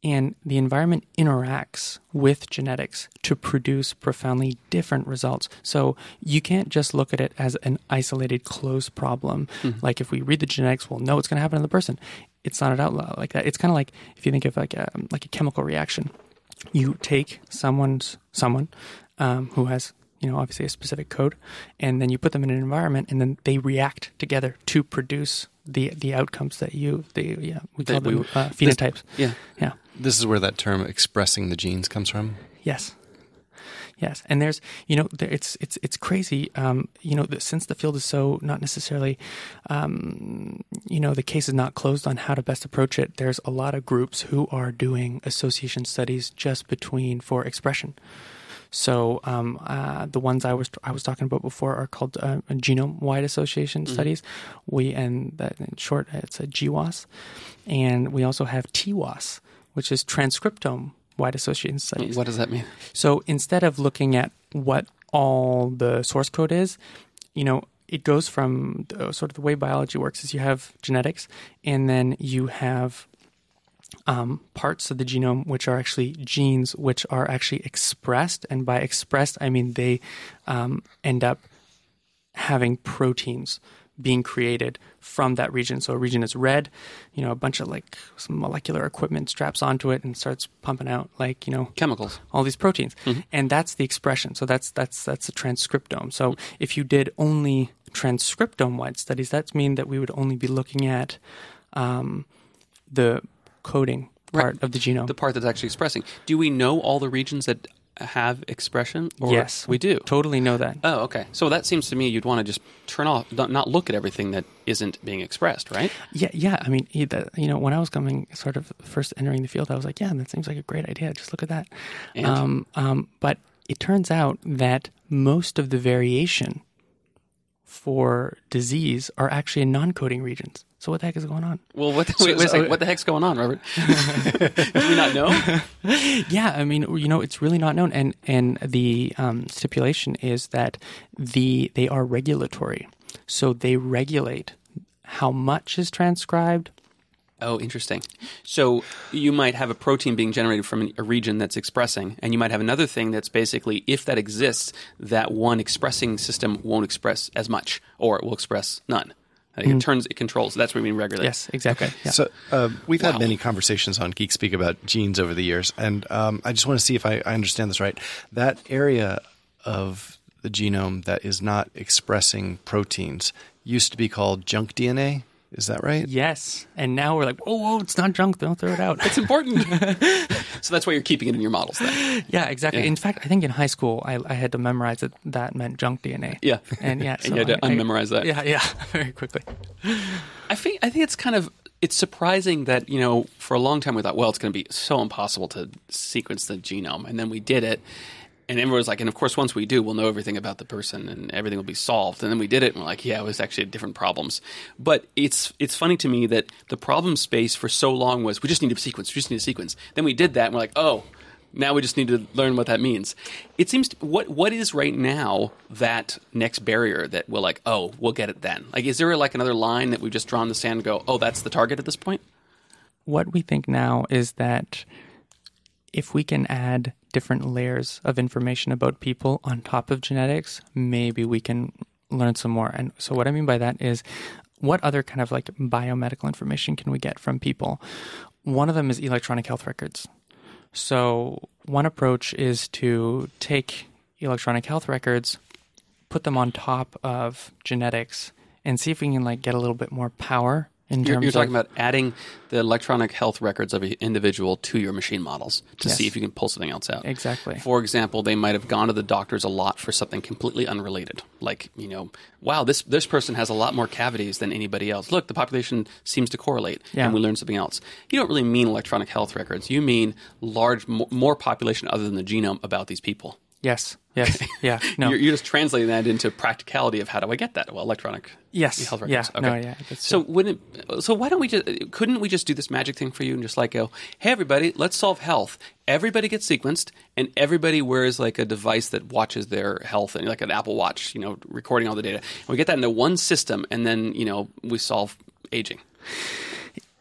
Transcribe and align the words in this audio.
and 0.06 0.36
the 0.46 0.58
environment 0.58 1.04
interacts 1.18 2.00
with 2.14 2.48
genetics 2.50 3.10
to 3.24 3.36
produce 3.36 3.94
profoundly 3.94 4.58
different 4.70 5.08
results. 5.08 5.50
So 5.64 5.98
you 6.22 6.40
can't 6.42 6.70
just 6.70 6.94
look 6.94 7.12
at 7.14 7.20
it 7.20 7.34
as 7.40 7.56
an 7.64 7.80
isolated, 7.90 8.44
closed 8.44 8.94
problem. 8.96 9.48
Like 9.82 10.00
if 10.00 10.12
we 10.12 10.22
read 10.22 10.40
the 10.42 10.46
genetics, 10.46 10.90
we'll 10.90 11.00
know 11.00 11.16
what's 11.16 11.28
going 11.28 11.38
to 11.38 11.42
happen 11.42 11.58
to 11.58 11.62
the 11.64 11.68
person. 11.80 11.98
It's 12.44 12.62
not 12.62 12.80
out 12.80 12.94
loud 12.94 13.16
like 13.18 13.34
that. 13.34 13.46
It's 13.48 13.58
kind 13.58 13.72
of 13.72 13.76
like 13.76 13.92
if 14.16 14.26
you 14.26 14.32
think 14.32 14.46
of 14.46 14.56
like 14.56 14.74
a 14.76 14.88
like 15.12 15.26
a 15.26 15.30
chemical 15.30 15.64
reaction. 15.64 16.10
You 16.72 16.98
take 17.02 17.40
someone's 17.50 18.18
someone 18.32 18.68
um, 19.18 19.50
who 19.56 19.66
has 19.66 19.94
you 20.22 20.30
know 20.32 20.38
obviously 20.38 20.66
a 20.66 20.70
specific 20.70 21.10
code, 21.10 21.36
and 21.80 22.00
then 22.02 22.10
you 22.10 22.18
put 22.20 22.32
them 22.32 22.44
in 22.44 22.50
an 22.52 22.58
environment, 22.58 23.10
and 23.12 23.20
then 23.20 23.38
they 23.44 23.58
react 23.58 24.12
together 24.20 24.56
to 24.68 24.84
produce 24.84 25.48
the 25.66 25.90
the 25.90 26.14
outcomes 26.14 26.60
that 26.60 26.74
you 26.76 27.04
the 27.16 27.36
yeah 27.42 27.60
we 27.78 27.84
call 27.86 28.00
That 28.00 28.04
we- 28.08 28.16
them 28.16 28.26
uh, 28.36 28.50
phenotypes. 28.50 29.02
Yeah. 29.18 29.32
Yeah. 29.60 29.74
This 29.98 30.20
is 30.20 30.26
where 30.26 30.40
that 30.40 30.58
term 30.58 30.82
expressing 30.86 31.50
the 31.50 31.56
genes 31.56 31.88
comes 31.88 32.10
from. 32.10 32.36
Yes. 32.64 32.96
Yes, 33.98 34.24
and 34.26 34.42
there's 34.42 34.60
you 34.88 34.98
know 34.98 35.08
there, 35.14 35.30
it's 35.30 35.56
it's 35.62 35.78
it's 35.82 35.96
crazy. 35.96 36.52
Um, 36.56 36.90
you 37.02 37.16
know 37.16 37.26
since 37.40 37.66
the 37.66 37.76
field 37.76 37.96
is 37.96 38.04
so 38.04 38.40
not 38.42 38.60
necessarily, 38.60 39.18
um, 39.70 40.66
you 40.90 41.00
know 41.00 41.14
the 41.14 41.24
case 41.24 41.48
is 41.48 41.54
not 41.54 41.76
closed 41.76 42.06
on 42.06 42.18
how 42.18 42.36
to 42.36 42.44
best 42.44 42.66
approach 42.66 43.00
it. 43.00 43.16
There's 43.16 43.40
a 43.46 43.52
lot 43.52 43.74
of 43.74 43.86
groups 43.86 44.24
who 44.24 44.48
are 44.52 44.74
doing 44.74 45.22
association 45.24 45.86
studies 45.86 46.30
just 46.30 46.68
between 46.68 47.22
for 47.22 47.46
expression. 47.46 47.94
So 48.70 49.22
um, 49.24 49.58
uh, 49.66 50.08
the 50.12 50.20
ones 50.20 50.44
I 50.44 50.54
was 50.54 50.70
I 50.84 50.92
was 50.92 51.02
talking 51.02 51.24
about 51.24 51.42
before 51.42 51.74
are 51.76 51.88
called 51.88 52.18
uh, 52.22 52.42
genome-wide 52.50 53.24
association 53.24 53.86
studies. 53.86 54.22
We 54.66 54.94
and 54.94 55.32
that 55.38 55.56
in 55.58 55.76
short 55.78 56.10
it's 56.12 56.42
a 56.42 56.48
GWAS, 56.48 57.06
and 57.66 58.12
we 58.12 58.26
also 58.26 58.44
have 58.44 58.66
TWAS, 58.74 59.40
which 59.76 59.92
is 59.92 60.04
transcriptome-wide 60.04 61.36
association 61.36 61.80
studies. 61.80 62.18
What 62.18 62.26
does 62.26 62.38
that 62.38 62.50
mean? 62.50 62.66
So 62.92 63.24
instead 63.28 63.64
of 63.64 63.78
looking 63.78 64.16
at 64.16 64.32
what 64.52 64.88
all 65.14 65.70
the 65.70 66.02
source 66.04 66.30
code 66.30 66.52
is, 66.52 66.78
you 67.34 67.44
know, 67.44 67.64
it 67.88 68.04
goes 68.04 68.28
from 68.28 68.86
the, 68.90 69.12
sort 69.12 69.32
of 69.32 69.36
the 69.36 69.42
way 69.42 69.54
biology 69.54 69.98
works 69.98 70.24
is 70.24 70.34
you 70.34 70.40
have 70.40 70.74
genetics 70.82 71.28
and 71.64 71.88
then 71.88 72.16
you 72.20 72.48
have 72.48 73.08
um, 74.08 74.42
parts 74.54 74.90
of 74.90 74.98
the 74.98 75.06
genome 75.06 75.46
which 75.46 75.68
are 75.68 75.78
actually 75.78 76.14
genes 76.14 76.76
which 76.76 77.06
are 77.10 77.30
actually 77.30 77.62
expressed. 77.64 78.46
And 78.50 78.66
by 78.66 78.78
expressed, 78.80 79.38
I 79.40 79.50
mean 79.50 79.74
they 79.74 80.00
um, 80.48 80.84
end 81.04 81.24
up 81.24 81.42
having 82.34 82.78
proteins 82.78 83.60
being 84.02 84.24
created 84.24 84.78
from 85.00 85.36
that 85.36 85.54
region. 85.54 85.80
So 85.82 85.94
a 85.94 85.98
region 85.98 86.22
is 86.24 86.36
read, 86.36 86.70
you 87.14 87.24
know, 87.24 87.32
a 87.32 87.36
bunch 87.36 87.60
of 87.62 87.68
like 87.68 87.98
some 88.18 88.40
molecular 88.40 88.86
equipment 88.86 89.30
straps 89.30 89.62
onto 89.62 89.90
it 89.92 90.04
and 90.04 90.18
starts 90.18 90.48
pumping 90.62 90.88
out 90.90 91.10
like, 91.18 91.48
you 91.48 91.54
know, 91.54 91.66
Chemicals. 91.76 92.20
all 92.34 92.44
these 92.44 92.58
proteins, 92.58 92.96
and 93.32 93.50
that's 93.50 93.76
the 93.76 93.86
expression. 93.86 94.36
So 94.36 94.46
that's 94.46 94.72
that's 94.72 95.04
that's 95.06 95.30
a 95.30 95.32
transcriptome. 95.32 96.12
So 96.12 96.36
if 96.60 96.76
you 96.76 96.84
did 96.84 97.10
only 97.18 97.72
transcriptome-wide 97.92 98.98
studies, 98.98 99.30
that 99.30 99.56
mean 99.56 99.76
that 99.76 99.88
we 99.88 100.00
would 100.00 100.12
only 100.16 100.36
be 100.36 100.48
looking 100.48 100.86
at 100.86 101.18
um, 101.74 102.26
the 102.92 103.22
coding 103.64 104.10
part 104.34 104.56
Right. 104.56 104.64
of 104.64 104.72
the 104.74 104.80
genome. 104.80 105.08
The 105.08 105.14
part 105.14 105.34
that's 105.36 105.46
actually 105.46 105.68
expressing. 105.68 106.04
Do 106.26 106.38
we 106.38 106.50
know 106.50 106.80
all 106.82 107.00
the 107.00 107.08
regions 107.10 107.46
that 107.46 107.68
have 107.98 108.44
expression? 108.48 109.10
Or 109.22 109.32
yes, 109.32 109.68
We 109.68 109.78
do. 109.78 110.00
Totally 110.06 110.40
know 110.40 110.58
that. 110.58 110.78
Oh, 110.84 111.02
okay. 111.02 111.26
So 111.32 111.50
that 111.50 111.66
seems 111.66 111.90
to 111.90 111.96
me 111.96 112.08
you'd 112.08 112.26
want 112.26 112.40
to 112.40 112.44
just 112.44 112.60
turn 112.88 113.08
off, 113.08 113.32
not 113.32 113.68
look 113.70 113.90
at 113.90 113.96
everything 113.96 114.32
that 114.32 114.46
isn't 114.66 115.04
being 115.04 115.22
expressed, 115.22 115.72
right? 115.72 115.92
Yeah, 116.14 116.30
yeah. 116.34 116.58
I 116.62 116.70
mean, 116.70 116.88
you 116.92 117.08
know, 117.48 117.58
when 117.58 117.74
I 117.74 117.80
was 117.80 117.90
coming, 117.90 118.28
sort 118.34 118.58
of 118.58 118.72
first 118.82 119.14
entering 119.18 119.42
the 119.42 119.48
field, 119.48 119.72
I 119.72 119.76
was 119.76 119.86
like, 119.86 120.00
yeah, 120.00 120.12
that 120.14 120.30
seems 120.30 120.48
like 120.48 120.58
a 120.58 120.64
great 120.64 120.88
idea. 120.90 121.14
Just 121.14 121.32
look 121.32 121.44
at 121.44 121.50
that. 121.50 121.68
Um, 122.24 122.66
um, 122.76 123.08
but 123.20 123.38
it 123.70 123.80
turns 123.80 124.12
out 124.12 124.40
that 124.46 124.90
most 125.10 125.58
of 125.60 125.70
the 125.70 125.78
variation 125.78 126.62
for 127.64 128.38
disease 128.50 129.12
are 129.18 129.30
actually 129.32 129.64
in 129.64 129.72
non-coding 129.72 130.22
regions. 130.22 130.66
So 130.86 130.92
what 130.92 131.02
the 131.02 131.08
heck 131.08 131.18
is 131.18 131.26
going 131.26 131.44
on? 131.44 131.58
Well, 131.74 131.92
what, 131.92 132.14
wait, 132.20 132.38
wait 132.38 132.54
a. 132.54 132.68
What 132.68 132.80
the 132.80 132.86
heck's 132.86 133.04
going 133.04 133.24
on, 133.24 133.40
Robert? 133.40 133.60
Do 133.76 134.88
we 134.88 134.96
not 134.96 135.16
know? 135.16 135.60
Yeah, 136.30 136.54
I 136.56 136.64
mean, 136.64 136.84
you 136.96 137.08
know, 137.08 137.22
it's 137.22 137.42
really 137.42 137.58
not 137.58 137.76
known, 137.76 137.92
and 137.92 138.16
and 138.28 138.60
the 138.62 139.12
um, 139.18 139.48
stipulation 139.48 140.14
is 140.18 140.50
that 140.50 140.78
the 141.18 141.72
they 141.74 141.90
are 141.90 142.06
regulatory, 142.06 142.88
so 143.26 143.52
they 143.52 143.78
regulate 143.78 144.54
how 145.06 145.32
much 145.32 145.80
is 145.80 145.90
transcribed. 145.90 146.70
Oh, 147.42 147.60
interesting. 147.60 148.04
So 148.44 148.84
you 149.12 149.32
might 149.32 149.56
have 149.56 149.72
a 149.72 149.76
protein 149.76 150.16
being 150.16 150.34
generated 150.34 150.68
from 150.68 150.92
a 151.00 151.04
region 151.04 151.40
that's 151.40 151.58
expressing, 151.58 152.16
and 152.20 152.32
you 152.32 152.38
might 152.38 152.52
have 152.52 152.62
another 152.62 152.86
thing 152.86 153.10
that's 153.10 153.30
basically, 153.30 153.84
if 153.88 154.06
that 154.06 154.20
exists, 154.20 154.72
that 155.00 155.32
one 155.32 155.60
expressing 155.60 156.20
system 156.20 156.60
won't 156.62 156.86
express 156.86 157.32
as 157.36 157.50
much, 157.50 157.82
or 157.98 158.20
it 158.20 158.24
will 158.24 158.34
express 158.34 158.82
none. 158.88 159.16
I 159.58 159.62
think 159.62 159.76
It 159.76 159.82
turns, 159.86 160.06
it 160.08 160.16
controls. 160.16 160.54
That's 160.54 160.76
what 160.76 160.82
we 160.84 160.90
mean 160.90 160.98
regulate. 161.00 161.24
Yes, 161.26 161.50
exactly. 161.54 161.88
Yeah. 162.04 162.12
So 162.12 162.30
uh, 162.52 162.70
we've 162.88 163.02
Wow. 163.02 163.14
had 163.14 163.22
many 163.22 163.38
conversations 163.38 164.00
on 164.00 164.12
Geek 164.12 164.32
Speak 164.32 164.54
about 164.54 164.86
genes 164.86 165.20
over 165.20 165.34
the 165.34 165.44
years, 165.44 165.72
and 165.78 166.06
um, 166.12 166.42
I 166.44 166.52
just 166.52 166.68
want 166.68 166.80
to 166.80 166.86
see 166.86 166.96
if 166.96 167.06
I, 167.06 167.22
I 167.26 167.34
understand 167.34 167.70
this 167.70 167.80
right. 167.80 167.98
That 168.32 168.60
area 168.70 169.20
of 169.64 170.18
the 170.42 170.50
genome 170.50 171.06
that 171.06 171.24
is 171.26 171.42
not 171.42 171.70
expressing 171.74 172.58
proteins 172.66 173.34
used 173.64 173.92
to 173.92 173.98
be 173.98 174.08
called 174.10 174.46
junk 174.46 174.76
DNA. 174.76 175.24
Is 175.58 175.68
that 175.68 175.84
right? 175.84 176.08
Yes, 176.08 176.68
and 176.76 176.96
now 176.96 177.16
we're 177.16 177.26
like, 177.26 177.40
oh, 177.48 177.56
whoa, 177.56 177.80
it's 177.80 177.98
not 177.98 178.12
junk. 178.14 178.38
Don't 178.40 178.60
throw 178.60 178.72
it 178.74 178.80
out. 178.80 179.00
It's 179.06 179.18
important. 179.18 179.62
so 180.62 180.74
that's 180.74 180.86
why 180.86 180.94
you're 180.94 181.02
keeping 181.02 181.28
it 181.30 181.36
in 181.36 181.42
your 181.42 181.50
models 181.52 181.80
then. 181.80 182.26
yeah, 182.28 182.46
exactly. 182.50 182.82
Yeah. 182.82 182.88
In 182.88 182.96
fact, 182.98 183.20
I 183.24 183.28
think 183.30 183.44
in 183.44 183.52
high 183.52 183.68
school, 183.68 184.04
I, 184.06 184.20
I 184.26 184.34
had 184.34 184.52
to 184.52 184.58
memorize 184.58 185.00
that 185.00 185.14
that 185.26 185.56
meant 185.56 185.78
junk 185.78 186.02
DNA. 186.02 186.38
Yeah. 186.42 186.60
and 186.82 187.02
yeah, 187.02 187.16
And 187.24 187.34
you 187.36 187.38
had 187.38 187.48
to 187.48 187.66
I- 187.66 187.70
I- 187.70 187.72
unmemorize 187.72 188.10
that. 188.10 188.26
Yeah, 188.26 188.44
yeah, 188.44 188.62
very 188.92 189.12
quickly. 189.14 189.42
I 190.50 190.56
think 190.56 190.80
I 190.84 190.90
think 190.90 191.04
it's 191.04 191.16
kind 191.16 191.36
of 191.36 191.50
it's 191.82 191.96
surprising 191.96 192.66
that 192.66 192.90
you 192.90 193.00
know 193.00 193.26
for 193.38 193.54
a 193.54 193.60
long 193.60 193.80
time 193.80 193.96
we 193.96 194.02
thought 194.02 194.16
well 194.18 194.30
it's 194.30 194.38
going 194.40 194.52
to 194.52 194.58
be 194.58 194.66
so 194.70 195.02
impossible 195.02 195.48
to 195.50 195.70
sequence 195.90 196.46
the 196.48 196.56
genome 196.58 197.06
and 197.08 197.20
then 197.20 197.30
we 197.30 197.40
did 197.40 197.64
it 197.64 197.80
and 198.48 198.60
everyone 198.60 198.78
was 198.78 198.88
like 198.88 199.00
and 199.00 199.08
of 199.08 199.16
course 199.16 199.36
once 199.36 199.56
we 199.56 199.66
do 199.66 199.82
we'll 199.82 199.94
know 199.94 200.08
everything 200.08 200.38
about 200.38 200.58
the 200.58 200.66
person 200.66 201.10
and 201.10 201.32
everything 201.34 201.58
will 201.58 201.64
be 201.64 201.74
solved 201.74 202.24
and 202.24 202.32
then 202.32 202.40
we 202.40 202.48
did 202.48 202.64
it 202.64 202.74
and 202.74 202.82
we're 202.82 202.88
like 202.88 203.06
yeah 203.06 203.20
it 203.20 203.24
was 203.24 203.40
actually 203.40 203.66
different 203.66 203.96
problems 203.96 204.42
but 204.80 205.06
it's 205.16 205.54
it's 205.60 205.76
funny 205.76 205.98
to 205.98 206.08
me 206.08 206.26
that 206.26 206.46
the 206.70 206.78
problem 206.78 207.16
space 207.16 207.56
for 207.56 207.70
so 207.70 207.92
long 207.92 208.24
was 208.24 208.42
we 208.42 208.50
just 208.50 208.62
need 208.62 208.70
to 208.70 208.76
sequence 208.76 209.14
we 209.14 209.20
just 209.20 209.32
need 209.32 209.38
to 209.38 209.44
sequence 209.44 209.76
then 209.96 210.04
we 210.04 210.14
did 210.14 210.34
that 210.34 210.46
and 210.48 210.54
we're 210.54 210.60
like 210.62 210.72
oh 210.76 211.04
now 211.56 211.74
we 211.74 211.82
just 211.82 211.98
need 211.98 212.10
to 212.10 212.28
learn 212.34 212.56
what 212.56 212.68
that 212.68 212.82
means. 212.82 213.16
It 213.58 213.70
seems 213.70 213.90
to, 213.90 214.06
what 214.06 214.28
what 214.28 214.54
is 214.54 214.74
right 214.74 214.94
now 214.94 215.54
that 215.70 216.18
next 216.34 216.60
barrier 216.60 217.08
that 217.08 217.30
we're 217.30 217.40
like, 217.40 217.62
oh, 217.66 217.94
we'll 217.98 218.12
get 218.12 218.30
it 218.30 218.42
then. 218.42 218.66
Like, 218.74 218.86
is 218.86 218.98
there 218.98 219.16
like 219.16 219.36
another 219.36 219.54
line 219.54 219.92
that 219.92 220.02
we've 220.02 220.12
just 220.12 220.28
drawn 220.28 220.50
the 220.50 220.56
sand 220.56 220.80
and 220.80 220.84
go, 220.84 221.04
oh, 221.08 221.18
that's 221.18 221.42
the 221.42 221.50
target 221.50 221.80
at 221.80 221.86
this 221.86 221.96
point? 221.96 222.22
What 223.06 223.32
we 223.32 223.42
think 223.42 223.68
now 223.68 224.06
is 224.10 224.34
that 224.34 224.84
if 225.96 226.14
we 226.14 226.26
can 226.26 226.46
add 226.48 226.92
different 227.14 227.46
layers 227.46 228.02
of 228.04 228.20
information 228.20 228.74
about 228.74 229.00
people 229.00 229.40
on 229.46 229.62
top 229.62 229.90
of 229.90 230.02
genetics, 230.02 230.60
maybe 230.76 231.24
we 231.24 231.40
can 231.40 231.72
learn 232.12 232.36
some 232.36 232.52
more. 232.52 232.68
And 232.68 232.92
so 232.98 233.16
what 233.16 233.30
I 233.30 233.32
mean 233.32 233.46
by 233.46 233.58
that 233.58 233.82
is 233.82 234.04
what 234.60 234.84
other 234.84 235.02
kind 235.04 235.22
of 235.22 235.32
like 235.32 235.46
biomedical 235.58 236.26
information 236.26 236.76
can 236.76 236.92
we 236.92 237.00
get 237.00 237.18
from 237.18 237.40
people? 237.40 237.82
One 238.44 238.68
of 238.68 238.76
them 238.76 238.90
is 238.90 239.00
electronic 239.00 239.48
health 239.48 239.66
records. 239.66 240.06
So 240.74 241.48
one 241.66 241.86
approach 241.86 242.34
is 242.34 242.68
to 242.80 243.30
take 243.40 243.88
electronic 244.20 244.66
health 244.66 244.90
records, 244.90 245.38
put 246.10 246.26
them 246.26 246.38
on 246.38 246.52
top 246.52 247.00
of 247.04 247.52
genetics, 247.64 248.34
and 248.66 248.82
see 248.82 248.92
if 248.92 249.00
we 249.00 249.14
can 249.14 249.24
like 249.24 249.42
get 249.42 249.56
a 249.56 249.60
little 249.60 249.76
bit 249.76 249.94
more 249.94 250.10
power 250.10 250.70
You're, 250.88 251.20
you're 251.24 251.32
talking 251.32 251.50
about 251.50 251.68
adding 251.78 252.14
the 252.50 252.60
electronic 252.60 253.12
health 253.12 253.42
records 253.42 253.74
of 253.74 253.82
an 253.82 253.96
individual 254.00 254.58
to 254.58 254.78
your 254.78 254.94
machine 254.94 255.22
models 255.24 255.64
to 255.80 255.90
Yes. 255.90 255.98
see 255.98 256.06
if 256.06 256.16
you 256.16 256.22
can 256.22 256.30
pull 256.30 256.48
something 256.48 256.70
else 256.70 256.92
out. 256.92 257.06
Exactly. 257.06 257.56
For 257.60 257.80
example, 257.80 258.22
they 258.22 258.36
might 258.36 258.54
have 258.54 258.68
gone 258.68 258.88
to 258.88 258.94
the 258.94 259.02
doctors 259.02 259.44
a 259.44 259.50
lot 259.50 259.80
for 259.80 259.92
something 259.92 260.22
completely 260.22 260.68
unrelated, 260.68 261.24
like 261.42 261.70
you 261.76 261.88
know, 261.88 262.12
wow, 262.40 262.64
this 262.64 262.84
this 262.84 263.08
person 263.08 263.34
has 263.34 263.50
a 263.50 263.54
lot 263.56 263.74
more 263.74 263.88
cavities 263.88 264.38
than 264.38 264.54
anybody 264.54 264.92
else. 264.92 265.12
Look, 265.12 265.26
the 265.28 265.34
population 265.34 265.88
seems 266.04 266.30
to 266.30 266.38
correlate, 266.38 266.84
Yeah. 266.94 267.06
and 267.06 267.14
we 267.16 267.20
learned 267.20 267.40
something 267.40 267.56
else. 267.56 267.82
You 268.12 268.20
don't 268.20 268.28
really 268.30 268.44
mean 268.44 268.68
electronic 268.68 269.10
health 269.10 269.36
records. 269.36 269.72
You 269.72 269.82
mean 269.82 270.14
large, 270.40 270.88
mo- 270.88 271.08
more 271.10 271.36
population 271.36 271.88
other 271.90 272.04
than 272.04 272.14
the 272.16 272.24
genome 272.24 272.60
about 272.64 272.86
these 272.88 273.02
people. 273.02 273.40
Yes, 273.62 273.98
yes, 274.16 274.42
yeah, 274.62 274.80
no, 274.98 275.10
You're, 275.10 275.20
you're 275.20 275.34
just 275.34 275.46
translating 275.46 275.90
that 275.90 276.08
into 276.08 276.30
practicality 276.32 277.00
of 277.02 277.10
how 277.10 277.20
do 277.20 277.32
I 277.32 277.36
get 277.36 277.56
that? 277.56 277.74
Well, 277.74 277.84
electronic 277.84 278.32
Yes. 278.52 278.88
health 278.88 279.02
Yeah. 279.08 279.18
records. 279.18 279.42
No, 279.42 279.56
yeah, 279.56 279.76
so 279.96 280.20
wouldn't 280.20 280.62
it, 280.74 281.04
so 281.04 281.14
why 281.14 281.28
don't 281.30 281.40
we 281.42 281.48
just 281.50 281.92
couldn't 281.92 282.20
we 282.22 282.30
just 282.30 282.48
do 282.48 282.54
this 282.54 282.70
magic 282.72 282.96
thing 282.96 283.12
for 283.12 283.24
you 283.24 283.34
and 283.34 283.42
just 283.42 283.58
like 283.58 283.72
go, 283.72 283.92
hey 284.20 284.32
everybody, 284.32 284.72
let's 284.76 284.96
solve 284.96 285.20
health. 285.20 285.58
Everybody 285.88 286.28
gets 286.30 286.48
sequenced 286.50 286.92
and 287.18 287.28
everybody 287.36 287.82
wears 287.82 288.18
like 288.20 288.40
a 288.40 288.46
device 288.46 288.90
that 288.90 289.12
watches 289.12 289.48
their 289.48 289.80
health 289.84 290.16
and 290.16 290.28
like 290.28 290.42
an 290.42 290.52
Apple 290.52 290.76
Watch, 290.76 291.14
you 291.14 291.22
know, 291.22 291.38
recording 291.48 291.88
all 291.90 291.96
the 291.96 292.02
data. 292.02 292.18
And 292.20 292.48
we 292.48 292.56
get 292.58 292.68
that 292.68 292.78
into 292.78 292.90
one 292.90 293.18
system 293.18 293.66
and 293.72 293.86
then, 293.86 294.14
you 294.14 294.24
know, 294.26 294.48
we 294.64 294.78
solve 294.78 295.18
aging. 295.52 295.80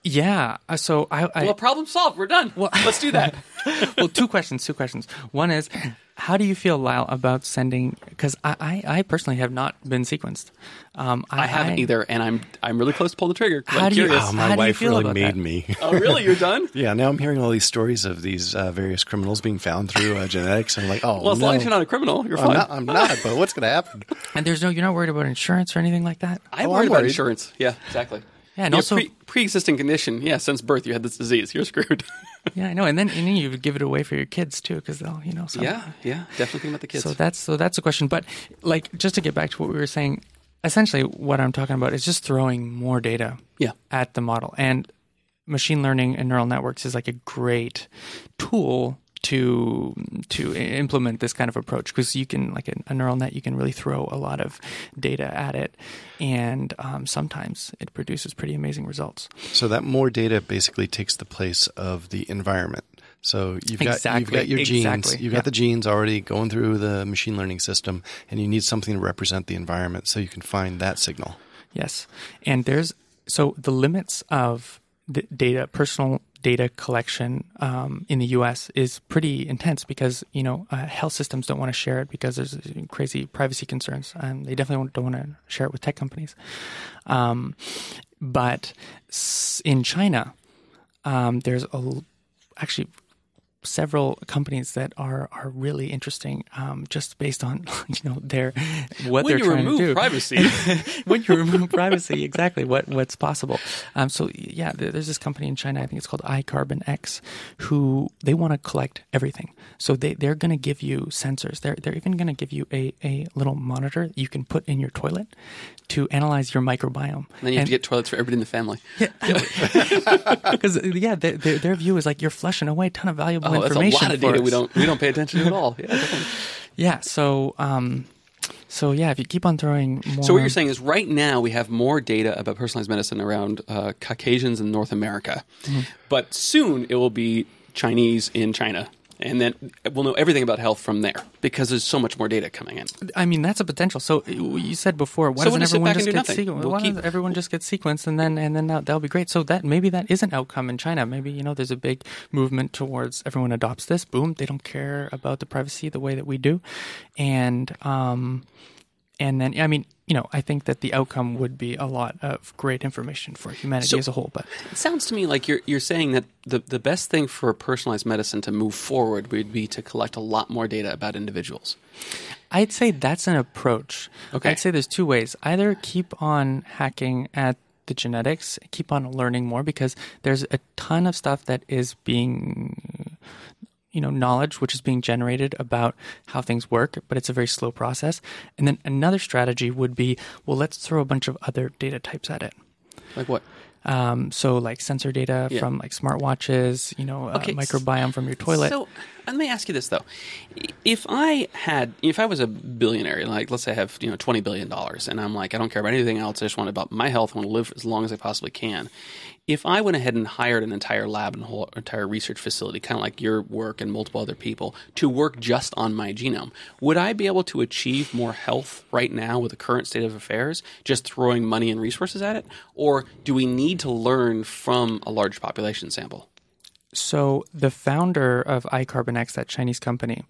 Yeah. 0.05 0.59
uh, 0.69 0.77
So 0.77 1.09
I, 1.11 1.29
I 1.35 1.45
Well, 1.45 1.55
problem 1.55 1.87
solved. 1.87 2.17
We're 2.19 2.27
done. 2.27 2.53
Well, 2.57 2.71
let's 2.85 3.01
do 3.01 3.11
that. 3.13 3.35
well, 3.99 4.09
two 4.09 4.29
questions. 4.29 4.65
Two 4.65 4.75
questions. 4.75 5.07
One 5.33 5.51
is, 5.51 5.69
how 6.17 6.37
do 6.37 6.45
you 6.45 6.55
feel, 6.55 6.79
Lyle, 6.79 7.07
about 7.09 7.45
sending? 7.45 7.97
Because 8.09 8.37
I, 8.45 8.55
I, 8.61 8.99
I 8.99 9.03
personally 9.03 9.39
have 9.39 9.51
not 9.51 9.75
been 9.89 10.03
sequenced. 10.03 10.51
Um, 10.95 11.25
I 11.29 11.47
haven't 11.49 11.81
either, 11.81 12.03
and 12.09 12.23
I'm 12.23 12.41
I'm 12.63 12.79
really 12.79 12.93
close 12.93 13.11
to 13.11 13.17
pull 13.17 13.27
the 13.27 13.35
trigger. 13.35 13.63
'cause 13.63 13.77
How 13.77 13.87
I'm 13.87 13.93
do 13.93 13.97
you- 13.97 14.05
curious. 14.07 14.23
Oh, 14.23 14.27
How 14.29 14.33
my 14.33 14.47
do 14.47 14.53
you 14.53 14.59
wife 14.59 14.77
feel 14.77 14.91
really 14.91 15.01
about 15.03 15.15
made 15.15 15.25
that? 15.35 15.37
me. 15.37 15.67
oh, 15.83 15.93
really? 15.93 16.23
You're 16.23 16.37
done? 16.37 16.69
yeah, 16.73 16.95
now 16.95 17.09
I'm 17.09 17.19
hearing 17.19 17.41
all 17.41 17.51
these 17.51 17.65
stories 17.65 18.05
of 18.05 18.23
these 18.23 18.55
uh, 18.55 18.71
various 18.71 19.03
criminals 19.03 19.41
being 19.41 19.59
found 19.59 19.91
through 19.91 20.17
uh, 20.17 20.29
genetics. 20.29 20.77
And 20.77 20.85
I'm 20.87 20.91
like, 20.91 21.05
oh, 21.05 21.21
Well, 21.21 21.33
as 21.33 21.41
no. 21.41 21.47
long 21.47 21.57
as 21.57 21.65
you're 21.65 21.71
not 21.71 21.83
a 21.83 21.87
criminal, 21.87 22.25
you're 22.29 22.39
I'm 22.39 22.47
fine. 22.47 22.55
not, 22.59 22.71
I'm 22.71 22.85
not, 22.85 23.19
but 23.25 23.37
what's 23.37 23.53
going 23.55 23.63
to 23.63 23.69
happen? 23.71 24.05
And 24.37 24.47
there's 24.47 24.63
no, 24.63 24.69
you're 24.69 24.85
not 24.85 24.95
worried 24.95 25.09
about 25.11 25.27
insurance 25.27 25.75
or 25.75 25.81
anything 25.81 26.05
like 26.05 26.21
that. 26.21 26.41
I'm 26.53 26.67
Oh, 26.69 26.73
worried 26.73 26.83
I'm 26.83 26.87
about 26.89 26.99
worried. 27.01 27.09
insurance. 27.09 27.53
Yeah, 27.59 27.75
exactly. 27.89 28.23
Yeah, 28.57 28.67
and 28.67 28.75
also- 28.75 28.97
pre- 28.97 29.11
pre-existing 29.27 29.77
condition. 29.77 30.23
Yeah, 30.23 30.37
since 30.37 30.61
birth 30.61 30.87
you 30.87 30.93
had 30.93 31.03
this 31.03 31.17
disease. 31.17 31.55
You're 31.55 31.65
screwed. 31.65 32.05
Yeah, 32.55 32.69
I 32.69 32.75
know. 32.75 32.85
And 32.85 32.99
then, 32.99 33.09
and 33.09 33.27
then 33.27 33.37
you 33.37 33.49
would 33.49 33.63
give 33.63 33.75
it 33.75 33.81
away 33.81 34.03
for 34.03 34.17
your 34.17 34.27
kids 34.27 34.61
too, 34.61 34.75
because 34.75 34.99
they'll, 34.99 35.23
you 35.25 35.33
know. 35.33 35.47
Some, 35.47 35.63
yeah, 35.63 35.93
yeah, 36.03 36.25
definitely 36.37 36.61
think 36.61 36.73
about 36.73 36.81
the 36.83 36.87
kids. 36.89 37.03
So 37.03 37.15
that's 37.15 37.39
so 37.39 37.57
that's 37.57 37.79
a 37.79 37.83
question. 37.83 38.07
But 38.07 38.27
like, 38.61 38.93
just 38.99 39.15
to 39.15 39.23
get 39.23 39.35
back 39.35 39.49
to 39.53 39.63
what 39.63 39.73
we 39.73 39.79
were 39.79 39.87
saying, 39.87 40.23
essentially, 40.63 41.05
what 41.05 41.41
I'm 41.41 41.53
talking 41.53 41.75
about 41.75 41.95
is 41.95 42.05
just 42.05 42.23
throwing 42.23 42.71
more 42.71 43.01
data 43.01 43.39
yeah, 43.59 43.71
at 43.91 44.13
the 44.13 44.21
model. 44.21 44.55
And 44.59 44.87
machine 45.47 45.83
learning 45.83 46.17
and 46.17 46.29
neural 46.29 46.45
networks 46.45 46.85
is 46.85 46.95
like 46.95 47.09
a 47.09 47.13
great 47.13 47.89
tool 48.39 48.99
to 49.25 49.95
to 50.29 50.55
implement 50.55 51.21
this 51.21 51.33
kind 51.33 51.49
of 51.49 51.57
approach 51.57 51.93
because 51.93 52.15
you 52.15 52.27
can 52.27 52.55
like 52.55 52.69
a, 52.69 52.95
neural 52.95 53.17
net 53.17 53.33
you 53.33 53.43
can 53.43 53.57
really 53.57 53.73
throw 53.73 54.09
a 54.13 54.17
lot 54.17 54.41
of 54.41 54.61
data 54.99 55.25
at 55.37 55.55
it 55.55 55.75
and 56.21 56.75
um, 56.79 57.07
sometimes 57.07 57.73
it 57.81 57.93
produces 57.95 58.35
pretty 58.35 58.55
amazing 58.55 58.87
results 58.87 59.29
So 59.53 59.69
that 59.69 59.85
more 59.85 60.11
data 60.11 60.41
basically 60.41 60.87
takes 60.87 61.17
the 61.17 61.25
place 61.25 61.67
of 61.69 62.11
the 62.11 62.29
environment. 62.31 62.85
So 63.23 63.59
you've 63.67 63.81
got 63.81 64.05
you've 64.05 64.31
got 64.31 64.49
your 64.49 64.59
genes, 64.65 64.85
exactly, 64.85 65.25
you've 65.25 65.33
got 65.33 65.39
yeah. 65.39 65.43
the 65.43 65.51
genes 65.51 65.87
already 65.87 66.21
going 66.21 66.51
through 66.51 66.79
the 66.79 67.07
machine 67.07 67.37
learning 67.37 67.61
system, 67.61 68.03
and 68.31 68.39
you 68.39 68.47
need 68.47 68.65
something 68.65 68.95
to 68.95 69.01
represent 69.01 69.47
the 69.47 69.55
environment 69.55 70.07
so 70.09 70.21
you 70.21 70.29
can 70.29 70.43
find 70.43 70.79
that 70.81 70.99
signal. 70.99 71.37
Yes, 71.73 72.07
and 72.45 72.67
there's 72.67 72.93
so 73.27 73.55
the 73.57 73.71
limits 73.71 74.23
of 74.29 74.79
data, 75.13 75.67
personal 75.67 76.21
data 76.43 76.69
collection 76.69 77.45
um, 77.61 78.05
in 78.09 78.19
the 78.19 78.27
U.S. 78.27 78.71
is 78.75 79.01
pretty 79.09 79.49
intense 79.49 79.85
because 79.85 80.25
you 80.33 80.43
know 80.43 80.67
uh, 80.71 80.87
health 80.87 81.13
systems 81.13 81.47
don't 81.47 81.59
want 81.59 81.71
to 81.71 81.79
share 81.79 82.01
it 82.01 82.11
because 82.11 82.37
there's 82.37 82.57
crazy 82.89 83.27
privacy 83.27 83.67
concerns, 83.67 84.15
and 84.21 84.47
they 84.47 84.55
definitely 84.55 84.91
don't 84.93 85.05
want 85.05 85.17
to 85.17 85.37
share 85.47 85.67
it 85.67 85.73
with 85.73 85.81
tech 85.81 85.97
companies. 85.97 86.35
Um, 87.07 87.55
but 88.21 88.73
in 89.65 89.83
China, 89.83 90.35
um, 91.05 91.41
there's 91.41 91.65
a 91.73 92.03
actually 92.57 92.89
several 93.65 94.19
companies 94.27 94.73
that 94.73 94.93
are 94.97 95.29
are 95.33 95.49
really 95.49 95.89
interesting 95.91 96.45
um, 96.57 96.85
just 96.89 97.19
based 97.19 97.43
on 97.43 97.65
you 97.89 98.11
know 98.11 98.19
their 98.23 98.53
what 99.07 99.25
when 99.25 99.33
they're 99.33 99.39
you 99.39 99.45
trying 99.45 99.65
remove 99.65 99.79
to 99.79 99.87
do 99.87 99.95
privacy, 99.95 100.49
when 101.05 101.23
you 101.23 101.35
remove 101.35 101.71
privacy, 101.71 102.25
exactly 102.25 102.65
what 102.65 102.89
what's 102.89 103.17
possible. 103.17 103.59
Um, 103.95 104.09
so 104.09 104.31
yeah, 104.35 104.73
there's 104.75 105.07
this 105.07 105.19
company 105.19 105.49
in 105.49 105.57
China. 105.57 105.83
I 105.83 105.87
think 105.87 105.99
it's 105.99 106.07
called 106.07 106.23
iCarbonX, 106.23 107.21
who 107.59 108.09
they 108.23 108.35
want 108.35 108.53
to 108.53 108.59
collect 108.59 109.03
everything. 109.13 109.53
So 109.79 109.97
they 109.97 110.15
they're 110.15 110.35
going 110.35 110.51
to 110.51 110.57
give 110.57 110.83
you 110.83 111.01
sensors. 111.11 111.61
They're 111.61 111.77
they're 111.77 111.95
even 111.95 112.13
going 112.13 112.29
to 112.29 112.35
give 112.35 112.53
you 112.53 112.67
a 112.73 112.93
a 113.03 113.27
little 113.35 113.55
monitor 113.55 114.11
you 114.15 114.29
can 114.29 114.45
put 114.45 114.65
in 114.67 114.81
your 114.81 114.91
toilet 114.91 115.29
to 115.89 116.09
analyze 116.11 116.55
your 116.55 116.63
microbiome. 116.63 117.27
And 117.29 117.43
then 117.43 117.53
you 117.53 117.59
have 117.59 117.67
to 117.67 117.71
get 117.71 117.83
toilets 117.83 118.09
for 118.09 118.17
everybody 118.17 118.35
in 118.35 118.41
the 118.41 118.47
family. 118.47 118.79
Yeah, 119.25 119.41
because 120.51 120.79
yeah, 120.85 121.15
their, 121.15 121.33
their 121.33 121.59
their 121.59 121.75
view 121.75 121.97
is 121.97 122.07
like 122.07 122.23
you're 122.23 122.31
flushing 122.31 122.69
away 122.69 122.87
a 122.87 122.91
ton 122.91 123.09
of 123.09 123.17
valuable 123.17 123.54
Oh, 123.59 123.61
that's 123.63 123.75
a 123.75 123.79
lot 124.05 124.15
of 124.15 124.21
data 124.21 124.35
us. 124.39 124.41
we 124.43 124.51
don't 124.51 124.75
we 124.75 124.87
don't 124.87 125.01
pay 125.01 125.09
attention 125.09 125.41
to 125.41 125.47
at 125.47 125.53
all. 125.53 125.77
Yeah, 125.79 125.87
definitely. 125.87 126.27
Yeah. 126.77 127.01
So 127.01 127.55
um, 127.59 128.05
so 128.69 128.91
yeah, 128.93 129.11
if 129.13 129.19
you 129.21 129.25
keep 129.25 129.47
on 129.47 129.57
throwing 129.59 130.03
more. 130.15 130.25
So 130.25 130.33
what 130.35 130.41
you're 130.41 130.49
saying 130.49 130.67
is, 130.69 130.81
right 130.81 131.07
now 131.09 131.41
we 131.41 131.53
have 131.53 131.71
more 131.71 132.01
data 132.01 132.37
about 132.39 132.57
personalized 132.57 132.91
medicine 132.91 133.21
around 133.21 133.61
uh, 133.69 133.93
Caucasians 134.01 134.61
in 134.61 134.73
North 134.73 134.91
America, 134.91 135.45
Mm-hmm. 135.63 135.81
but 136.09 136.35
soon 136.35 136.87
it 136.89 136.97
will 136.97 137.11
be 137.11 137.47
Chinese 137.75 138.31
in 138.35 138.53
China, 138.53 138.89
and 139.21 139.41
then 139.41 139.55
we'll 139.93 140.05
know 140.05 140.13
everything 140.15 140.43
about 140.43 140.59
health 140.59 140.81
from 140.81 141.03
there 141.03 141.15
because 141.41 141.69
there's 141.69 141.85
so 141.85 141.99
much 141.99 142.19
more 142.19 142.29
data 142.29 142.51
coming 142.51 142.79
in. 142.79 142.87
I 143.15 143.25
mean, 143.27 143.43
that's 143.43 143.61
a 143.61 143.65
potential. 143.65 144.01
So 144.01 144.23
you 144.27 144.75
said 144.75 144.97
before, 144.97 145.31
why 145.31 145.45
So 145.45 145.51
doesn't 145.51 145.63
everyone 145.63 145.95
just 145.95 146.07
do 146.07 146.13
get 146.13 146.27
sequenced? 146.27 146.61
We'll 146.61 146.71
why 146.71 146.81
keep- 146.81 146.95
doesn't 146.95 147.07
everyone 147.07 147.35
just 147.35 147.51
get 147.51 147.61
sequenced 147.63 148.07
and 148.07 148.19
then 148.19 148.39
and 148.39 148.55
then 148.57 148.67
that, 148.69 148.87
that'll 148.87 149.01
be 149.01 149.09
great. 149.09 149.31
So 149.31 149.43
that 149.45 149.65
maybe 149.65 149.89
that 149.91 150.11
is 150.11 150.23
an 150.23 150.35
outcome 150.35 150.69
in 150.71 150.79
China. 150.79 151.07
Maybe 151.07 151.31
you 151.31 151.43
know 151.43 151.55
there's 151.55 151.71
a 151.71 151.77
big 151.77 152.03
movement 152.33 152.73
towards 152.73 153.23
everyone 153.27 153.53
adopts 153.53 153.87
this. 153.87 154.05
Boom, 154.05 154.35
they 154.35 154.47
don't 154.47 154.65
care 154.65 155.09
about 155.13 155.39
the 155.41 155.47
privacy 155.47 155.89
the 155.89 156.01
way 156.01 156.15
that 156.15 156.27
we 156.27 156.39
do, 156.39 156.61
and 157.17 157.75
um, 157.83 158.45
and 159.21 159.41
then 159.41 159.59
I 159.59 159.67
mean, 159.67 159.87
you 160.07 160.15
know, 160.15 160.27
I 160.35 160.41
think 160.43 160.65
that 160.65 160.81
the 160.81 160.93
outcome 160.93 161.39
would 161.39 161.57
be 161.57 161.77
a 161.77 161.87
lot 161.87 162.17
of 162.21 162.53
great 162.59 162.85
information 162.85 163.35
for 163.35 163.53
humanity 163.53 163.89
So- 163.89 163.99
as 163.99 164.09
a 164.09 164.13
whole. 164.13 164.31
But 164.35 164.45
It 164.71 164.77
sounds 164.77 165.07
to 165.07 165.15
me 165.15 165.27
like 165.27 165.49
you're 165.49 165.61
you're 165.67 165.81
saying 165.81 166.13
that 166.13 166.25
the 166.47 166.59
the 166.59 166.79
best 166.79 167.11
thing 167.11 167.27
for 167.27 167.53
personalized 167.55 168.05
medicine 168.07 168.41
to 168.43 168.53
move 168.53 168.75
forward 168.75 169.33
would 169.33 169.51
be 169.53 169.67
to 169.69 169.81
collect 169.83 170.17
a 170.17 170.21
lot 170.21 170.51
more 170.51 170.69
data 170.69 170.93
about 170.93 171.17
individuals. 171.17 171.77
I'd 172.51 172.71
say 172.73 172.91
that's 172.93 173.27
an 173.27 173.37
approach. 173.37 174.11
Okay. 174.35 174.51
I'd 174.51 174.59
say 174.59 174.71
there's 174.71 174.87
two 174.87 175.07
ways. 175.07 175.35
Either 175.43 175.75
keep 175.83 176.21
on 176.23 176.63
hacking 176.77 177.29
at 177.35 177.57
the 177.87 177.95
genetics, 177.95 178.59
keep 178.71 178.93
on 178.93 179.11
learning 179.11 179.47
more 179.47 179.63
because 179.63 179.97
there's 180.23 180.45
a 180.51 180.59
ton 180.77 181.07
of 181.07 181.17
stuff 181.17 181.45
that 181.47 181.63
is 181.69 181.95
being 182.05 183.17
you 183.95 184.01
know 184.03 184.11
knowledge 184.11 184.61
which 184.61 184.75
is 184.75 184.81
being 184.83 185.01
generated 185.01 185.55
about 185.59 185.95
how 186.33 186.41
things 186.43 186.71
work 186.71 186.99
but 187.09 187.17
it's 187.19 187.31
a 187.31 187.33
very 187.33 187.47
slow 187.47 187.71
process 187.71 188.21
and 188.59 188.67
then 188.69 188.77
another 188.85 189.19
strategy 189.19 189.71
would 189.71 189.95
be 189.95 190.17
well 190.45 190.57
let's 190.57 190.77
throw 190.77 191.01
a 191.01 191.05
bunch 191.13 191.27
of 191.29 191.39
other 191.49 191.71
data 191.79 191.99
types 191.99 192.29
at 192.29 192.43
it 192.43 192.53
Like 193.17 193.29
what? 193.29 193.43
um, 193.87 194.31
so 194.33 194.59
like 194.59 194.81
sensor 194.81 195.13
data 195.13 195.49
Yeah. 195.51 195.61
from 195.61 195.79
like 195.79 195.93
smartwatches 195.93 196.97
you 196.99 197.05
know 197.05 197.29
uh, 197.29 197.37
Okay, 197.39 197.53
s- 197.53 197.59
microbiome 197.59 198.13
from 198.13 198.27
your 198.27 198.35
toilet 198.35 198.71
So 198.71 198.89
let 199.27 199.37
me 199.37 199.49
ask 199.49 199.69
you 199.69 199.75
this 199.75 199.89
though: 199.89 200.05
if 200.85 201.07
I 201.09 201.49
had, 201.53 201.93
if 202.03 202.19
I 202.19 202.27
was 202.27 202.41
a 202.41 202.47
billionaire, 202.47 203.27
like 203.27 203.51
let's 203.51 203.63
say 203.63 203.73
I 203.73 203.75
have 203.75 203.99
you 204.01 204.11
know 204.11 204.17
twenty 204.17 204.41
billion 204.41 204.69
dollars, 204.69 205.09
and 205.09 205.21
I'm 205.21 205.35
like 205.35 205.55
I 205.55 205.59
don't 205.59 205.71
care 205.71 205.81
about 205.81 205.95
anything 205.95 206.19
else, 206.19 206.43
I 206.43 206.47
just 206.47 206.57
want 206.57 206.69
about 206.69 206.93
my 206.93 207.09
health, 207.09 207.33
I 207.35 207.39
want 207.39 207.49
to 207.49 207.53
live 207.53 207.73
as 207.77 207.85
long 207.85 208.05
as 208.05 208.13
I 208.13 208.17
possibly 208.17 208.51
can. 208.51 208.91
If 209.47 209.67
I 209.67 209.83
went 209.83 209.97
ahead 209.97 210.15
and 210.15 210.27
hired 210.27 210.63
an 210.63 210.73
entire 210.73 211.07
lab 211.07 211.35
and 211.35 211.45
whole 211.45 211.69
entire 211.77 212.09
research 212.09 212.41
facility, 212.41 212.81
kind 212.81 212.99
of 212.99 213.03
like 213.03 213.21
your 213.21 213.43
work 213.43 213.83
and 213.83 213.93
multiple 213.93 214.23
other 214.23 214.35
people, 214.35 214.75
to 214.95 215.07
work 215.07 215.39
just 215.39 215.75
on 215.77 215.95
my 215.95 216.15
genome, 216.15 216.51
would 216.81 216.97
I 216.97 217.13
be 217.13 217.27
able 217.27 217.45
to 217.45 217.61
achieve 217.61 218.15
more 218.15 218.33
health 218.33 218.85
right 218.91 219.13
now 219.13 219.39
with 219.39 219.51
the 219.51 219.57
current 219.57 219.87
state 219.87 220.03
of 220.03 220.15
affairs, 220.15 220.63
just 220.83 221.05
throwing 221.05 221.45
money 221.45 221.71
and 221.71 221.79
resources 221.79 222.23
at 222.23 222.37
it, 222.37 222.47
or 222.75 223.05
do 223.25 223.35
we 223.35 223.45
need 223.45 223.81
to 223.81 223.91
learn 223.91 224.45
from 224.45 225.01
a 225.07 225.11
large 225.11 225.43
population 225.43 225.91
sample? 225.91 226.29
So 226.95 227.45
the 227.53 227.71
founder 227.71 228.41
of 228.43 228.65
iCarbonX, 228.65 229.33
that 229.33 229.49
Chinese 229.49 229.79
company, 229.81 230.25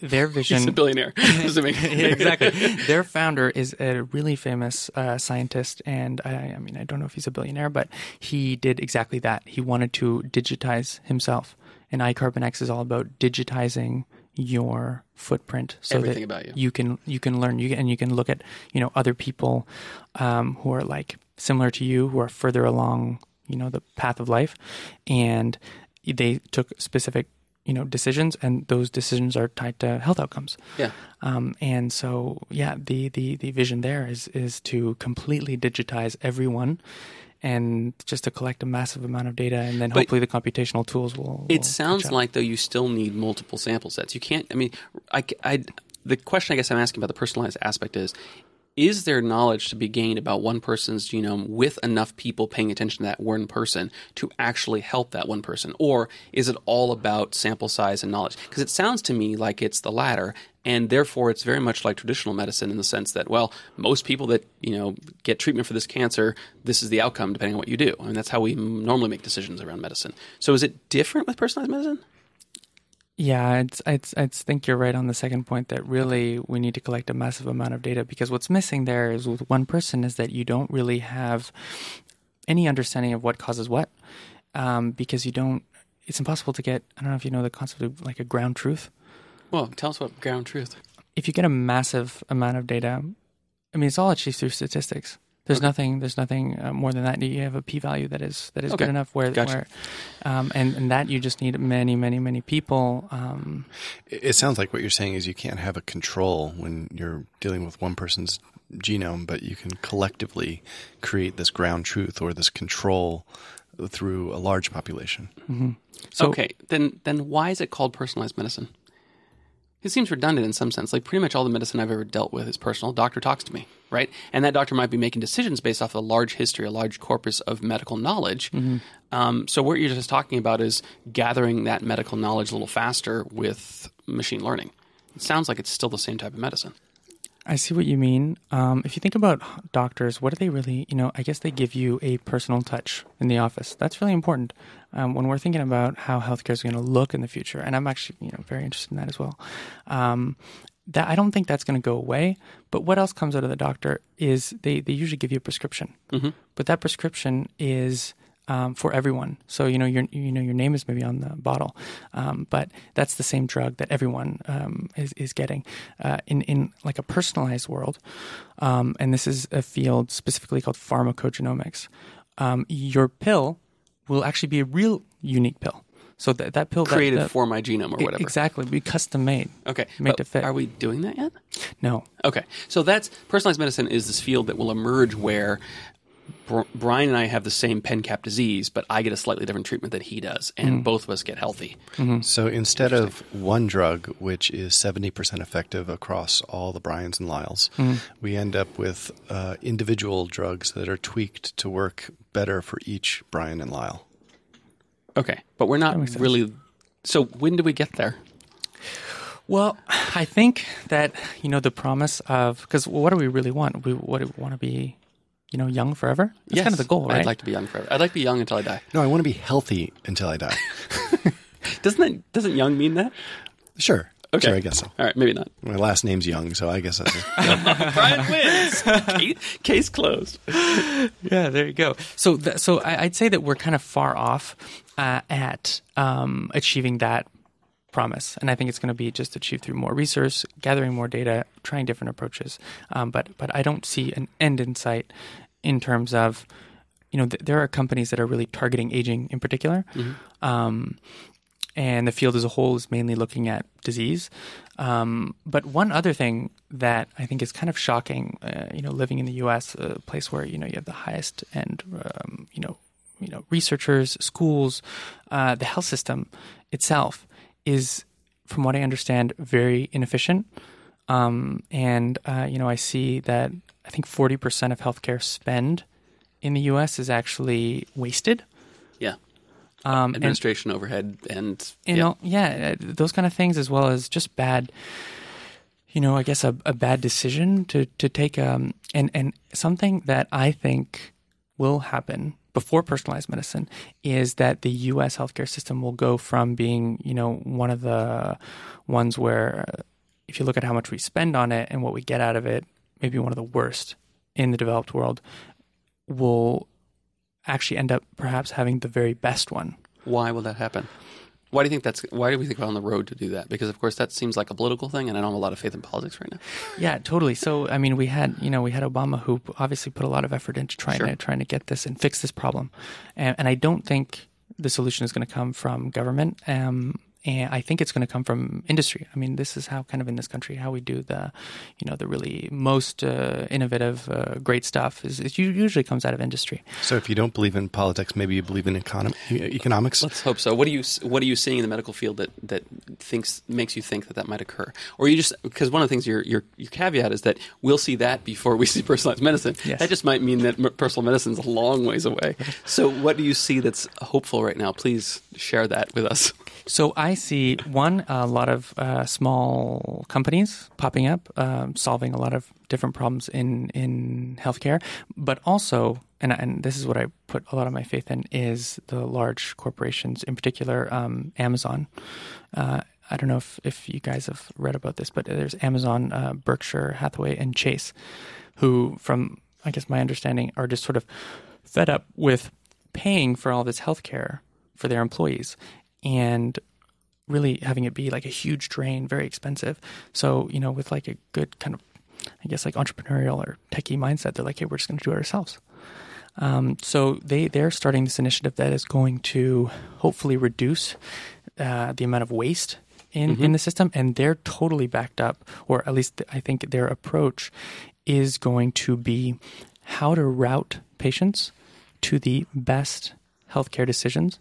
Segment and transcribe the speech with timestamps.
[0.00, 0.58] their vision.
[0.58, 1.12] He's a billionaire.
[1.18, 2.50] Yeah, exactly.
[2.86, 7.06] Their founder is a really famous uh, scientist, and I, I mean, I don't know
[7.06, 7.88] if he's a billionaire, but
[8.18, 9.42] he did exactly that.
[9.46, 11.56] He wanted to digitize himself,
[11.90, 14.04] and iCarbonX is all about digitizing
[14.34, 16.70] your footprint so Everything that about you.
[16.70, 18.42] can you can learn you and you can look at
[18.72, 19.66] you know other people
[20.14, 24.20] um, who are like similar to you who are further along you know the path
[24.20, 24.54] of life
[25.08, 25.58] and
[26.12, 27.26] they took specific
[27.64, 30.90] you know decisions and those decisions are tied to health outcomes Yeah.
[31.22, 36.80] um, and so yeah the, the the vision there is is to completely digitize everyone
[37.42, 40.84] and just to collect a massive amount of data and then But- hopefully the computational
[40.86, 42.14] tools will, It will sounds catch up.
[42.20, 44.14] like though you still need multiple sample sets.
[44.14, 44.46] You can't.
[44.50, 44.70] I mean,
[45.12, 45.64] I, I-
[46.06, 48.14] the question I guess I'm asking about the personalized aspect is:
[48.78, 52.98] Is there knowledge to be gained about one person's genome with enough people paying attention
[52.98, 57.34] to that one person to actually help that one person, or is it all about
[57.34, 58.36] sample size and knowledge?
[58.48, 60.32] Because it sounds to me like it's the latter,
[60.64, 64.28] and therefore it's very much like traditional medicine in the sense that well, most people
[64.28, 67.66] that you know get treatment for this cancer, this is the outcome depending on what
[67.66, 67.96] you do.
[67.98, 70.12] I mean, that's how we normally make decisions around medicine.
[70.38, 71.98] So is it different with personalized medicine?
[73.20, 76.74] Yeah, it's, it's, I think you're right on the second point that really we need
[76.74, 80.04] to collect a massive amount of data because what's missing there is with one person
[80.04, 81.50] is that you don't really have
[82.46, 83.90] any understanding of what causes what
[84.54, 85.64] um, because you don't.
[86.06, 86.84] It's impossible to get.
[86.96, 88.88] I don't know if you know the concept of like a ground truth.
[89.50, 90.76] Well, tell us what ground truth.
[91.16, 93.02] If you get a massive amount of data,
[93.74, 95.18] I mean, it's all achieved through statistics.
[95.48, 95.66] There's Okay.
[95.66, 95.98] nothing.
[96.00, 97.20] There's nothing uh, more than that.
[97.22, 98.84] You have a p-value that is that is Okay.
[98.84, 99.10] good enough.
[99.14, 99.52] Where, Gotcha.
[99.52, 99.66] where
[100.24, 103.08] um, and and that you just need many, many, many people.
[103.10, 103.64] Um,
[104.06, 107.24] It it sounds like what you're saying is you can't have a control when you're
[107.40, 108.38] dealing with one person's
[108.76, 110.62] genome, but you can collectively
[111.00, 113.24] create this ground truth or this control
[113.88, 115.28] through a large population.
[116.12, 118.68] so okay, then then why is it called personalized medicine?
[119.82, 120.92] It seems redundant in some sense.
[120.92, 122.92] Like pretty much all the medicine I've ever dealt with is personal.
[122.92, 124.10] Doctor talks to me, right?
[124.32, 127.40] And that doctor might be making decisions based off a large history, a large corpus
[127.40, 128.50] of medical knowledge.
[129.12, 133.24] Um, so what you're just talking about is gathering that medical knowledge a little faster
[133.30, 134.70] with machine learning.
[135.14, 136.74] It sounds like it's still the same type of medicine.
[137.48, 138.36] I see what you mean.
[138.50, 139.40] Um, if you think about
[139.72, 143.04] doctors, what do they really, you know, I guess they give you a personal touch
[143.20, 143.74] in the office.
[143.74, 144.52] That's really important
[144.92, 147.58] um, when we're thinking about how healthcare is going to look in the future.
[147.58, 149.38] And I'm actually, you know, very interested in that as well.
[149.86, 150.36] Um,
[150.88, 152.36] that I don't think that's going to go away.
[152.70, 155.40] But what else comes out of the doctor is they, they usually give you a
[155.40, 156.32] prescription, Mhm.
[156.54, 158.14] but that prescription is
[158.48, 159.36] um, for everyone.
[159.46, 161.76] So you know your you know your name is maybe on the bottle,
[162.12, 165.64] um, but that's the same drug that everyone um, is is getting
[166.02, 167.98] uh, in in like a personalized world.
[168.60, 171.88] Um, and this is a field specifically called pharmacogenomics.
[172.38, 173.58] Um, your pill
[174.08, 175.84] will actually be a real unique pill.
[176.20, 178.20] So that that pill that- Created that, for my genome or whatever.
[178.22, 179.48] exactly be custom made.
[179.68, 179.86] Okay.
[180.00, 180.42] Made but to fit.
[180.44, 181.32] Are we doing that yet?
[181.80, 185.60] No, Okay, so that's personalized medicine is this field that will emerge where
[186.74, 189.66] Brian and I have the same pen cap disease, but I get a slightly different
[189.66, 190.82] treatment that he does, and mm-hmm.
[190.82, 191.76] both of us get healthy.
[191.96, 192.22] Mm-hmm.
[192.22, 197.70] So instead of one drug, which is 70% effective across all the Bryans and Lyles,
[197.76, 197.96] mm-hmm.
[198.20, 203.22] we end up with uh, individual drugs that are tweaked to work better for each
[203.30, 204.06] Brian and Lyle.
[205.16, 206.52] Okay, but we're not really.
[207.04, 208.16] So when do we get there?
[209.48, 209.78] Well,
[210.14, 211.12] I think that
[211.42, 213.84] you know the promise of because what do we really want?
[213.84, 214.96] We what do we want to be,
[215.50, 216.32] you know, young forever.
[216.48, 217.20] That's kind of the goal, right?
[217.20, 217.88] I'd like to be young forever.
[217.90, 218.80] I'd like to be young until I die.
[218.94, 220.56] No, I want to be healthy until I die.
[221.82, 223.12] Doesn't that doesn't young mean that?
[223.78, 224.10] sure.
[224.34, 224.48] Okay.
[224.48, 224.86] Sure, I guess so.
[224.98, 225.48] All right, maybe not.
[225.62, 227.16] My last name's Young, so I guess that's
[227.94, 228.82] Brian wins.
[228.82, 230.38] case, case closed.
[230.46, 231.96] yeah, there you go.
[232.14, 234.54] So, th- so I, I'd say that we're kind of far off
[234.98, 237.26] uh, at um, achieving that
[237.92, 241.08] promise, and I think it's going to be just achieved through more research, gathering more
[241.08, 242.58] data, trying different approaches.
[242.92, 245.12] Um, but, but I don't see an end in sight
[245.62, 246.46] in terms of,
[247.10, 249.84] you know, th- there are companies that are really targeting aging in particular.
[250.42, 250.98] Um,
[251.76, 254.30] and the field as a whole is mainly looking at disease.
[254.78, 258.90] Um, but one other thing that I think is kind of shocking, uh, you know,
[258.90, 262.48] living in the U.S., a place where you know you have the highest end, um,
[262.52, 262.78] you know,
[263.20, 264.82] you know, researchers, schools,
[265.30, 266.26] uh, the health system
[266.72, 267.27] itself
[267.68, 268.04] is,
[268.46, 270.46] from what I understand, very inefficient.
[271.08, 273.50] Um, and uh, you know, I see that
[273.86, 275.84] I think forty percent of healthcare spend
[276.40, 276.98] in the U.S.
[276.98, 278.44] is actually wasted.
[279.00, 279.14] Yeah,
[279.84, 281.56] Um, and- administration overhead and
[281.86, 282.02] you yeah.
[282.02, 284.70] know, yeah, uh, those kind of things, as well as just bad,
[285.88, 290.02] you know, I guess a, a bad decision to to take, um, and and something
[290.06, 291.14] that I think
[291.58, 293.68] will happen before personalized medicine
[294.02, 295.16] is that the U.S.
[295.16, 298.36] healthcare system will go from being, you know, one of the
[298.88, 299.64] ones where,
[300.26, 302.34] if you look at how much we spend on it and what we get out
[302.34, 302.64] of it,
[303.00, 303.94] maybe one of the worst
[304.34, 305.20] in the developed world,
[306.08, 306.66] will
[307.46, 309.76] actually end up perhaps having the very best one.
[310.04, 310.88] Why will that happen?
[311.50, 312.00] Why do you think that's?
[312.10, 313.48] Why do we think we're on the road to do that?
[313.48, 315.52] Because of course that seems like a political thing, and I don't have a lot
[315.52, 316.38] of faith in politics right now.
[316.78, 317.34] Yeah, totally.
[317.34, 320.24] So I mean, we had you know we had Obama who obviously put a lot
[320.24, 321.06] of effort into trying Sure.
[321.06, 322.70] to trying to get this and fix this problem,
[323.16, 324.28] and, and I don't think
[324.58, 326.40] the solution is going to come from government.
[326.46, 329.06] Um, and I think it's going to come from industry.
[329.14, 331.32] I mean, this is how kind of in this country how we do the,
[331.78, 336.14] you know, the really most uh, innovative, uh, great stuff is it usually comes out
[336.14, 336.62] of industry.
[336.82, 340.02] So if you don't believe in politics, maybe you believe in econom- economics.
[340.02, 340.54] Let's hope so.
[340.54, 342.62] What do you What are you seeing in the medical field that that
[342.98, 345.92] thinks makes you think that that might occur, or you just because one of the
[345.92, 349.56] things your your your caveat is that we'll see that before we see personalized medicine.
[349.64, 349.80] Yes.
[349.80, 352.36] That just might mean that m- personal medicine is a long ways away.
[352.64, 354.72] So what do you see that's hopeful right now?
[354.72, 356.32] Please share that with us.
[356.66, 362.18] So I see one a lot of uh, small companies popping up, um, solving a
[362.18, 364.82] lot of different problems in in healthcare,
[365.16, 368.24] but also, and and this is what I put a lot of my faith in
[368.30, 371.86] is the large corporations, in particular um, Amazon.
[372.54, 376.12] Uh, I don't know if, if you guys have read about this, but there's Amazon,
[376.12, 377.94] uh, Berkshire Hathaway, and Chase,
[378.56, 381.06] who, from I guess my understanding, are just sort of
[381.64, 382.50] fed up with
[382.92, 384.40] paying for all this healthcare
[384.76, 385.56] for their employees
[386.04, 386.58] and
[387.28, 389.80] really having it be like a huge drain, very expensive.
[390.12, 391.80] So, you know, with like a good kind of,
[392.44, 395.12] I guess, like entrepreneurial or techie mindset, they're like, hey, we're just going to do
[395.12, 395.58] it ourselves.
[396.40, 400.94] Um, so they they're starting this initiative that is going to hopefully reduce
[401.58, 402.78] uh, the amount of waste
[403.12, 406.86] in in the system, and they're totally backed up, or at least I think their
[406.86, 407.50] approach
[408.06, 409.36] is going to be
[409.82, 411.52] how to route patients
[412.02, 413.14] to the best
[413.52, 414.38] healthcare decisions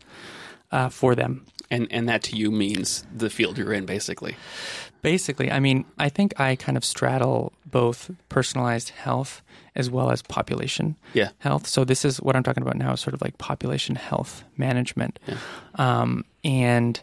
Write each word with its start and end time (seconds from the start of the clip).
uh, 0.71 0.89
for 0.89 1.15
them. 1.15 1.45
And 1.69 1.87
and 1.91 2.07
that 2.07 2.23
to 2.23 2.35
you 2.37 2.51
means 2.51 3.05
the 3.15 3.29
field 3.29 3.57
you're 3.57 3.73
in, 3.73 3.85
basically. 3.85 4.35
Basically, 5.01 5.51
I 5.51 5.59
mean, 5.59 5.85
I 5.97 6.09
think 6.09 6.39
I 6.39 6.55
kind 6.55 6.77
of 6.77 6.83
straddle 6.85 7.53
both 7.65 8.09
personalized 8.29 8.89
health 8.89 9.41
as 9.75 9.89
well 9.91 10.09
as 10.09 10.21
population 10.23 10.95
Yeah. 11.13 11.29
health. 11.39 11.67
So 11.67 11.83
this 11.85 12.03
is 12.03 12.17
what 12.21 12.35
I'm 12.35 12.41
talking 12.43 12.63
about 12.63 12.77
now, 12.77 12.93
is 12.93 12.99
sort 12.99 13.13
of 13.13 13.21
like 13.21 13.37
population 13.37 13.95
health 13.95 14.43
management. 14.57 15.19
Um, 15.75 16.25
and 16.43 16.99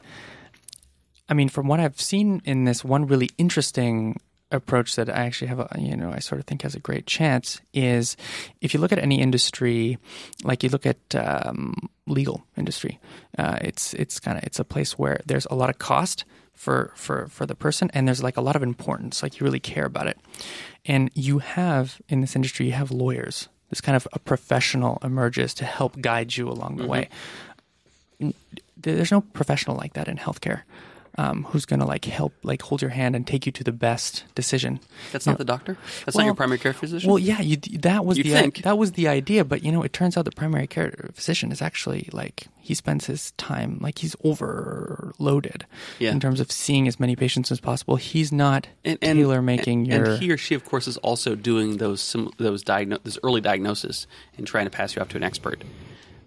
I 1.29 1.35
mean, 1.35 1.49
from 1.49 1.69
what 1.69 1.79
I've 1.79 2.01
seen 2.01 2.43
in 2.45 2.65
this, 2.65 2.85
one 2.85 3.07
really 3.07 3.31
interesting 3.39 4.19
approach 4.55 4.97
that 4.97 5.09
I 5.09 5.27
actually 5.27 5.49
have, 5.49 5.61
a, 5.61 5.69
you 5.79 5.97
know, 5.97 6.11
I 6.11 6.19
sort 6.19 6.41
of 6.41 6.47
think 6.47 6.63
has 6.63 6.75
a 6.75 6.81
great 6.81 7.07
chance 7.07 7.61
is 7.73 8.17
if 8.61 8.75
you 8.75 8.81
look 8.81 8.93
at 8.93 8.99
any 8.99 9.21
industry, 9.21 9.99
like 10.43 10.63
you 10.63 10.69
look 10.69 10.87
at 10.87 11.15
um, 11.15 11.89
legal 12.07 12.45
industry, 12.57 12.99
uh, 13.39 13.59
it's 13.61 13.95
it's 13.95 14.21
kind 14.21 14.39
of 14.39 14.45
it's 14.45 14.59
a 14.59 14.65
place 14.65 14.99
where 14.99 15.21
there's 15.27 15.47
a 15.51 15.55
lot 15.55 15.71
of 15.71 15.79
cost 15.79 16.25
for 16.55 16.93
for 16.95 17.27
for 17.29 17.47
the 17.47 17.55
person, 17.55 17.91
and 17.95 18.07
there's 18.07 18.23
like 18.23 18.37
a 18.37 18.41
lot 18.43 18.57
of 18.57 18.63
importance, 18.63 19.23
like 19.23 19.39
you 19.39 19.45
really 19.45 19.61
care 19.61 19.87
about 19.87 20.07
it, 20.07 20.19
and 20.85 21.11
you 21.15 21.39
have 21.39 22.01
in 22.09 22.21
this 22.21 22.37
industry 22.37 22.67
you 22.67 22.73
have 22.73 22.91
lawyers. 22.91 23.49
This 23.71 23.81
kind 23.81 23.97
of 23.97 24.07
a 24.13 24.19
professional 24.19 24.99
emerges 25.03 25.55
to 25.55 25.65
help 25.65 26.01
guide 26.01 26.37
you 26.37 26.49
along 26.49 26.77
the 26.77 26.87
way. 26.87 27.09
There's 28.77 29.11
no 29.11 29.23
professional 29.23 29.77
like 29.77 29.95
that 29.95 30.07
in 30.07 30.17
healthcare 30.17 30.63
um, 31.17 31.45
who's 31.45 31.65
going 31.65 31.81
to 31.81 31.87
like 31.87 32.05
help 32.07 32.33
like 32.43 32.61
hold 32.63 32.83
your 32.83 32.91
hand 32.91 33.15
and 33.15 33.27
take 33.27 33.47
you 33.47 33.53
to 33.53 33.63
the 33.65 33.73
best 33.73 34.25
decision 34.35 34.81
That's 35.13 35.27
You 35.27 35.31
not 35.31 35.39
know, 35.39 35.45
the 35.45 35.53
doctor. 35.53 35.79
That's 36.05 36.17
not 36.17 36.25
your 36.27 36.35
primary 36.35 36.59
care 36.59 36.73
physician. 36.73 37.09
well 37.09 37.19
yeah 37.19 37.41
you, 37.41 37.57
that 37.81 38.05
was 38.05 38.19
You'd 38.19 38.27
the 38.27 38.31
think. 38.33 38.63
that 38.63 38.77
was 38.79 38.93
the 38.93 39.07
idea 39.09 39.45
but 39.45 39.63
you 39.63 39.71
know 39.71 39.83
it 39.83 39.93
turns 39.93 40.17
out 40.17 40.25
the 40.25 40.33
primary 40.33 40.67
care 40.67 41.11
physician 41.15 41.53
is 41.53 41.63
actually 41.63 42.09
like 42.13 42.49
he 42.59 42.75
spends 42.75 43.07
his 43.07 43.31
time 43.33 43.79
like 43.81 43.99
he's 43.99 44.17
overloaded 44.25 45.67
Yeah. 45.99 46.11
in 46.13 46.21
terms 46.21 46.41
of 46.41 46.51
seeing 46.51 46.89
as 46.89 46.99
many 46.99 47.15
patients 47.17 47.51
as 47.53 47.61
possible 47.61 47.97
he's 47.97 48.33
not 48.33 48.67
and, 48.85 48.99
and 49.03 49.19
tailor 49.19 49.43
making 49.43 49.87
your 49.87 50.05
and 50.15 50.23
he 50.23 50.31
or 50.33 50.37
she 50.37 50.55
of 50.55 50.65
course 50.65 50.89
is 50.89 50.97
also 50.99 51.35
doing 51.35 51.77
those 51.79 52.01
sim, 52.01 52.31
those 52.39 52.63
diagno- 52.65 53.03
those 53.03 53.19
early 53.23 53.41
diagnosis 53.41 54.07
and 54.37 54.47
trying 54.47 54.65
to 54.67 54.71
pass 54.71 54.97
you 54.97 55.03
off 55.03 55.09
to 55.09 55.17
an 55.17 55.23
expert 55.23 55.63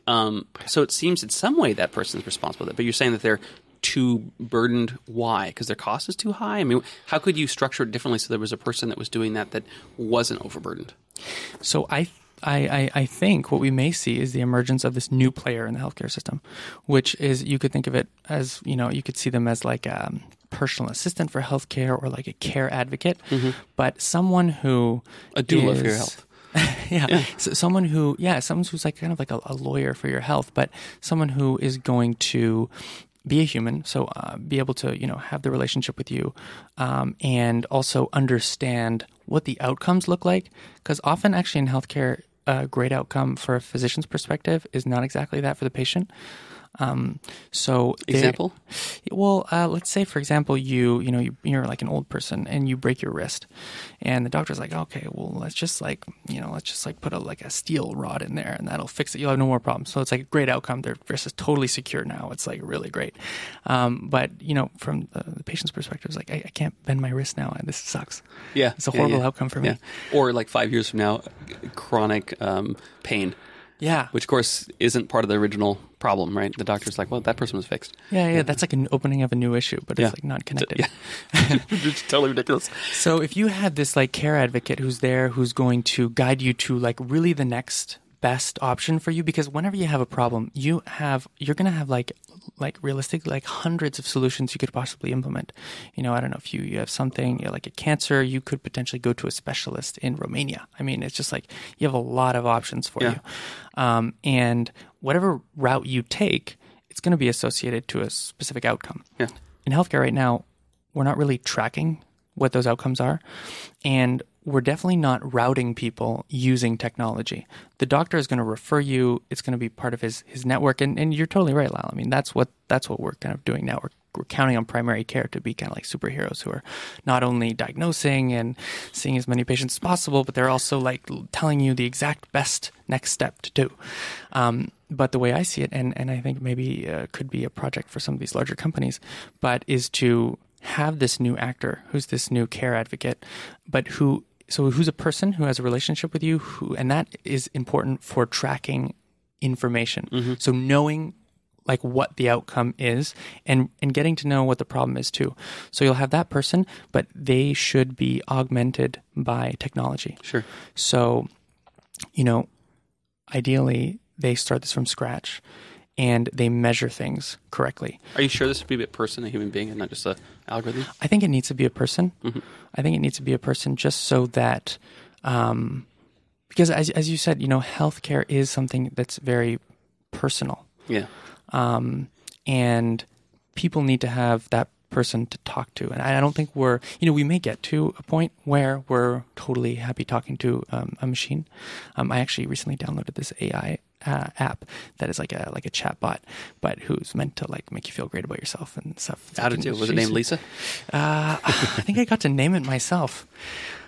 um, 0.07 0.45
so 0.65 0.81
it 0.81 0.91
seems 0.91 1.21
in 1.23 1.29
some 1.29 1.57
way 1.57 1.73
that 1.73 1.91
person 1.91 2.19
is 2.21 2.25
responsible 2.25 2.65
for 2.65 2.69
that 2.69 2.75
but 2.75 2.85
you're 2.85 2.93
saying 2.93 3.11
that 3.11 3.21
they're 3.21 3.39
too 3.81 4.31
burdened. 4.39 4.97
Why? 5.05 5.47
Because 5.47 5.67
their 5.67 5.75
cost 5.75 6.09
is 6.09 6.15
too 6.15 6.31
high? 6.33 6.59
I 6.59 6.63
mean 6.63 6.81
how 7.07 7.19
could 7.19 7.37
you 7.37 7.47
structure 7.47 7.83
it 7.83 7.91
differently 7.91 8.19
so 8.19 8.27
there 8.29 8.39
was 8.39 8.51
a 8.53 8.57
person 8.57 8.89
that 8.89 8.97
was 8.97 9.09
doing 9.09 9.33
that 9.33 9.51
that 9.51 9.63
wasn't 9.97 10.43
overburdened? 10.45 10.93
So 11.61 11.87
I, 11.89 12.07
I, 12.43 12.57
I, 12.67 12.89
I 13.01 13.05
think 13.05 13.51
what 13.51 13.59
we 13.61 13.71
may 13.71 13.91
see 13.91 14.19
is 14.19 14.31
the 14.33 14.41
emergence 14.41 14.83
of 14.83 14.93
this 14.93 15.11
new 15.11 15.31
player 15.31 15.65
in 15.65 15.73
the 15.73 15.79
healthcare 15.79 16.11
system, 16.11 16.41
which 16.85 17.15
is 17.19 17.43
you 17.43 17.57
could 17.57 17.71
think 17.71 17.87
of 17.87 17.95
it 17.95 18.07
as 18.29 18.61
you 18.65 18.75
know 18.75 18.89
you 18.91 19.01
could 19.03 19.17
see 19.17 19.29
them 19.31 19.47
as 19.47 19.65
like 19.65 19.85
a 19.87 20.11
personal 20.49 20.89
assistant 20.91 21.29
for 21.31 21.41
healthcare 21.41 22.01
or 22.01 22.09
like 22.09 22.27
a 22.27 22.33
care 22.33 22.71
advocate, 22.71 23.17
but 23.75 24.01
someone 24.01 24.49
who 24.49 25.01
Mm-hmm. 25.35 25.39
A 25.39 25.43
doula 25.43 25.77
for 25.77 25.83
your 25.85 25.93
is- 25.93 25.97
health. 25.97 26.23
yeah, 26.89 27.23
So 27.37 27.53
someone 27.53 27.83
who 27.83 28.15
yeah, 28.17 28.39
someone 28.39 28.63
who's 28.65 28.85
like 28.85 28.95
kind 28.95 29.11
of 29.13 29.19
like 29.19 29.29
a, 29.31 29.39
a 29.45 29.53
lawyer 29.53 29.93
for 29.93 30.07
your 30.07 30.21
health, 30.21 30.51
but 30.53 30.69
someone 31.01 31.29
who 31.29 31.57
is 31.61 31.77
going 31.77 32.15
to 32.15 32.69
be 33.27 33.41
a 33.41 33.43
human, 33.43 33.83
so 33.85 34.05
uh, 34.15 34.37
be 34.37 34.59
able 34.59 34.73
to 34.75 34.99
you 34.99 35.07
know 35.07 35.17
have 35.17 35.41
the 35.41 35.51
relationship 35.51 35.97
with 35.97 36.11
you, 36.11 36.33
um, 36.77 37.15
and 37.21 37.65
also 37.65 38.09
understand 38.13 39.05
what 39.25 39.45
the 39.45 39.59
outcomes 39.61 40.07
look 40.07 40.25
like. 40.25 40.49
Because 40.75 41.01
often, 41.03 41.33
actually, 41.33 41.59
in 41.59 41.67
healthcare, 41.67 42.21
a 42.47 42.67
great 42.67 42.91
outcome 42.91 43.35
for 43.35 43.55
a 43.55 43.61
physician's 43.61 44.05
perspective 44.05 44.65
is 44.73 44.85
not 44.85 45.03
exactly 45.03 45.41
that 45.41 45.57
for 45.57 45.65
the 45.65 45.71
patient. 45.71 46.09
Um, 46.79 47.19
so 47.51 47.95
example 48.07 48.53
well, 49.11 49.47
uh, 49.51 49.67
let's 49.67 49.89
say, 49.89 50.03
for 50.03 50.19
example, 50.19 50.57
you 50.57 50.99
you 50.99 51.11
know 51.11 51.19
you, 51.19 51.35
you're 51.43 51.65
like 51.65 51.81
an 51.81 51.87
old 51.89 52.07
person 52.09 52.45
and 52.47 52.67
you 52.69 52.77
break 52.77 53.01
your 53.01 53.11
wrist, 53.11 53.47
and 54.01 54.25
the 54.25 54.29
doctor's 54.29 54.59
like, 54.59 54.73
okay, 54.73 55.07
well, 55.11 55.31
let's 55.33 55.55
just 55.55 55.81
like 55.81 56.05
you 56.27 56.39
know 56.41 56.51
let's 56.51 56.69
just 56.69 56.85
like 56.85 57.01
put 57.01 57.13
a 57.13 57.19
like 57.19 57.41
a 57.41 57.49
steel 57.49 57.93
rod 57.95 58.21
in 58.21 58.35
there 58.35 58.55
and 58.59 58.67
that'll 58.67 58.87
fix 58.87 59.15
it. 59.15 59.19
You'll 59.19 59.29
have 59.31 59.39
no 59.39 59.47
more 59.47 59.59
problems. 59.59 59.89
So 59.89 60.01
it's 60.01 60.11
like 60.11 60.21
a 60.21 60.25
great 60.25 60.49
outcome. 60.49 60.81
Their 60.81 60.95
wrist 61.07 61.25
is 61.25 61.33
totally 61.33 61.67
secure 61.67 62.03
now. 62.05 62.29
It's 62.31 62.45
like 62.47 62.59
really 62.63 62.89
great. 62.89 63.15
Um, 63.65 64.07
but 64.09 64.31
you 64.41 64.53
know, 64.53 64.69
from 64.77 65.07
the, 65.13 65.23
the 65.37 65.43
patient's 65.43 65.71
perspective, 65.71 66.09
it's 66.09 66.17
like 66.17 66.29
I, 66.31 66.43
I 66.45 66.49
can't 66.53 66.73
bend 66.85 67.01
my 67.01 67.09
wrist 67.09 67.37
now. 67.37 67.55
This 67.63 67.77
sucks. 67.77 68.21
yeah 68.53 68.73
It's 68.77 68.87
a 68.87 68.91
Yeah, 68.91 68.97
horrible 68.97 69.19
yeah. 69.19 69.25
outcome 69.27 69.49
for 69.49 69.59
me. 69.59 69.69
Yeah. 69.69 69.75
or 70.13 70.31
like 70.33 70.47
five 70.49 70.71
years 70.71 70.89
from 70.89 70.99
now 70.99 71.21
chronic 71.75 72.33
um, 72.41 72.75
pain 73.03 73.35
Yeah. 73.79 74.07
which 74.11 74.23
of 74.23 74.27
course 74.27 74.67
isn't 74.79 75.07
part 75.07 75.23
of 75.23 75.29
the 75.29 75.35
original 75.35 75.77
problem, 75.99 76.37
right? 76.37 76.51
The 76.57 76.63
doctor's 76.63 76.97
like, 76.97 77.09
well, 77.11 77.21
that 77.21 77.37
person 77.37 77.57
was 77.57 77.65
fixed. 77.67 77.95
yeah, 78.11 78.27
yeah, 78.27 78.41
that's 78.43 78.61
like 78.63 78.73
an 78.73 78.87
opening 78.91 79.21
of 79.23 79.31
a 79.31 79.35
new 79.35 79.53
issue, 79.55 79.79
but 79.87 79.97
Yeah. 79.99 80.07
it's 80.07 80.15
like 80.17 80.23
not 80.23 80.45
connected. 80.45 80.79
Yeah. 80.79 80.87
it's 81.69 82.01
totally 82.03 82.29
ridiculous. 82.29 82.69
So 82.93 83.21
if 83.21 83.35
you 83.37 83.47
had 83.47 83.75
this 83.75 83.95
like 83.95 84.11
care 84.11 84.35
advocate 84.35 84.79
who's 84.79 84.99
there, 84.99 85.29
who's 85.29 85.53
going 85.53 85.83
to 85.83 86.09
guide 86.11 86.41
you 86.41 86.53
to 86.53 86.77
like 86.77 86.97
really 86.99 87.33
the 87.33 87.45
next 87.45 87.97
best 88.21 88.57
option 88.61 88.99
for 88.99 89.11
you 89.11 89.23
because 89.23 89.47
whenever 89.49 89.75
you 89.75 89.85
have 89.85 90.01
a 90.01 90.05
problem, 90.05 90.49
you 90.53 90.81
have 90.87 91.27
you're 91.39 91.55
going 91.55 91.71
to 91.71 91.77
have 91.77 91.89
like 91.89 92.11
like 92.57 92.77
realistic 92.81 93.27
like 93.27 93.45
hundreds 93.45 93.99
of 93.99 94.07
solutions 94.07 94.53
you 94.53 94.59
could 94.59 94.73
possibly 94.73 95.11
implement. 95.11 95.53
You 95.95 96.03
know, 96.03 96.13
I 96.13 96.19
don't 96.21 96.31
know 96.31 96.37
if 96.37 96.53
you, 96.53 96.61
you 96.61 96.79
have 96.79 96.89
something 96.89 97.39
you 97.39 97.45
know, 97.45 97.51
like 97.51 97.67
a 97.67 97.71
cancer, 97.71 98.23
you 98.23 98.41
could 98.41 98.63
potentially 98.63 98.99
go 98.99 99.13
to 99.13 99.27
a 99.27 99.31
specialist 99.31 99.97
in 99.99 100.15
Romania. 100.15 100.67
I 100.79 100.83
mean, 100.83 101.03
it's 101.03 101.15
just 101.15 101.31
like 101.31 101.51
you 101.77 101.87
have 101.87 101.93
a 101.93 101.97
lot 101.99 102.35
of 102.35 102.45
options 102.45 102.87
for 102.87 103.03
Yeah. 103.03 103.11
you. 103.15 103.19
Um, 103.83 104.13
and 104.23 104.71
whatever 105.01 105.41
route 105.55 105.85
you 105.85 106.01
take, 106.01 106.57
it's 106.89 106.99
going 106.99 107.11
to 107.11 107.17
be 107.17 107.27
associated 107.29 107.87
to 107.89 108.01
a 108.01 108.09
specific 108.09 108.65
outcome. 108.65 109.03
Yeah. 109.19 109.27
In 109.65 109.73
healthcare 109.73 109.99
right 109.99 110.13
now, 110.13 110.45
we're 110.93 111.03
not 111.03 111.17
really 111.17 111.37
tracking 111.37 112.03
what 112.33 112.53
those 112.53 112.65
outcomes 112.65 112.99
are. 113.01 113.19
And 113.83 114.23
we're 114.47 114.61
definitely 114.61 114.95
not 114.95 115.33
routing 115.33 115.75
people 115.75 116.25
using 116.29 116.77
technology. 116.77 117.45
The 117.79 117.85
doctor 117.85 118.15
is 118.15 118.27
going 118.27 118.37
to 118.37 118.45
refer 118.45 118.79
you. 118.79 119.21
It's 119.29 119.41
going 119.41 119.51
to 119.51 119.57
be 119.57 119.67
part 119.67 119.93
of 119.93 119.99
his, 119.99 120.23
his 120.25 120.45
network. 120.45 120.79
And, 120.79 120.97
and 120.97 121.13
you're 121.13 121.27
totally 121.27 121.53
right, 121.53 121.69
Lyle. 121.69 121.89
I 121.91 121.95
mean, 121.95 122.09
that's 122.09 122.33
what 122.33 122.47
that's 122.69 122.89
what 122.89 123.01
we're 123.01 123.15
kind 123.15 123.35
of 123.35 123.43
doing 123.43 123.65
now. 123.65 123.81
We're, 123.83 123.89
we're 124.15 124.23
counting 124.23 124.55
on 124.55 124.63
primary 124.63 125.03
care 125.03 125.27
to 125.33 125.41
be 125.41 125.53
kind 125.53 125.69
of 125.69 125.75
like 125.75 125.83
superheroes 125.83 126.43
who 126.43 126.51
are 126.51 126.63
not 127.05 127.23
only 127.23 127.53
diagnosing 127.53 128.31
and 128.31 128.55
seeing 128.93 129.17
as 129.17 129.27
many 129.27 129.43
patients 129.43 129.75
as 129.75 129.79
possible, 129.79 130.23
but 130.23 130.33
they're 130.33 130.49
also 130.49 130.79
like 130.79 131.09
telling 131.33 131.59
you 131.59 131.73
the 131.73 131.85
exact 131.85 132.31
best 132.31 132.71
next 132.87 133.11
step 133.11 133.41
to 133.41 133.51
do. 133.51 133.69
Um, 134.31 134.71
but 134.89 135.11
the 135.11 135.19
way 135.19 135.33
I 135.33 135.43
see 135.43 135.61
it, 135.61 135.71
and, 135.73 135.91
and 135.97 136.09
I 136.09 136.21
think 136.21 136.41
maybe 136.41 136.89
uh, 136.89 137.07
could 137.11 137.29
be 137.29 137.43
a 137.43 137.49
project 137.49 137.89
for 137.89 137.99
some 137.99 138.13
of 138.13 138.21
these 138.21 138.33
larger 138.33 138.55
companies, 138.55 139.01
but 139.41 139.65
is 139.67 139.89
to 139.89 140.37
have 140.61 140.99
this 140.99 141.19
new 141.19 141.35
actor 141.37 141.83
who's 141.89 142.07
this 142.07 142.31
new 142.31 142.47
care 142.47 142.75
advocate, 142.75 143.25
but 143.69 143.87
who 143.87 144.23
so 144.49 144.69
who's 144.71 144.87
a 144.87 144.93
person 144.93 145.33
who 145.33 145.43
has 145.43 145.59
a 145.59 145.63
relationship 145.63 146.13
with 146.13 146.23
you 146.23 146.39
who 146.39 146.75
and 146.75 146.89
that 146.91 147.15
is 147.23 147.47
important 147.53 148.03
for 148.03 148.25
tracking 148.25 148.93
information. 149.41 150.07
Mm-hmm. 150.11 150.33
So 150.39 150.51
knowing 150.51 151.13
like 151.65 151.83
what 151.83 152.15
the 152.15 152.29
outcome 152.29 152.73
is 152.77 153.13
and 153.45 153.69
and 153.81 153.93
getting 153.93 154.15
to 154.17 154.27
know 154.27 154.43
what 154.43 154.57
the 154.57 154.65
problem 154.65 154.97
is 154.97 155.11
too. 155.11 155.35
So 155.71 155.83
you'll 155.83 155.95
have 155.95 156.11
that 156.11 156.29
person, 156.29 156.65
but 156.91 157.07
they 157.13 157.53
should 157.53 157.95
be 157.95 158.21
augmented 158.29 159.01
by 159.15 159.55
technology. 159.59 160.17
Sure. 160.21 160.45
So, 160.75 161.27
you 162.13 162.23
know, 162.23 162.47
ideally 163.35 163.99
they 164.17 164.33
start 164.33 164.61
this 164.61 164.71
from 164.71 164.85
scratch 164.85 165.41
and 165.97 166.29
they 166.33 166.49
measure 166.49 166.89
things 166.89 167.37
correctly. 167.51 167.99
Are 168.15 168.21
you 168.21 168.29
sure 168.29 168.47
this 168.47 168.59
would 168.61 168.67
be 168.67 168.83
a 168.83 168.87
person, 168.87 169.23
a 169.23 169.29
human 169.29 169.49
being, 169.49 169.69
and 169.69 169.79
not 169.79 169.89
just 169.89 170.05
a 170.05 170.15
algorithm? 170.47 170.85
I 171.01 171.07
think 171.07 171.23
it 171.23 171.29
needs 171.29 171.47
to 171.47 171.53
be 171.55 171.65
a 171.65 171.69
person. 171.69 172.11
I 172.75 172.81
think 172.81 172.95
it 172.95 172.99
needs 172.99 173.15
to 173.17 173.23
be 173.23 173.33
a 173.33 173.39
person 173.39 173.75
just 173.75 174.01
so 174.05 174.27
that, 174.27 174.77
um, 175.23 175.85
because 176.49 176.69
as 176.69 176.89
as 176.91 177.09
you 177.09 177.17
said, 177.17 177.41
you 177.41 177.47
know, 177.47 177.61
healthcare 177.61 178.23
is 178.29 178.49
something 178.49 178.91
that's 178.95 179.17
very 179.17 179.59
personal, 180.11 180.65
Yeah. 180.87 181.05
um, 181.51 182.09
and 182.45 183.03
people 183.55 183.81
need 183.83 184.01
to 184.01 184.07
have 184.07 184.49
that 184.49 184.67
person 184.89 185.25
to 185.27 185.37
talk 185.39 185.73
to. 185.75 185.89
And 185.89 186.01
I, 186.01 186.17
I 186.17 186.21
don't 186.21 186.33
think 186.33 186.49
we're, 186.55 186.79
you 186.99 187.05
know, 187.07 187.13
we 187.13 187.23
may 187.23 187.39
get 187.39 187.61
to 187.63 187.93
a 187.99 188.03
point 188.03 188.31
where 188.45 188.83
we're 188.87 189.23
totally 189.35 189.75
happy 189.75 190.05
talking 190.05 190.37
to 190.37 190.63
um, 190.71 190.95
a 191.01 191.07
machine. 191.07 191.45
Um, 191.97 192.11
I 192.11 192.19
actually 192.19 192.47
recently 192.47 192.77
downloaded 192.77 193.15
this 193.15 193.33
AI 193.41 193.79
uh, 194.05 194.27
app 194.39 194.65
that 194.99 195.09
is 195.09 195.19
like 195.19 195.31
a 195.33 195.49
like 195.53 195.65
a 195.65 195.69
chat 195.69 195.99
bot, 195.99 196.21
but 196.61 196.79
who's 196.79 197.15
meant 197.15 197.35
to 197.37 197.49
like 197.51 197.71
make 197.71 197.87
you 197.87 197.93
feel 197.93 198.07
great 198.07 198.25
about 198.25 198.39
yourself 198.39 198.77
and 198.77 198.99
stuff. 198.99 199.31
How 199.37 199.49
did 199.49 199.65
you? 199.65 199.71
Was 199.71 199.89
it 199.89 199.95
named 199.95 200.11
Lisa? 200.11 200.35
Uh, 200.93 201.37
I 201.43 201.81
think 201.81 201.97
I 201.97 202.05
got 202.05 202.21
to 202.21 202.29
name 202.29 202.55
it 202.55 202.63
myself. 202.65 203.25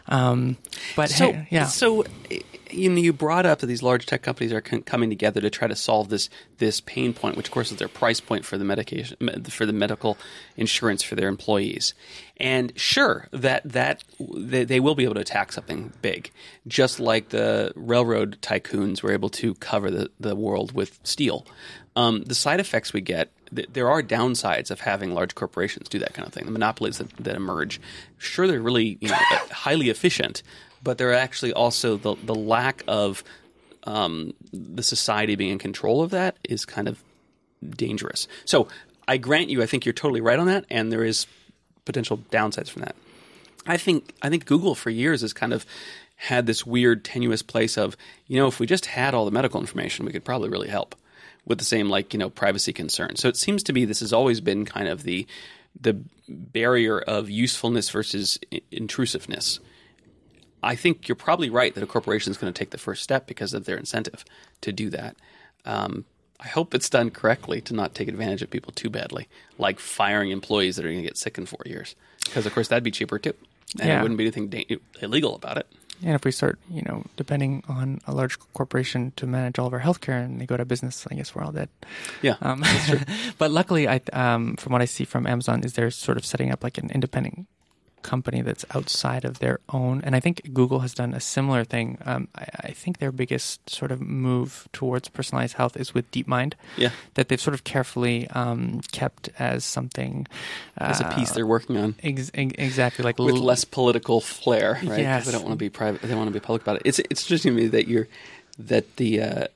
Um, 0.08 0.58
but 0.96 1.10
So, 1.10 1.34
hey, 1.34 1.48
yeah, 1.52 1.66
So, 1.66 2.04
you 2.72 2.90
know, 2.90 2.98
you 2.98 3.14
brought 3.14 3.46
up 3.46 3.60
that 3.60 3.68
these 3.68 3.84
large 3.84 4.06
tech 4.06 4.22
companies 4.22 4.54
are 4.54 4.62
con- 4.62 4.82
coming 4.82 5.10
together 5.10 5.42
to 5.42 5.50
try 5.50 5.68
to 5.68 5.76
solve 5.76 6.10
this 6.10 6.30
this 6.58 6.82
pain 6.82 7.14
point, 7.14 7.38
which 7.38 7.48
of 7.48 7.54
course 7.54 7.72
is 7.72 7.78
their 7.78 7.88
price 7.88 8.20
point 8.20 8.46
for 8.46 8.58
the 8.58 8.66
medication 8.66 9.18
me- 9.20 9.42
for 9.50 9.66
the 9.66 9.74
medical 9.74 10.18
insurance 10.58 11.04
for 11.04 11.16
their 11.16 11.28
employees. 11.28 11.94
And 12.38 12.72
sure, 12.76 13.28
that 13.32 13.64
that 13.72 14.04
they, 14.20 14.64
they 14.64 14.80
will 14.80 14.96
be 14.96 15.04
able 15.04 15.16
to 15.16 15.22
attack 15.22 15.52
something 15.52 15.94
big, 16.02 16.32
just 16.68 17.00
like 17.00 17.30
the 17.30 17.72
railroad 17.76 18.38
tycoons 18.42 19.02
were 19.04 19.12
able 19.12 19.30
to 19.30 19.56
cover 19.56 19.92
the, 19.92 20.12
the 20.20 20.36
world 20.36 20.72
with 20.72 21.00
steel. 21.04 21.46
Um, 21.96 22.24
the 22.24 22.36
side 22.36 22.60
effects 22.60 22.94
we 22.94 23.02
get 23.02 23.32
there 23.52 23.90
are 23.90 24.02
downsides 24.02 24.72
of 24.72 24.82
having 24.82 25.14
large 25.14 25.36
corporations 25.36 25.90
do 25.90 26.00
that 26.00 26.14
kind 26.14 26.28
of 26.28 26.34
thing. 26.34 26.46
The 26.46 26.52
monopolies 26.52 27.00
that, 27.00 27.10
that 27.18 27.36
emerge, 27.36 27.82
sure, 28.18 28.48
they're 28.48 28.62
really 28.62 28.98
you 29.02 29.10
know, 29.10 29.16
highly 29.52 29.90
efficient, 29.90 30.44
but 30.84 30.98
there 30.98 31.10
are 31.10 31.16
actually 31.16 31.54
also 31.54 31.98
the 31.98 32.16
the 32.24 32.36
lack 32.36 32.84
of 32.88 33.24
um, 33.84 34.34
the 34.52 34.84
society 34.84 35.36
being 35.36 35.52
in 35.52 35.60
control 35.60 36.02
of 36.02 36.12
that 36.12 36.38
is 36.44 36.66
kind 36.66 36.88
of 36.88 37.02
dangerous. 37.68 38.28
So 38.46 38.68
I 39.08 39.18
grant 39.18 39.50
you, 39.50 39.64
I 39.64 39.66
think 39.66 39.86
you're 39.86 39.94
totally 39.94 40.22
right 40.22 40.40
on 40.40 40.48
that, 40.48 40.66
and 40.70 40.92
there 40.92 41.04
is 41.04 41.26
potential 41.86 42.20
downsides 42.32 42.70
from 42.70 42.84
that. 42.84 42.96
I 43.66 43.78
think 43.78 44.14
I 44.22 44.30
think 44.30 44.46
Google 44.46 44.76
for 44.76 44.90
years 44.90 45.22
has 45.22 45.34
kind 45.34 45.54
of 45.54 45.66
had 46.16 46.46
this 46.46 46.66
weird 46.66 47.06
tenuous 47.06 47.42
place 47.42 47.78
of 47.78 47.96
you 48.28 48.38
know 48.38 48.48
if 48.48 48.60
we 48.60 48.68
just 48.68 48.86
had 48.86 49.14
all 49.14 49.26
the 49.26 49.32
medical 49.32 49.62
information 49.62 50.06
we 50.06 50.12
could 50.12 50.26
probably 50.26 50.50
really 50.50 50.68
help 50.68 50.96
with 51.46 51.58
the 51.58 51.66
same 51.66 51.90
like 51.90 52.14
you 52.14 52.20
know 52.20 52.30
privacy 52.30 52.74
concerns. 52.74 53.20
So 53.20 53.28
it 53.28 53.38
seems 53.38 53.64
to 53.64 53.74
be 53.74 53.86
this 53.86 54.02
has 54.02 54.14
always 54.14 54.42
been 54.42 54.66
kind 54.66 54.88
of 54.88 55.04
the 55.04 55.28
the 55.80 56.02
barrier 56.28 57.00
of 57.00 57.30
usefulness 57.30 57.90
versus 57.90 58.40
intrusiveness. 58.72 59.60
I 60.62 60.76
think 60.76 61.08
you're 61.08 61.16
probably 61.16 61.50
right 61.50 61.74
that 61.74 61.84
a 61.84 61.88
corporation 61.88 62.32
is 62.32 62.38
going 62.38 62.52
to 62.54 62.58
take 62.58 62.72
the 62.72 62.78
first 62.78 63.04
step 63.04 63.28
because 63.28 63.54
of 63.54 63.66
their 63.66 63.78
incentive 63.78 64.26
to 64.62 64.72
do 64.72 64.90
that. 64.90 65.16
Um, 65.66 66.06
I 66.40 66.48
hope 66.48 66.74
it's 66.74 66.90
done 66.90 67.10
correctly 67.12 67.60
to 67.62 67.74
not 67.74 67.94
take 67.94 68.08
advantage 68.08 68.42
of 68.42 68.50
people 68.50 68.72
too 68.74 68.90
badly, 68.90 69.28
like 69.58 69.80
firing 69.80 70.32
employees 70.32 70.76
that 70.78 70.86
are 70.86 70.90
going 70.90 71.02
to 71.02 71.08
get 71.08 71.18
sick 71.18 71.38
in 71.38 71.46
four 71.46 71.60
years. 71.66 71.96
Because 72.24 72.46
of 72.46 72.54
course 72.54 72.68
that'd 72.70 72.84
be 72.84 72.92
cheaper 72.92 73.20
too, 73.20 73.34
and 73.80 73.90
Yeah. 73.90 74.00
it 74.00 74.02
wouldn't 74.04 74.18
be 74.18 74.24
anything 74.26 74.48
da- 74.48 74.66
illegal 75.02 75.36
about 75.36 75.58
it. 75.58 75.68
and 76.02 76.16
if 76.16 76.24
we 76.24 76.32
start, 76.32 76.58
you 76.70 76.82
know, 76.84 77.04
depending 77.18 77.62
on 77.68 78.00
a 78.08 78.14
large 78.14 78.40
corporation 78.54 79.12
to 79.18 79.28
manage 79.28 79.60
all 79.60 79.68
of 79.68 79.74
our 79.74 79.82
healthcare, 79.82 80.24
and 80.24 80.40
they 80.40 80.46
go 80.46 80.54
out 80.56 80.62
of 80.62 80.68
business, 80.70 81.06
I 81.12 81.16
guess 81.16 81.36
we're 81.36 81.44
all 81.44 81.52
dead. 81.52 81.68
Yeah, 82.22 82.36
Um, 82.42 82.64
but 83.38 83.52
luckily, 83.52 83.86
I 83.90 84.00
um, 84.14 84.56
from 84.56 84.72
what 84.72 84.82
I 84.82 84.86
see 84.86 85.04
from 85.04 85.28
Amazon, 85.28 85.62
is 85.66 85.74
they're 85.74 85.92
sort 85.92 86.18
of 86.18 86.26
setting 86.26 86.52
up 86.52 86.64
like 86.64 86.78
an 86.78 86.90
independent 86.92 87.48
company 88.02 88.42
that's 88.42 88.66
outside 88.74 89.26
of 89.26 89.40
their 89.40 89.60
own. 89.70 90.02
And 90.04 90.16
I 90.16 90.20
think 90.20 90.54
Google 90.54 90.80
has 90.80 90.94
done 90.94 91.14
a 91.14 91.20
similar 91.20 91.64
thing. 91.64 91.98
Um, 92.06 92.28
I, 92.36 92.46
I 92.66 92.72
think 92.72 92.98
their 93.00 93.12
biggest 93.12 93.70
sort 93.70 93.92
of 93.92 94.02
move 94.02 94.68
towards 94.74 95.08
personalized 95.10 95.56
health 95.56 95.78
is 95.78 95.94
with 95.94 96.10
DeepMind. 96.12 96.54
yeah. 96.78 96.92
That 97.16 97.30
they've 97.30 97.40
sort 97.40 97.54
of 97.54 97.64
carefully 97.64 98.28
um, 98.30 98.82
kept 98.92 99.30
as 99.40 99.64
something 99.66 100.28
As 100.78 101.02
a 101.02 101.06
piece 101.16 101.32
uh, 101.32 101.36
they're 101.36 101.48
working 101.48 101.78
on 101.78 101.96
ex- 102.04 102.32
ex- 102.34 102.54
exactly 102.58 103.04
like 103.04 103.20
with 103.20 103.36
l- 103.36 103.42
less 103.44 103.66
political 103.66 104.22
flair, 104.22 104.80
right? 104.84 105.00
Yes. 105.00 105.26
they 105.26 105.32
don't 105.32 105.44
want 105.44 105.54
to 105.54 105.58
be 105.58 105.70
private. 105.70 106.02
They 106.02 106.16
want 106.16 106.28
to 106.28 106.34
be 106.34 106.40
public 106.40 106.62
about 106.62 106.78
it. 106.78 106.84
It's 106.86 107.00
it's 107.00 107.24
interesting 107.24 107.56
to 107.56 107.62
me 107.62 107.68
that 107.68 107.88
you're 107.88 108.08
that 108.58 108.96
the 108.98 109.22
uh, 109.22 109.48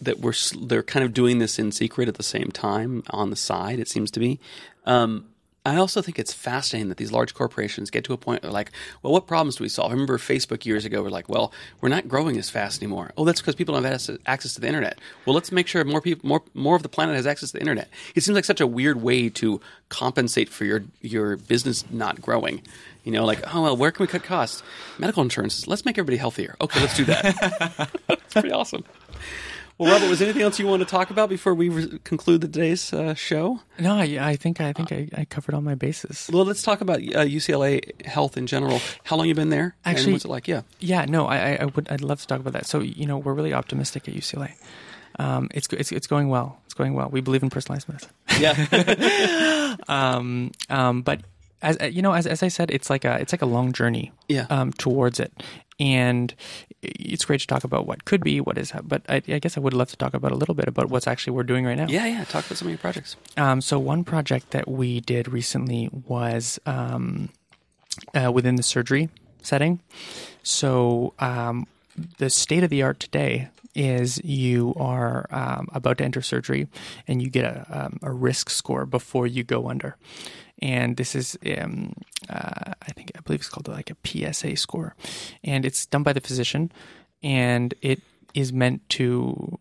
that 0.00 0.20
we're 0.20 0.34
they're 0.62 0.82
kind 0.82 1.04
of 1.04 1.12
doing 1.12 1.38
this 1.38 1.58
in 1.58 1.72
secret 1.72 2.08
at 2.08 2.14
the 2.14 2.22
same 2.22 2.50
time 2.52 3.02
on 3.10 3.30
the 3.30 3.36
side. 3.36 3.78
It 3.78 3.88
seems 3.88 4.10
to 4.12 4.20
be. 4.20 4.38
Um, 4.86 5.26
I 5.68 5.76
also 5.76 6.02
think 6.02 6.18
it's 6.18 6.32
fascinating 6.32 6.88
that 6.88 6.98
these 6.98 7.12
large 7.12 7.34
corporations 7.34 7.90
get 7.90 8.04
to 8.04 8.12
a 8.12 8.16
point 8.16 8.42
where, 8.42 8.52
like, 8.52 8.70
well, 9.02 9.12
what 9.12 9.26
problems 9.26 9.56
do 9.56 9.64
we 9.64 9.68
solve? 9.68 9.90
I 9.90 9.94
remember 9.94 10.18
Facebook 10.18 10.64
years 10.64 10.84
ago 10.84 11.02
were 11.02 11.10
like, 11.10 11.28
well, 11.28 11.52
we're 11.80 11.88
not 11.88 12.08
growing 12.08 12.36
as 12.38 12.48
fast 12.50 12.82
anymore. 12.82 13.12
Oh, 13.16 13.24
that's 13.24 13.40
because 13.40 13.54
people 13.54 13.74
don't 13.74 13.84
have 13.84 14.18
access- 14.26 14.54
to 14.54 14.60
the 14.60 14.66
internet. 14.66 14.98
Well, 15.26 15.34
let's 15.34 15.52
make 15.52 15.66
sure 15.66 15.84
more 15.84 16.00
people, 16.00 16.26
more 16.28 16.42
more 16.54 16.76
of 16.76 16.82
the 16.82 16.88
planet 16.88 17.16
has 17.16 17.26
access 17.26 17.50
to 17.50 17.54
the 17.58 17.60
internet. 17.60 17.88
It 18.14 18.22
seems 18.22 18.34
like 18.34 18.44
such 18.44 18.60
a 18.60 18.66
weird 18.66 19.02
way 19.02 19.28
to 19.30 19.60
compensate 19.88 20.48
for 20.48 20.64
your 20.64 20.84
your 21.02 21.36
business 21.36 21.84
not 21.90 22.20
growing. 22.22 22.62
You 23.04 23.12
know, 23.12 23.24
like, 23.24 23.40
oh 23.54 23.62
well, 23.62 23.76
where 23.76 23.90
can 23.90 24.04
we 24.04 24.08
cut 24.08 24.22
costs? 24.22 24.62
Medical 24.98 25.22
insurance. 25.22 25.66
Let's 25.66 25.84
make 25.84 25.96
everybody 25.98 26.16
healthier. 26.18 26.56
Okay, 26.60 26.80
let's 26.80 26.96
do 26.96 27.04
that. 27.06 27.90
That's 28.08 28.32
pretty 28.32 28.52
awesome. 28.52 28.84
Well, 29.78 29.92
Robert, 29.92 30.08
was 30.10 30.20
anything 30.20 30.42
else 30.42 30.58
you 30.58 30.66
want 30.66 30.80
to 30.80 30.86
talk 30.88 31.10
about 31.10 31.28
before 31.28 31.54
we 31.54 31.68
re- 31.68 32.00
conclude 32.02 32.40
the 32.40 32.48
today's 32.48 32.92
uh, 32.92 33.14
show? 33.14 33.60
No, 33.78 33.94
I, 33.94 34.18
I 34.20 34.34
think 34.36 34.60
I 34.60 34.72
think 34.72 34.90
I, 34.90 35.08
I 35.16 35.24
covered 35.24 35.54
all 35.54 35.60
my 35.60 35.76
bases. 35.76 36.28
Well, 36.32 36.44
let's 36.44 36.62
talk 36.62 36.80
about 36.80 36.98
uh, 36.98 37.22
UCLA 37.24 38.04
health 38.04 38.36
in 38.36 38.48
general. 38.48 38.80
How 39.04 39.14
long 39.16 39.28
you 39.28 39.34
been 39.36 39.50
there? 39.50 39.76
and 39.84 39.96
Actually- 39.96 40.14
what's 40.14 40.24
it 40.24 40.28
like? 40.30 40.48
Yeah, 40.48 40.62
Yeah, 40.80 41.04
no, 41.04 41.26
I, 41.26 41.36
I- 41.52 41.58
I 41.60 41.64
would. 41.66 41.88
I'd 41.90 42.00
love 42.00 42.20
to 42.20 42.26
talk 42.26 42.40
about 42.40 42.54
that. 42.54 42.66
So, 42.66 42.80
you 42.80 43.06
know, 43.06 43.18
we're 43.18 43.34
really 43.34 43.54
optimistic 43.54 44.08
at 44.08 44.14
UCLA. 44.14 44.52
Um, 45.20 45.48
it's, 45.54 45.68
it's 45.72 45.92
it's 45.92 46.06
going 46.08 46.28
well. 46.28 46.60
It's 46.64 46.74
going 46.74 46.94
well. 46.94 47.08
We 47.10 47.20
believe 47.20 47.42
in 47.44 47.50
personalized 47.50 47.88
medicine. 47.88 48.10
yeah, 48.40 49.76
Um, 49.88 50.50
um, 50.68 51.02
but 51.02 51.20
as 51.62 51.78
you 51.94 52.02
know, 52.02 52.12
as, 52.12 52.26
as 52.26 52.42
I 52.42 52.48
said, 52.48 52.70
it's 52.70 52.90
like 52.90 53.04
a 53.04 53.18
it's 53.20 53.32
like 53.32 53.42
a 53.42 53.46
long 53.46 53.72
journey. 53.72 54.12
Yeah. 54.28 54.46
Um, 54.50 54.72
towards 54.72 55.20
it, 55.20 55.32
and 55.80 56.34
it's 56.82 57.24
great 57.24 57.40
to 57.40 57.46
talk 57.46 57.64
about 57.64 57.86
what 57.86 58.04
could 58.04 58.22
be, 58.22 58.40
what 58.40 58.58
is. 58.58 58.72
But 58.82 59.02
I, 59.08 59.16
I 59.16 59.38
guess 59.38 59.56
I 59.56 59.60
would 59.60 59.74
love 59.74 59.88
to 59.90 59.96
talk 59.96 60.14
about 60.14 60.32
a 60.32 60.36
little 60.36 60.54
bit 60.54 60.68
about 60.68 60.88
what's 60.88 61.06
actually 61.06 61.32
we're 61.32 61.44
doing 61.44 61.64
right 61.64 61.76
now. 61.76 61.86
yeah, 61.88 62.06
yeah. 62.06 62.24
Talk 62.24 62.46
about 62.46 62.58
some 62.58 62.68
of 62.68 62.70
your 62.70 62.78
projects. 62.78 63.16
Um, 63.36 63.60
so 63.60 63.78
one 63.78 64.04
project 64.04 64.50
that 64.50 64.68
we 64.68 65.00
did 65.00 65.28
recently 65.28 65.88
was 65.92 66.58
um, 66.66 67.30
uh, 68.14 68.30
within 68.32 68.56
the 68.56 68.62
surgery 68.62 69.08
setting. 69.42 69.80
So 70.42 71.14
um, 71.18 71.66
the 72.18 72.30
state 72.30 72.64
of 72.64 72.70
the 72.70 72.82
art 72.82 73.00
today 73.00 73.48
is 73.74 74.18
you 74.24 74.74
are 74.76 75.26
um, 75.30 75.68
about 75.72 75.98
to 75.98 76.04
enter 76.04 76.22
surgery 76.22 76.68
and 77.06 77.22
you 77.22 77.30
get 77.30 77.44
a, 77.44 77.66
um, 77.70 77.98
a 78.02 78.10
risk 78.10 78.50
score 78.50 78.86
before 78.86 79.26
you 79.26 79.44
go 79.44 79.68
under. 79.68 79.96
And 80.60 80.96
this 80.96 81.14
is, 81.14 81.38
um, 81.58 81.92
uh, 82.28 82.72
I 82.82 82.92
think, 82.92 83.12
I 83.16 83.20
believe 83.20 83.40
it's 83.40 83.48
called 83.48 83.68
like 83.68 83.90
a 83.90 83.96
PSA 84.32 84.56
score. 84.56 84.94
And 85.44 85.64
it's 85.64 85.86
done 85.86 86.02
by 86.02 86.12
the 86.12 86.20
physician 86.20 86.72
and 87.22 87.74
it 87.80 88.00
is 88.34 88.52
meant 88.52 88.88
to 88.90 89.58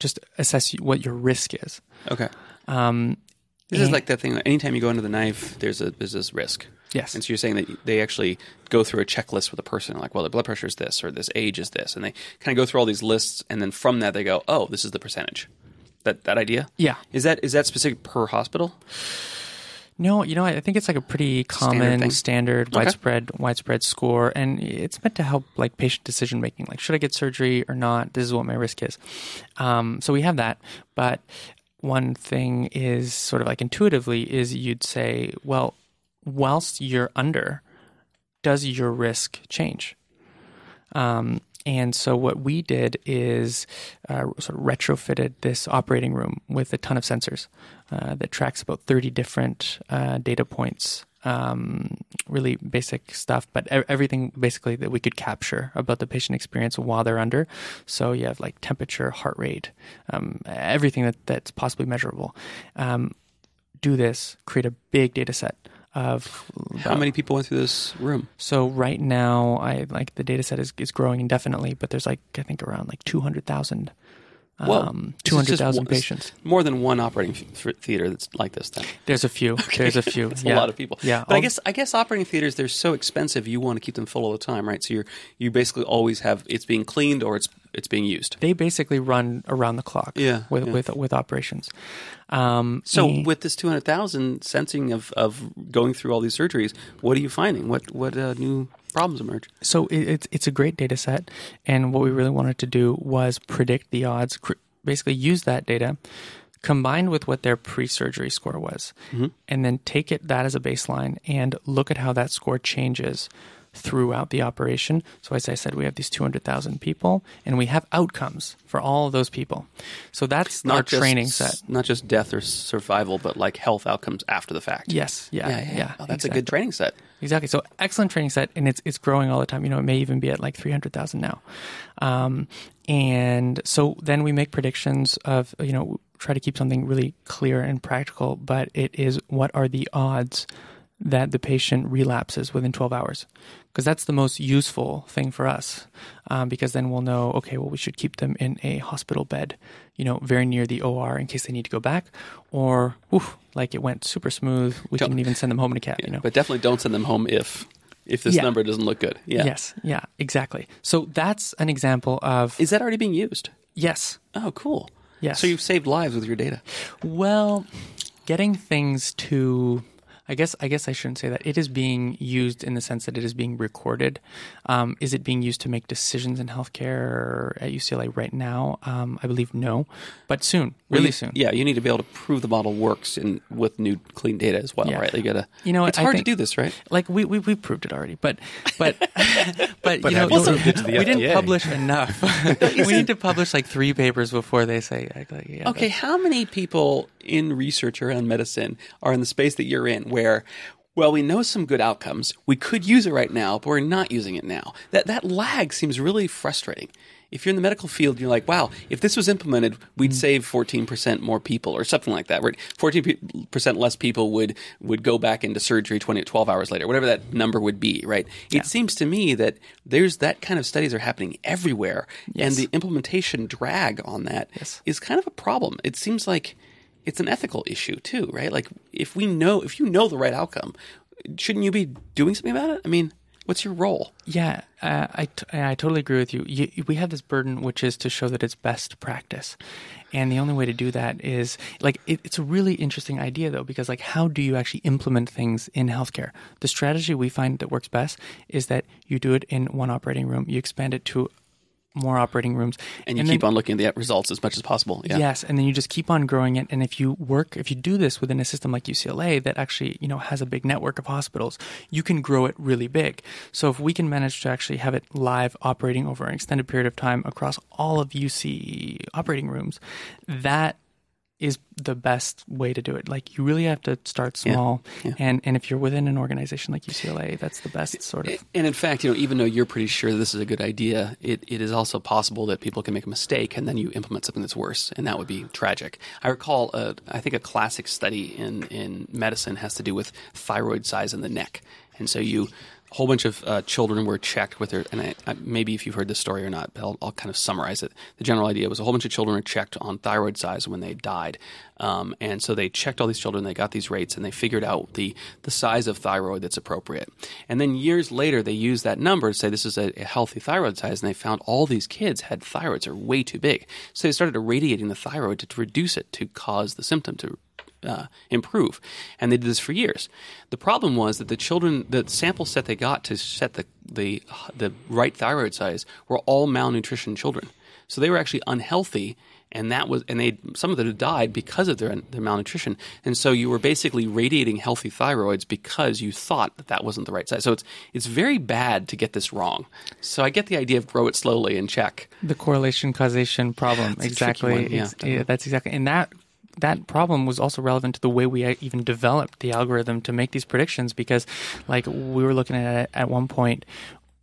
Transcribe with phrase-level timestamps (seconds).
[0.00, 1.80] just assess what your risk is.
[2.10, 2.28] Okay.
[2.68, 3.16] Um,
[3.70, 4.38] This is like that thing.
[4.40, 6.66] Anytime you go under the knife, there's a there's this risk.
[6.92, 7.14] yes.
[7.14, 8.38] And so you're saying that they actually
[8.68, 11.10] go through a checklist with a person, like, well, their blood pressure is this, or
[11.10, 13.70] this age is this, and they kind of go through all these lists, and then
[13.70, 15.48] from that they go, oh, this is the percentage.
[16.04, 16.68] That that idea.
[16.76, 16.96] Yeah.
[17.12, 18.74] Is that is that specific per hospital?
[19.96, 22.10] No, you know, I think it's like a pretty common, thing?
[22.10, 22.78] standard, Okay.
[22.78, 26.66] widespread, widespread score, and it's meant to help like patient decision making.
[26.68, 28.12] Like, should I get surgery or not?
[28.14, 28.98] This is what my risk is.
[29.56, 30.58] Um, so we have that,
[30.96, 31.20] but
[31.80, 35.74] one thing is sort of like intuitively is you'd say, well,
[36.24, 37.62] whilst you're under,
[38.42, 39.94] does your risk change?
[40.92, 43.66] Um, and so what we did is
[44.08, 47.48] uh, sort of retrofitted this operating room with a ton of sensors
[47.90, 51.06] uh, that tracks about 30 different uh, data points.
[51.26, 51.96] Um,
[52.28, 57.02] really basic stuff, but everything basically that we could capture about the patient experience while
[57.02, 57.48] they're under.
[57.86, 59.70] So you have like temperature, heart rate,
[60.10, 62.36] um, everything that, that's possibly measurable.
[62.76, 63.12] Um,
[63.80, 65.56] do this, create a big data set
[65.94, 68.28] of How many people went through this room?
[68.36, 72.20] so right now, I like the data set is, is growing indefinitely, but there's like
[72.36, 73.94] I think around like two hundred thousand, Whoa.
[74.58, 76.32] Um, This is two hundred just thousand one- patients.
[76.44, 78.70] More than one operating th- theater that's like this.
[78.70, 79.56] Then There's a few.
[79.76, 80.28] There's a few.
[80.28, 80.54] That's yeah.
[80.54, 80.98] a lot of people.
[81.02, 83.48] Yeah, but I all- guess I guess operating theaters they're so expensive.
[83.48, 84.82] You want to keep them full all the time, right?
[84.82, 85.06] So you're
[85.38, 88.36] you basically always have it's being cleaned or it's it's being used.
[88.38, 90.12] they basically run around the clock.
[90.14, 90.72] Yeah, with yeah.
[90.72, 91.68] with with operations.
[92.30, 96.36] Um, So and- with this two hundred thousand sensing of of going through all these
[96.36, 97.68] surgeries, what are you finding?
[97.68, 99.48] What what uh, new problems emerge?
[99.60, 101.30] so it, it's it's a great data set,
[101.66, 104.38] and what we really wanted to do was predict the odds.
[104.38, 105.96] Cr- basically, use that data
[106.62, 109.26] combined with what their pre-surgery score was, mm-hmm.
[109.48, 113.28] and then take it that as a baseline and look at how that score changes
[113.74, 115.02] throughout the operation.
[115.20, 119.06] So as I said, we have these 200,000 people and we have outcomes for all
[119.06, 119.66] of those people.
[120.12, 121.62] So that's our just, training set.
[121.68, 124.92] not just death or survival, but like health outcomes after the fact.
[124.92, 125.76] Yes, yeah, yeah, yeah.
[125.76, 125.92] yeah.
[126.00, 126.94] Oh, that's a good training set.
[127.20, 127.48] Exactly.
[127.48, 129.64] So excellent training set, and it's it's growing all the time.
[129.64, 131.40] You know, it may even be at like three hundred thousand now.
[132.02, 132.48] Um,
[132.86, 137.62] and so then we make predictions of you know try to keep something really clear
[137.62, 138.36] and practical.
[138.36, 140.46] But it is what are the odds
[141.00, 143.26] that the patient relapses within twelve hours?
[143.74, 145.88] Because that's the most useful thing for us.
[146.30, 149.56] Um, because then we'll know okay, well we should keep them in a hospital bed,
[149.96, 152.04] you know, very near the OR in case they need to go back,
[152.52, 154.76] or oof, like it went super smooth.
[154.90, 155.96] We Don't- can even send them home in a cab.
[156.04, 156.20] you know.
[156.22, 157.66] But definitely don't send them home if
[158.06, 158.42] if this Yeah.
[158.42, 159.18] number doesn't look good.
[159.26, 159.44] Yeah.
[159.44, 160.68] Yes, yeah, exactly.
[160.82, 163.48] So that's an example of Is that already being used?
[163.74, 164.18] yes.
[164.36, 164.88] Oh, cool.
[165.20, 165.40] Yes.
[165.40, 166.60] So you've saved lives with your data.
[167.02, 167.64] Well,
[168.26, 169.82] getting things to
[170.28, 171.46] I guess I guess I shouldn't say that.
[171.46, 174.20] It is being used in the sense that it is being recorded.
[174.66, 178.78] Um, is it being used to make decisions in healthcare at UCLA right now?
[178.84, 179.86] Um, I believe no,
[180.26, 181.32] but soon, really You- soon.
[181.34, 184.38] Yeah, you need to be able to prove the model works in with new clean
[184.38, 185.00] data as well, Yeah.
[185.00, 185.12] right?
[185.14, 185.46] You gotta.
[185.64, 186.74] You know it's I hard think- to do this, right?
[186.90, 188.38] like we we we proved it already, but
[188.78, 188.96] but
[189.82, 192.22] but, But you know have you proved it to the we didn't publish enough.
[192.86, 196.16] we need to publish like three papers before they say like, like, yeah, Okay, how
[196.16, 200.44] many people in research around medicine are in the space that you're in where
[200.96, 202.32] well, we know some good outcomes.
[202.46, 204.72] We could use it right now, but we're not using it now.
[204.92, 206.88] That that lag seems really frustrating.
[207.32, 210.14] If you're in the medical field, you're like, wow, if this was implemented, we'd Mm.
[210.26, 212.44] save 14% more people or something like that.
[212.44, 212.56] Right?
[212.78, 217.34] 14% less people would would go back into surgery 20 12 hours later, whatever that
[217.34, 218.28] number would be, right?
[218.52, 222.06] It seems to me that there's that kind of studies are happening everywhere
[222.38, 225.00] and the implementation drag on that is Yes.
[225.00, 225.78] kind of a problem.
[225.82, 226.54] It seems like
[227.04, 228.52] it's an ethical issue too, right?
[228.52, 230.74] Like if we know if you know the right outcome,
[231.38, 232.80] shouldn't you be doing something about it?
[232.84, 233.12] I mean,
[233.46, 234.12] what's your role?
[234.24, 236.44] Yeah, uh, I, t- I totally agree with you.
[236.46, 236.84] you.
[236.86, 239.56] We have this burden, which is to show that it's best practice.
[240.12, 243.50] And the only way to do that is like it, it's a really interesting idea
[243.50, 246.30] though because like how do you actually implement things in healthcare?
[246.60, 250.28] The strategy we find that works best is that you do it in one operating
[250.28, 251.28] room, you expand it to
[251.94, 252.76] more operating rooms,
[253.06, 255.02] And you then- keep on looking at the results as much as possible.
[255.06, 255.18] Yeah.
[255.18, 256.66] Yes, and then you just keep on growing it.
[256.70, 259.96] And if you work, if you do this within a system like UCLA that actually
[260.00, 261.58] you know has a big network of hospitals,
[261.90, 263.22] you can grow it really big.
[263.52, 266.86] So if we can manage to actually have it live operating over an extended period
[266.86, 269.78] of time across all of UC operating rooms,
[270.26, 270.76] that
[271.40, 273.08] is the best way to do it.
[273.08, 275.14] Like you really have to start small, Yeah.
[275.18, 278.44] and and if you're within an organization like UCLA, that's the best sort of.
[278.54, 281.16] And in fact, you know, even though you're pretty sure this is a good idea,
[281.20, 284.24] it, it is also possible that people can make a mistake and then you implement
[284.24, 285.98] something that's worse, and that would be tragic.
[286.22, 290.12] I recall, a, I think a classic study in, in medicine has to do with
[290.34, 291.62] thyroid size in the neck.
[291.98, 292.48] And so you,
[292.90, 295.84] a whole bunch of uh, children were checked with their, and I, I, maybe if
[295.84, 297.92] you've heard this story or not, but I'll, I'll kind of summarize it.
[298.18, 300.80] The general idea was a whole bunch of children were checked on thyroid size when
[300.80, 301.38] they died.
[301.78, 304.62] Um, and so they checked all these children, they got these rates, and they figured
[304.62, 307.08] out the, the size of thyroid that's appropriate.
[307.48, 310.38] And then years later, they used that number to say this is a, a healthy
[310.38, 313.66] thyroid size, and they found all these kids had thyroids are way too big.
[313.92, 317.38] So they started irradiating the thyroid to, to reduce it to cause the symptom to
[317.84, 318.80] uh, improve.
[319.20, 320.08] And they did this for years.
[320.50, 324.22] The problem was that the children, the sample set they got to set the, the,
[324.56, 327.48] the right thyroid size were all malnutrition children.
[327.88, 329.16] So they were actually unhealthy.
[329.52, 332.76] And that was, and they some of them had died because of their their malnutrition.
[333.04, 337.12] And so you were basically radiating healthy thyroids because you thought that that wasn't the
[337.12, 337.44] right size.
[337.44, 337.62] So it's
[337.92, 339.66] it's very bad to get this wrong.
[340.00, 342.08] So I get the idea of grow it slowly and check.
[342.20, 344.88] the correlation causation problem tricky exactly yeah.
[345.04, 346.12] Yeah, that's exactly and that
[346.60, 350.12] that problem was also relevant to the way we uh, even developed the algorithm to
[350.12, 351.26] make these predictions because
[351.68, 353.64] like we were looking at it at one point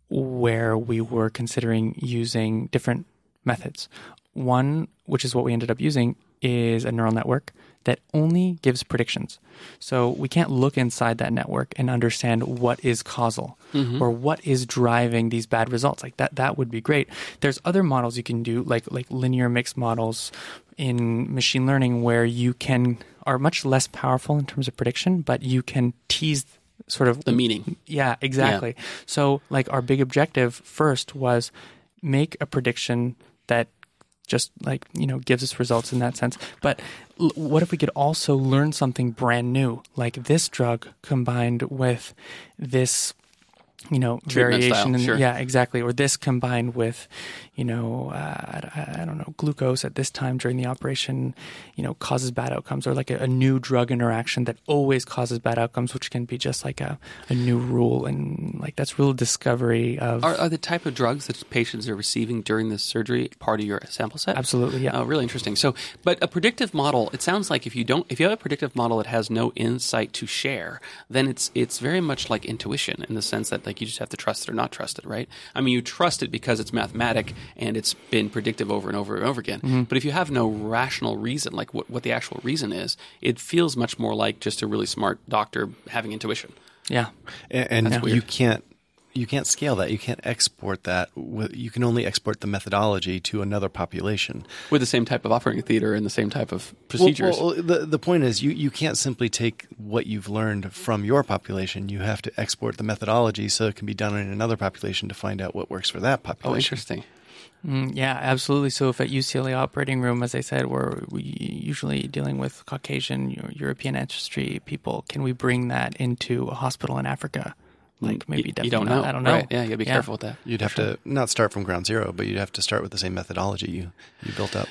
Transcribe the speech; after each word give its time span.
where 0.08 0.76
we 0.76 1.00
were 1.00 1.30
considering 1.30 1.94
using 1.98 2.66
different 2.66 3.06
methods. 3.44 3.88
One 4.34 4.88
which 5.04 5.24
is 5.24 5.34
what 5.34 5.44
we 5.44 5.52
ended 5.52 5.70
up 5.70 5.80
using 5.80 6.16
is 6.40 6.84
a 6.84 6.92
neural 6.92 7.12
network 7.12 7.52
that 7.84 8.00
only 8.14 8.58
gives 8.62 8.82
predictions. 8.82 9.38
So 9.78 10.10
we 10.10 10.28
can't 10.28 10.50
look 10.50 10.76
inside 10.76 11.18
that 11.18 11.32
network 11.32 11.74
and 11.76 11.90
understand 11.90 12.58
what 12.58 12.84
is 12.84 13.02
causal 13.02 13.58
mm-hmm. 13.72 14.02
or 14.02 14.10
what 14.10 14.44
is 14.46 14.66
driving 14.66 15.28
these 15.28 15.46
bad 15.46 15.70
results. 15.70 16.02
Like 16.02 16.16
that 16.16 16.34
that 16.36 16.58
would 16.58 16.70
be 16.70 16.80
great. 16.80 17.08
There's 17.40 17.60
other 17.64 17.82
models 17.82 18.16
you 18.16 18.22
can 18.22 18.42
do 18.42 18.62
like 18.62 18.90
like 18.90 19.06
linear 19.10 19.48
mixed 19.48 19.76
models 19.76 20.32
in 20.76 21.32
machine 21.32 21.66
learning 21.66 22.02
where 22.02 22.24
you 22.24 22.54
can 22.54 22.98
are 23.24 23.38
much 23.38 23.64
less 23.64 23.86
powerful 23.88 24.38
in 24.38 24.46
terms 24.46 24.68
of 24.68 24.76
prediction, 24.76 25.20
but 25.20 25.42
you 25.42 25.62
can 25.62 25.94
tease 26.08 26.44
sort 26.88 27.08
of 27.08 27.24
The 27.24 27.32
meaning. 27.32 27.76
yeah, 27.86 28.16
exactly. 28.20 28.74
So, 29.06 29.40
like, 29.50 29.72
our 29.72 29.82
big 29.82 30.00
objective 30.00 30.54
first 30.54 31.14
was 31.14 31.52
make 32.02 32.36
a 32.40 32.46
prediction 32.46 33.16
that 33.46 33.68
just 34.26 34.50
like 34.62 34.86
you 34.94 35.06
know 35.06 35.18
gives 35.18 35.42
us 35.42 35.58
results 35.58 35.92
in 35.92 35.98
that 35.98 36.16
sense. 36.16 36.38
But 36.60 36.80
l- 37.20 37.32
what 37.34 37.62
if 37.62 37.70
we 37.70 37.78
could 37.78 37.90
also 37.90 38.34
learn 38.34 38.72
something 38.72 39.10
brand 39.10 39.52
new, 39.52 39.82
like 39.96 40.24
this 40.24 40.48
drug 40.48 40.88
combined 41.02 41.62
with 41.62 42.14
this, 42.58 43.14
you 43.90 43.98
know, 43.98 44.18
Treatment 44.28 44.62
variation? 44.62 44.94
style, 44.94 44.98
sure. 44.98 45.16
Yeah, 45.16 45.36
exactly. 45.38 45.80
Or 45.82 45.92
this 45.92 46.16
combined 46.16 46.74
with, 46.74 47.08
you 47.54 47.64
know, 47.64 48.10
uh, 48.10 48.70
I, 48.74 49.02
I 49.02 49.04
don't 49.04 49.18
know, 49.18 49.34
glucose 49.36 49.84
at 49.84 49.94
this 49.94 50.10
time 50.10 50.38
during 50.38 50.56
the 50.56 50.66
operation, 50.66 51.34
you 51.74 51.82
know, 51.82 51.94
causes 51.94 52.30
bad 52.30 52.52
outcomes, 52.52 52.86
or 52.86 52.94
like 52.94 53.10
a, 53.10 53.16
a 53.16 53.26
new 53.26 53.58
drug 53.58 53.90
interaction 53.90 54.44
that 54.44 54.56
always 54.66 55.04
causes 55.04 55.38
bad 55.38 55.58
outcomes, 55.58 55.94
which 55.94 56.10
can 56.10 56.24
be 56.24 56.38
just 56.38 56.64
like 56.64 56.80
a, 56.80 56.98
a 57.28 57.34
new 57.34 57.58
rule, 57.58 58.06
and 58.06 58.58
like 58.60 58.76
that's 58.76 58.98
real 58.98 59.12
discovery 59.12 59.98
of 59.98 60.24
Are, 60.24 60.36
are 60.36 60.48
the 60.48 60.58
type 60.58 60.86
of 60.86 60.94
drugs 60.94 61.26
that 61.26 61.48
patients 61.50 61.88
are 61.88 61.96
receiving 61.96 62.42
during 62.42 62.68
this 62.68 62.82
surgery 62.82 63.30
part 63.38 63.60
of 63.60 63.66
your 63.66 63.80
sample 63.88 64.18
set? 64.18 64.36
Absolutely, 64.36 64.80
yeah. 64.80 64.98
Oh, 64.98 65.04
really 65.04 65.22
interesting. 65.22 65.56
So, 65.56 65.74
but 66.02 66.18
a 66.22 66.28
predictive 66.28 66.74
model. 66.74 67.10
It 67.12 67.22
sounds 67.22 67.50
like 67.50 67.66
if 67.66 67.74
you 67.76 67.84
don't, 67.84 68.06
if 68.08 68.20
you 68.20 68.26
have 68.26 68.32
a 68.32 68.40
predictive 68.40 68.74
model 68.76 68.98
that 68.98 69.06
has 69.06 69.30
no 69.30 69.52
insight 69.52 70.12
to 70.14 70.26
share, 70.26 70.80
then 71.10 71.28
it's 71.28 71.50
it's 71.54 71.78
very 71.78 72.00
much 72.00 72.30
like 72.30 72.44
intuition 72.44 73.04
in 73.08 73.14
the 73.14 73.22
sense 73.22 73.50
that 73.50 73.64
like 73.72 73.80
you 73.80 73.86
just 73.86 73.98
have 74.00 74.10
to 74.10 74.18
trust 74.18 74.42
it 74.44 74.50
or 74.50 74.54
not 74.54 74.70
trust 74.70 74.98
it, 74.98 75.06
right? 75.06 75.28
I 75.54 75.62
mean, 75.62 75.72
you 75.72 75.80
trust 75.80 76.22
it 76.22 76.30
because 76.30 76.60
it's 76.60 76.74
mathematic 76.74 77.32
and 77.56 77.74
it's 77.74 77.94
been 77.94 78.28
predictive 78.28 78.70
over 78.70 78.88
and 78.88 78.96
over 78.96 79.16
and 79.16 79.24
over 79.24 79.40
again. 79.40 79.60
Mm-hmm. 79.60 79.82
But 79.84 79.96
if 79.96 80.04
you 80.04 80.10
have 80.12 80.30
no 80.30 80.46
rational 80.46 81.16
reason, 81.16 81.54
like 81.54 81.72
what, 81.72 81.88
what 81.88 82.02
the 82.02 82.12
actual 82.12 82.40
reason 82.42 82.70
is, 82.70 82.98
it 83.22 83.38
feels 83.40 83.74
much 83.76 83.98
more 83.98 84.14
like 84.14 84.40
just 84.40 84.60
a 84.60 84.66
really 84.66 84.84
smart 84.84 85.20
doctor 85.26 85.70
having 85.88 86.12
intuition. 86.12 86.52
yeah. 87.50 87.64
and, 87.70 87.92
and 87.94 88.04
you 88.06 88.20
can't 88.20 88.62
you 89.14 89.26
can't 89.26 89.46
scale 89.46 89.76
that. 89.76 89.90
You 89.90 89.98
can't 89.98 90.20
export 90.24 90.84
that. 90.84 91.10
You 91.16 91.70
can 91.70 91.84
only 91.84 92.06
export 92.06 92.40
the 92.40 92.46
methodology 92.46 93.20
to 93.20 93.42
another 93.42 93.68
population. 93.68 94.46
with 94.70 94.80
the 94.80 94.86
same 94.86 95.04
type 95.04 95.24
of 95.24 95.32
operating 95.32 95.62
theater 95.62 95.94
and 95.94 96.04
the 96.06 96.10
same 96.10 96.30
type 96.30 96.52
of 96.52 96.74
procedures. 96.88 97.38
well, 97.38 97.54
the 97.54 97.86
the 97.86 97.98
point 97.98 98.24
is, 98.24 98.42
you 98.42 98.50
you 98.50 98.70
can't 98.70 98.96
simply 98.96 99.28
take 99.28 99.66
what 99.76 100.06
you've 100.06 100.28
learned 100.28 100.72
from 100.72 101.04
your 101.04 101.22
population. 101.22 101.88
You 101.88 102.00
have 102.00 102.22
to 102.22 102.32
export 102.36 102.76
the 102.76 102.84
methodology 102.84 103.48
so 103.48 103.66
it 103.66 103.76
can 103.76 103.86
be 103.86 103.94
done 103.94 104.16
in 104.16 104.30
another 104.30 104.56
population 104.56 105.08
to 105.08 105.14
find 105.14 105.40
out 105.40 105.54
what 105.54 105.70
works 105.70 105.90
for 105.90 106.00
that 106.00 106.22
population. 106.22 106.32
oh, 106.32 106.42
population. 106.42 106.74
interesting. 106.74 107.04
Mm, 107.66 107.92
yeah, 107.94 108.18
absolutely. 108.20 108.70
So 108.70 108.88
if 108.88 109.00
at 109.00 109.08
UCLA 109.08 109.54
operating 109.56 110.00
room, 110.00 110.22
as 110.22 110.34
I 110.34 110.40
said, 110.40 110.66
we're 110.66 111.02
we 111.08 111.22
usually 111.22 112.02
dealing 112.08 112.38
with 112.38 112.64
Caucasian, 112.66 113.52
European 113.54 113.94
ancestry 113.94 114.60
people, 114.64 115.04
can 115.08 115.22
we 115.22 115.32
bring 115.32 115.68
that 115.68 115.94
into 115.96 116.48
a 116.48 116.54
hospital 116.54 116.98
in 116.98 117.06
Africa? 117.06 117.54
Like 118.02 118.28
maybe 118.28 118.42
Mm, 118.42 118.46
you, 118.46 118.52
definitely 118.52 118.64
you 118.66 118.70
don't 118.70 118.86
not. 118.86 119.02
know. 119.02 119.08
I 119.08 119.12
don't 119.12 119.22
know. 119.22 119.32
Right. 119.32 119.46
Yeah, 119.50 119.62
you 119.62 119.68
gotta 119.68 119.76
be 119.78 119.84
careful 119.86 120.12
with 120.12 120.20
that. 120.22 120.36
You'd 120.44 120.60
have 120.60 120.74
to 120.74 120.98
not 121.04 121.30
start 121.30 121.52
from 121.52 121.62
ground 121.62 121.86
zero, 121.86 122.12
but 122.14 122.26
you'd 122.26 122.36
have 122.38 122.52
to 122.52 122.62
start 122.62 122.82
with 122.82 122.90
the 122.92 122.98
same 122.98 123.14
methodology 123.14 123.70
you, 123.70 123.92
you 124.22 124.32
built 124.32 124.54
up. 124.56 124.68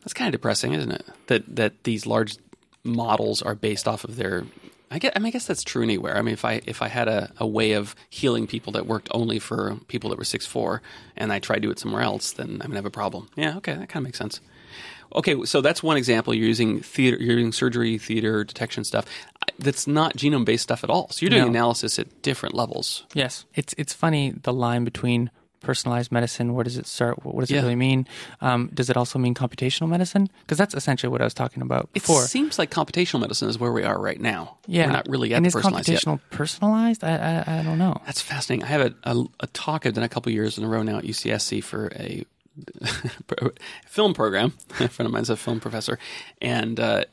That's 0.00 0.14
kind 0.14 0.28
of 0.28 0.32
depressing, 0.32 0.72
isn't 0.72 0.92
it? 0.92 1.04
That 1.26 1.56
that 1.56 1.82
these 1.84 2.06
large 2.06 2.36
models 2.84 3.42
are 3.42 3.54
based 3.54 3.86
off 3.88 4.04
of 4.04 4.16
their. 4.16 4.44
I 4.88 5.00
guess, 5.00 5.12
I 5.16 5.18
mean, 5.18 5.26
I 5.26 5.30
guess 5.32 5.46
that's 5.48 5.64
true 5.64 5.82
anywhere. 5.82 6.16
I 6.16 6.22
mean, 6.22 6.34
if 6.34 6.44
I 6.44 6.60
if 6.64 6.80
I 6.80 6.86
had 6.86 7.08
a, 7.08 7.32
a 7.38 7.46
way 7.46 7.72
of 7.72 7.96
healing 8.08 8.46
people 8.46 8.72
that 8.74 8.86
worked 8.86 9.08
only 9.10 9.40
for 9.40 9.76
people 9.88 10.10
that 10.10 10.18
were 10.18 10.24
six 10.24 10.46
four, 10.46 10.80
and 11.16 11.32
I 11.32 11.40
tried 11.40 11.56
to 11.56 11.60
do 11.62 11.70
it 11.72 11.80
somewhere 11.80 12.02
else, 12.02 12.30
then 12.32 12.50
I'm 12.62 12.68
gonna 12.68 12.76
have 12.76 12.86
a 12.86 12.90
problem. 12.90 13.28
Yeah, 13.34 13.56
okay, 13.56 13.74
that 13.74 13.88
kind 13.88 14.02
of 14.02 14.04
makes 14.04 14.18
sense. 14.18 14.40
Okay, 15.14 15.44
so 15.44 15.60
that's 15.60 15.82
one 15.82 15.96
example. 15.96 16.34
You're 16.34 16.46
using 16.48 16.80
theater, 16.82 17.16
you're 17.20 17.36
using 17.36 17.52
surgery, 17.52 17.98
theater 17.98 18.44
detection 18.44 18.84
stuff. 18.84 19.06
That's 19.58 19.86
not 19.86 20.16
genome 20.16 20.44
based 20.44 20.64
stuff 20.64 20.84
at 20.84 20.90
all. 20.90 21.08
So 21.10 21.18
you're 21.22 21.30
doing 21.30 21.42
No. 21.44 21.48
analysis 21.48 21.98
at 21.98 22.22
different 22.22 22.54
levels. 22.54 23.04
Yes, 23.14 23.44
it's 23.54 23.74
it's 23.78 23.92
funny 23.94 24.34
the 24.42 24.52
line 24.52 24.84
between 24.84 25.30
personalized 25.62 26.12
medicine. 26.12 26.54
Where 26.54 26.62
does 26.62 26.76
it 26.76 26.86
start? 26.86 27.24
What 27.24 27.40
does 27.40 27.50
Yeah. 27.50 27.58
it 27.58 27.62
really 27.62 27.74
mean? 27.76 28.06
Um, 28.40 28.70
does 28.72 28.88
it 28.90 28.96
also 28.96 29.18
mean 29.18 29.34
computational 29.34 29.88
medicine? 29.88 30.28
Because 30.42 30.58
that's 30.58 30.74
essentially 30.74 31.10
what 31.10 31.20
I 31.20 31.24
was 31.24 31.34
talking 31.34 31.60
about 31.62 31.84
It 31.94 32.02
before. 32.02 32.22
seems 32.22 32.56
like 32.58 32.70
computational 32.70 33.20
medicine 33.20 33.48
is 33.48 33.58
where 33.58 33.72
we 33.72 33.82
are 33.82 33.98
right 34.00 34.20
now. 34.20 34.58
yeah, 34.68 34.86
we're 34.86 34.92
not 34.92 35.08
really 35.08 35.32
at 35.32 35.38
and 35.38 35.44
the 35.44 35.48
is 35.48 35.54
personalized 35.54 35.88
yet. 35.88 36.00
computational 36.02 36.20
personalized? 36.30 37.02
I, 37.02 37.16
I 37.46 37.60
I 37.60 37.62
don't 37.62 37.78
know. 37.78 38.00
That's 38.06 38.20
fascinating. 38.20 38.64
I 38.64 38.68
have 38.68 38.80
a, 38.82 38.94
a, 39.10 39.24
a 39.40 39.46
talk 39.48 39.86
I've 39.86 39.94
done 39.94 40.04
a 40.04 40.08
couple 40.08 40.30
years 40.30 40.56
in 40.58 40.62
a 40.64 40.68
row 40.68 40.82
now 40.82 40.98
at 40.98 41.04
UCSC 41.04 41.64
for 41.64 41.90
a 41.96 42.24
film 43.86 44.14
program. 44.14 44.52
A 44.80 44.88
friend 44.88 45.06
of 45.06 45.12
mine's 45.12 45.30
a 45.30 45.36
film 45.36 45.60
professor, 45.60 45.98
and 46.40 46.78
uh, 46.80 47.04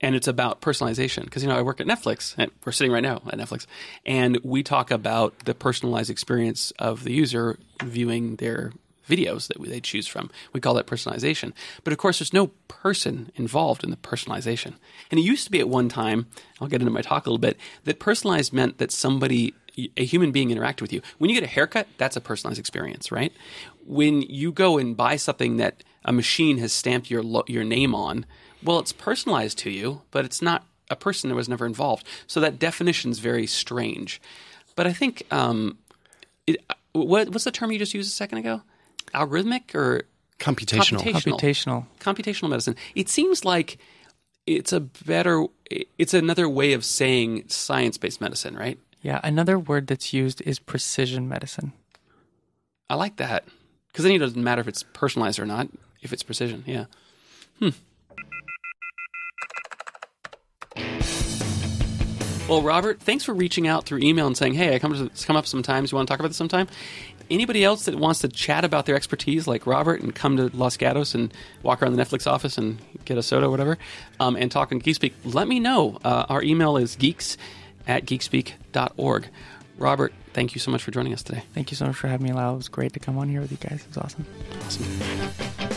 and 0.00 0.14
it's 0.14 0.28
about 0.28 0.60
personalization 0.60 1.24
because 1.24 1.42
you 1.42 1.48
know 1.48 1.56
I 1.56 1.62
work 1.62 1.80
at 1.80 1.86
Netflix. 1.86 2.34
And 2.38 2.50
we're 2.64 2.72
sitting 2.72 2.92
right 2.92 3.02
now 3.02 3.16
at 3.16 3.38
Netflix, 3.38 3.66
and 4.06 4.38
we 4.42 4.62
talk 4.62 4.90
about 4.90 5.38
the 5.44 5.54
personalized 5.54 6.10
experience 6.10 6.72
of 6.78 7.04
the 7.04 7.12
user 7.12 7.58
viewing 7.82 8.36
their 8.36 8.72
videos 9.10 9.48
that 9.48 9.60
they 9.60 9.80
choose 9.80 10.06
from. 10.06 10.30
We 10.52 10.60
call 10.60 10.74
that 10.74 10.86
personalization. 10.86 11.52
But 11.84 11.92
of 11.92 11.98
course, 11.98 12.18
there's 12.20 12.32
no 12.32 12.48
person 12.68 13.32
involved 13.34 13.82
in 13.82 13.90
the 13.90 13.96
personalization. 13.96 14.74
And 15.10 15.18
it 15.18 15.24
used 15.24 15.44
to 15.44 15.50
be 15.50 15.60
at 15.60 15.68
one 15.68 15.88
time, 15.88 16.26
I'll 16.60 16.68
get 16.68 16.80
into 16.80 16.92
my 16.92 17.02
talk 17.02 17.26
a 17.26 17.28
little 17.28 17.38
bit, 17.38 17.58
that 17.84 17.98
personalized 17.98 18.52
meant 18.52 18.78
that 18.78 18.92
somebody, 18.92 19.54
a 19.96 20.04
human 20.04 20.30
being 20.30 20.50
interacted 20.50 20.82
with 20.82 20.92
you. 20.92 21.02
When 21.18 21.28
you 21.28 21.34
get 21.34 21.44
a 21.44 21.52
haircut, 21.52 21.88
that's 21.98 22.16
a 22.16 22.20
personalized 22.20 22.60
experience, 22.60 23.10
right? 23.10 23.32
When 23.84 24.22
you 24.22 24.52
go 24.52 24.78
and 24.78 24.96
buy 24.96 25.16
something 25.16 25.56
that 25.56 25.82
a 26.04 26.12
machine 26.12 26.58
has 26.58 26.72
stamped 26.72 27.10
your, 27.10 27.22
lo- 27.22 27.44
your 27.48 27.64
name 27.64 27.94
on, 27.94 28.24
well, 28.62 28.78
it's 28.78 28.92
personalized 28.92 29.58
to 29.58 29.70
you, 29.70 30.02
but 30.10 30.24
it's 30.24 30.42
not 30.42 30.66
a 30.90 30.96
person 30.96 31.30
that 31.30 31.36
was 31.36 31.48
never 31.48 31.66
involved. 31.66 32.06
So 32.26 32.40
that 32.40 32.58
definition's 32.58 33.18
very 33.18 33.46
strange. 33.46 34.20
But 34.74 34.86
I 34.86 34.92
think 34.92 35.22
um, 35.30 35.78
it, 36.46 36.56
what, 36.92 37.28
what's 37.30 37.44
the 37.44 37.50
term 37.50 37.70
you 37.70 37.78
just 37.78 37.94
used 37.94 38.08
a 38.08 38.14
second 38.14 38.38
ago? 38.38 38.62
Algorithmic 39.14 39.74
or 39.74 40.02
computational. 40.38 41.00
Computational. 41.00 41.38
Computational. 41.38 41.86
computational 42.00 42.50
medicine. 42.50 42.76
It 42.94 43.08
seems 43.08 43.44
like 43.44 43.78
it's 44.46 44.72
a 44.72 44.80
better, 44.80 45.46
it's 45.98 46.14
another 46.14 46.48
way 46.48 46.72
of 46.72 46.84
saying 46.84 47.44
science 47.48 47.98
based 47.98 48.20
medicine, 48.20 48.56
right? 48.56 48.78
Yeah. 49.02 49.20
Another 49.22 49.58
word 49.58 49.86
that's 49.86 50.12
used 50.12 50.42
is 50.42 50.58
precision 50.58 51.28
medicine. 51.28 51.72
I 52.88 52.94
like 52.94 53.16
that 53.16 53.44
because 53.88 54.04
then 54.04 54.12
it 54.12 54.18
doesn't 54.18 54.42
matter 54.42 54.60
if 54.60 54.68
it's 54.68 54.82
personalized 54.82 55.38
or 55.38 55.46
not, 55.46 55.68
if 56.02 56.12
it's 56.12 56.22
precision. 56.22 56.64
Yeah. 56.66 56.86
Hmm. 57.58 57.70
Well, 62.50 62.62
Robert, 62.62 62.98
thanks 62.98 63.22
for 63.22 63.32
reaching 63.32 63.68
out 63.68 63.84
through 63.84 64.00
email 64.00 64.26
and 64.26 64.36
saying, 64.36 64.54
"Hey, 64.54 64.74
I 64.74 64.80
come 64.80 64.92
to 64.92 65.24
come 65.24 65.36
up 65.36 65.46
sometimes. 65.46 65.92
You 65.92 65.96
want 65.96 66.08
to 66.08 66.12
talk 66.12 66.18
about 66.18 66.30
this 66.30 66.36
sometime?" 66.36 66.66
Anybody 67.30 67.62
else 67.62 67.84
that 67.84 67.94
wants 67.94 68.18
to 68.22 68.28
chat 68.28 68.64
about 68.64 68.86
their 68.86 68.96
expertise, 68.96 69.46
like 69.46 69.68
Robert, 69.68 70.00
and 70.00 70.12
come 70.12 70.36
to 70.36 70.50
Los 70.52 70.76
Gatos 70.76 71.14
and 71.14 71.32
walk 71.62 71.80
around 71.80 71.94
the 71.94 72.02
Netflix 72.02 72.26
office 72.26 72.58
and 72.58 72.80
get 73.04 73.16
a 73.16 73.22
soda, 73.22 73.46
or 73.46 73.50
whatever, 73.50 73.78
um, 74.18 74.34
and 74.34 74.50
talk 74.50 74.72
on 74.72 74.80
Geekspeak, 74.80 75.12
let 75.24 75.46
me 75.46 75.60
know. 75.60 76.00
Uh, 76.04 76.26
our 76.28 76.42
email 76.42 76.76
is 76.76 76.96
geeks 76.96 77.36
at 77.86 78.04
geekspeak.org. 78.04 79.28
Robert, 79.78 80.12
thank 80.32 80.56
you 80.56 80.60
so 80.60 80.72
much 80.72 80.82
for 80.82 80.90
joining 80.90 81.12
us 81.12 81.22
today. 81.22 81.44
Thank 81.54 81.70
you 81.70 81.76
so 81.76 81.86
much 81.86 81.94
for 81.94 82.08
having 82.08 82.26
me, 82.26 82.32
Lyle. 82.32 82.54
It 82.54 82.56
was 82.56 82.68
great 82.68 82.94
to 82.94 82.98
come 82.98 83.16
on 83.16 83.28
here 83.28 83.40
with 83.40 83.52
you 83.52 83.58
guys. 83.58 83.82
It 83.82 83.94
was 83.94 83.98
awesome. 83.98 84.26
Awesome. 84.64 85.69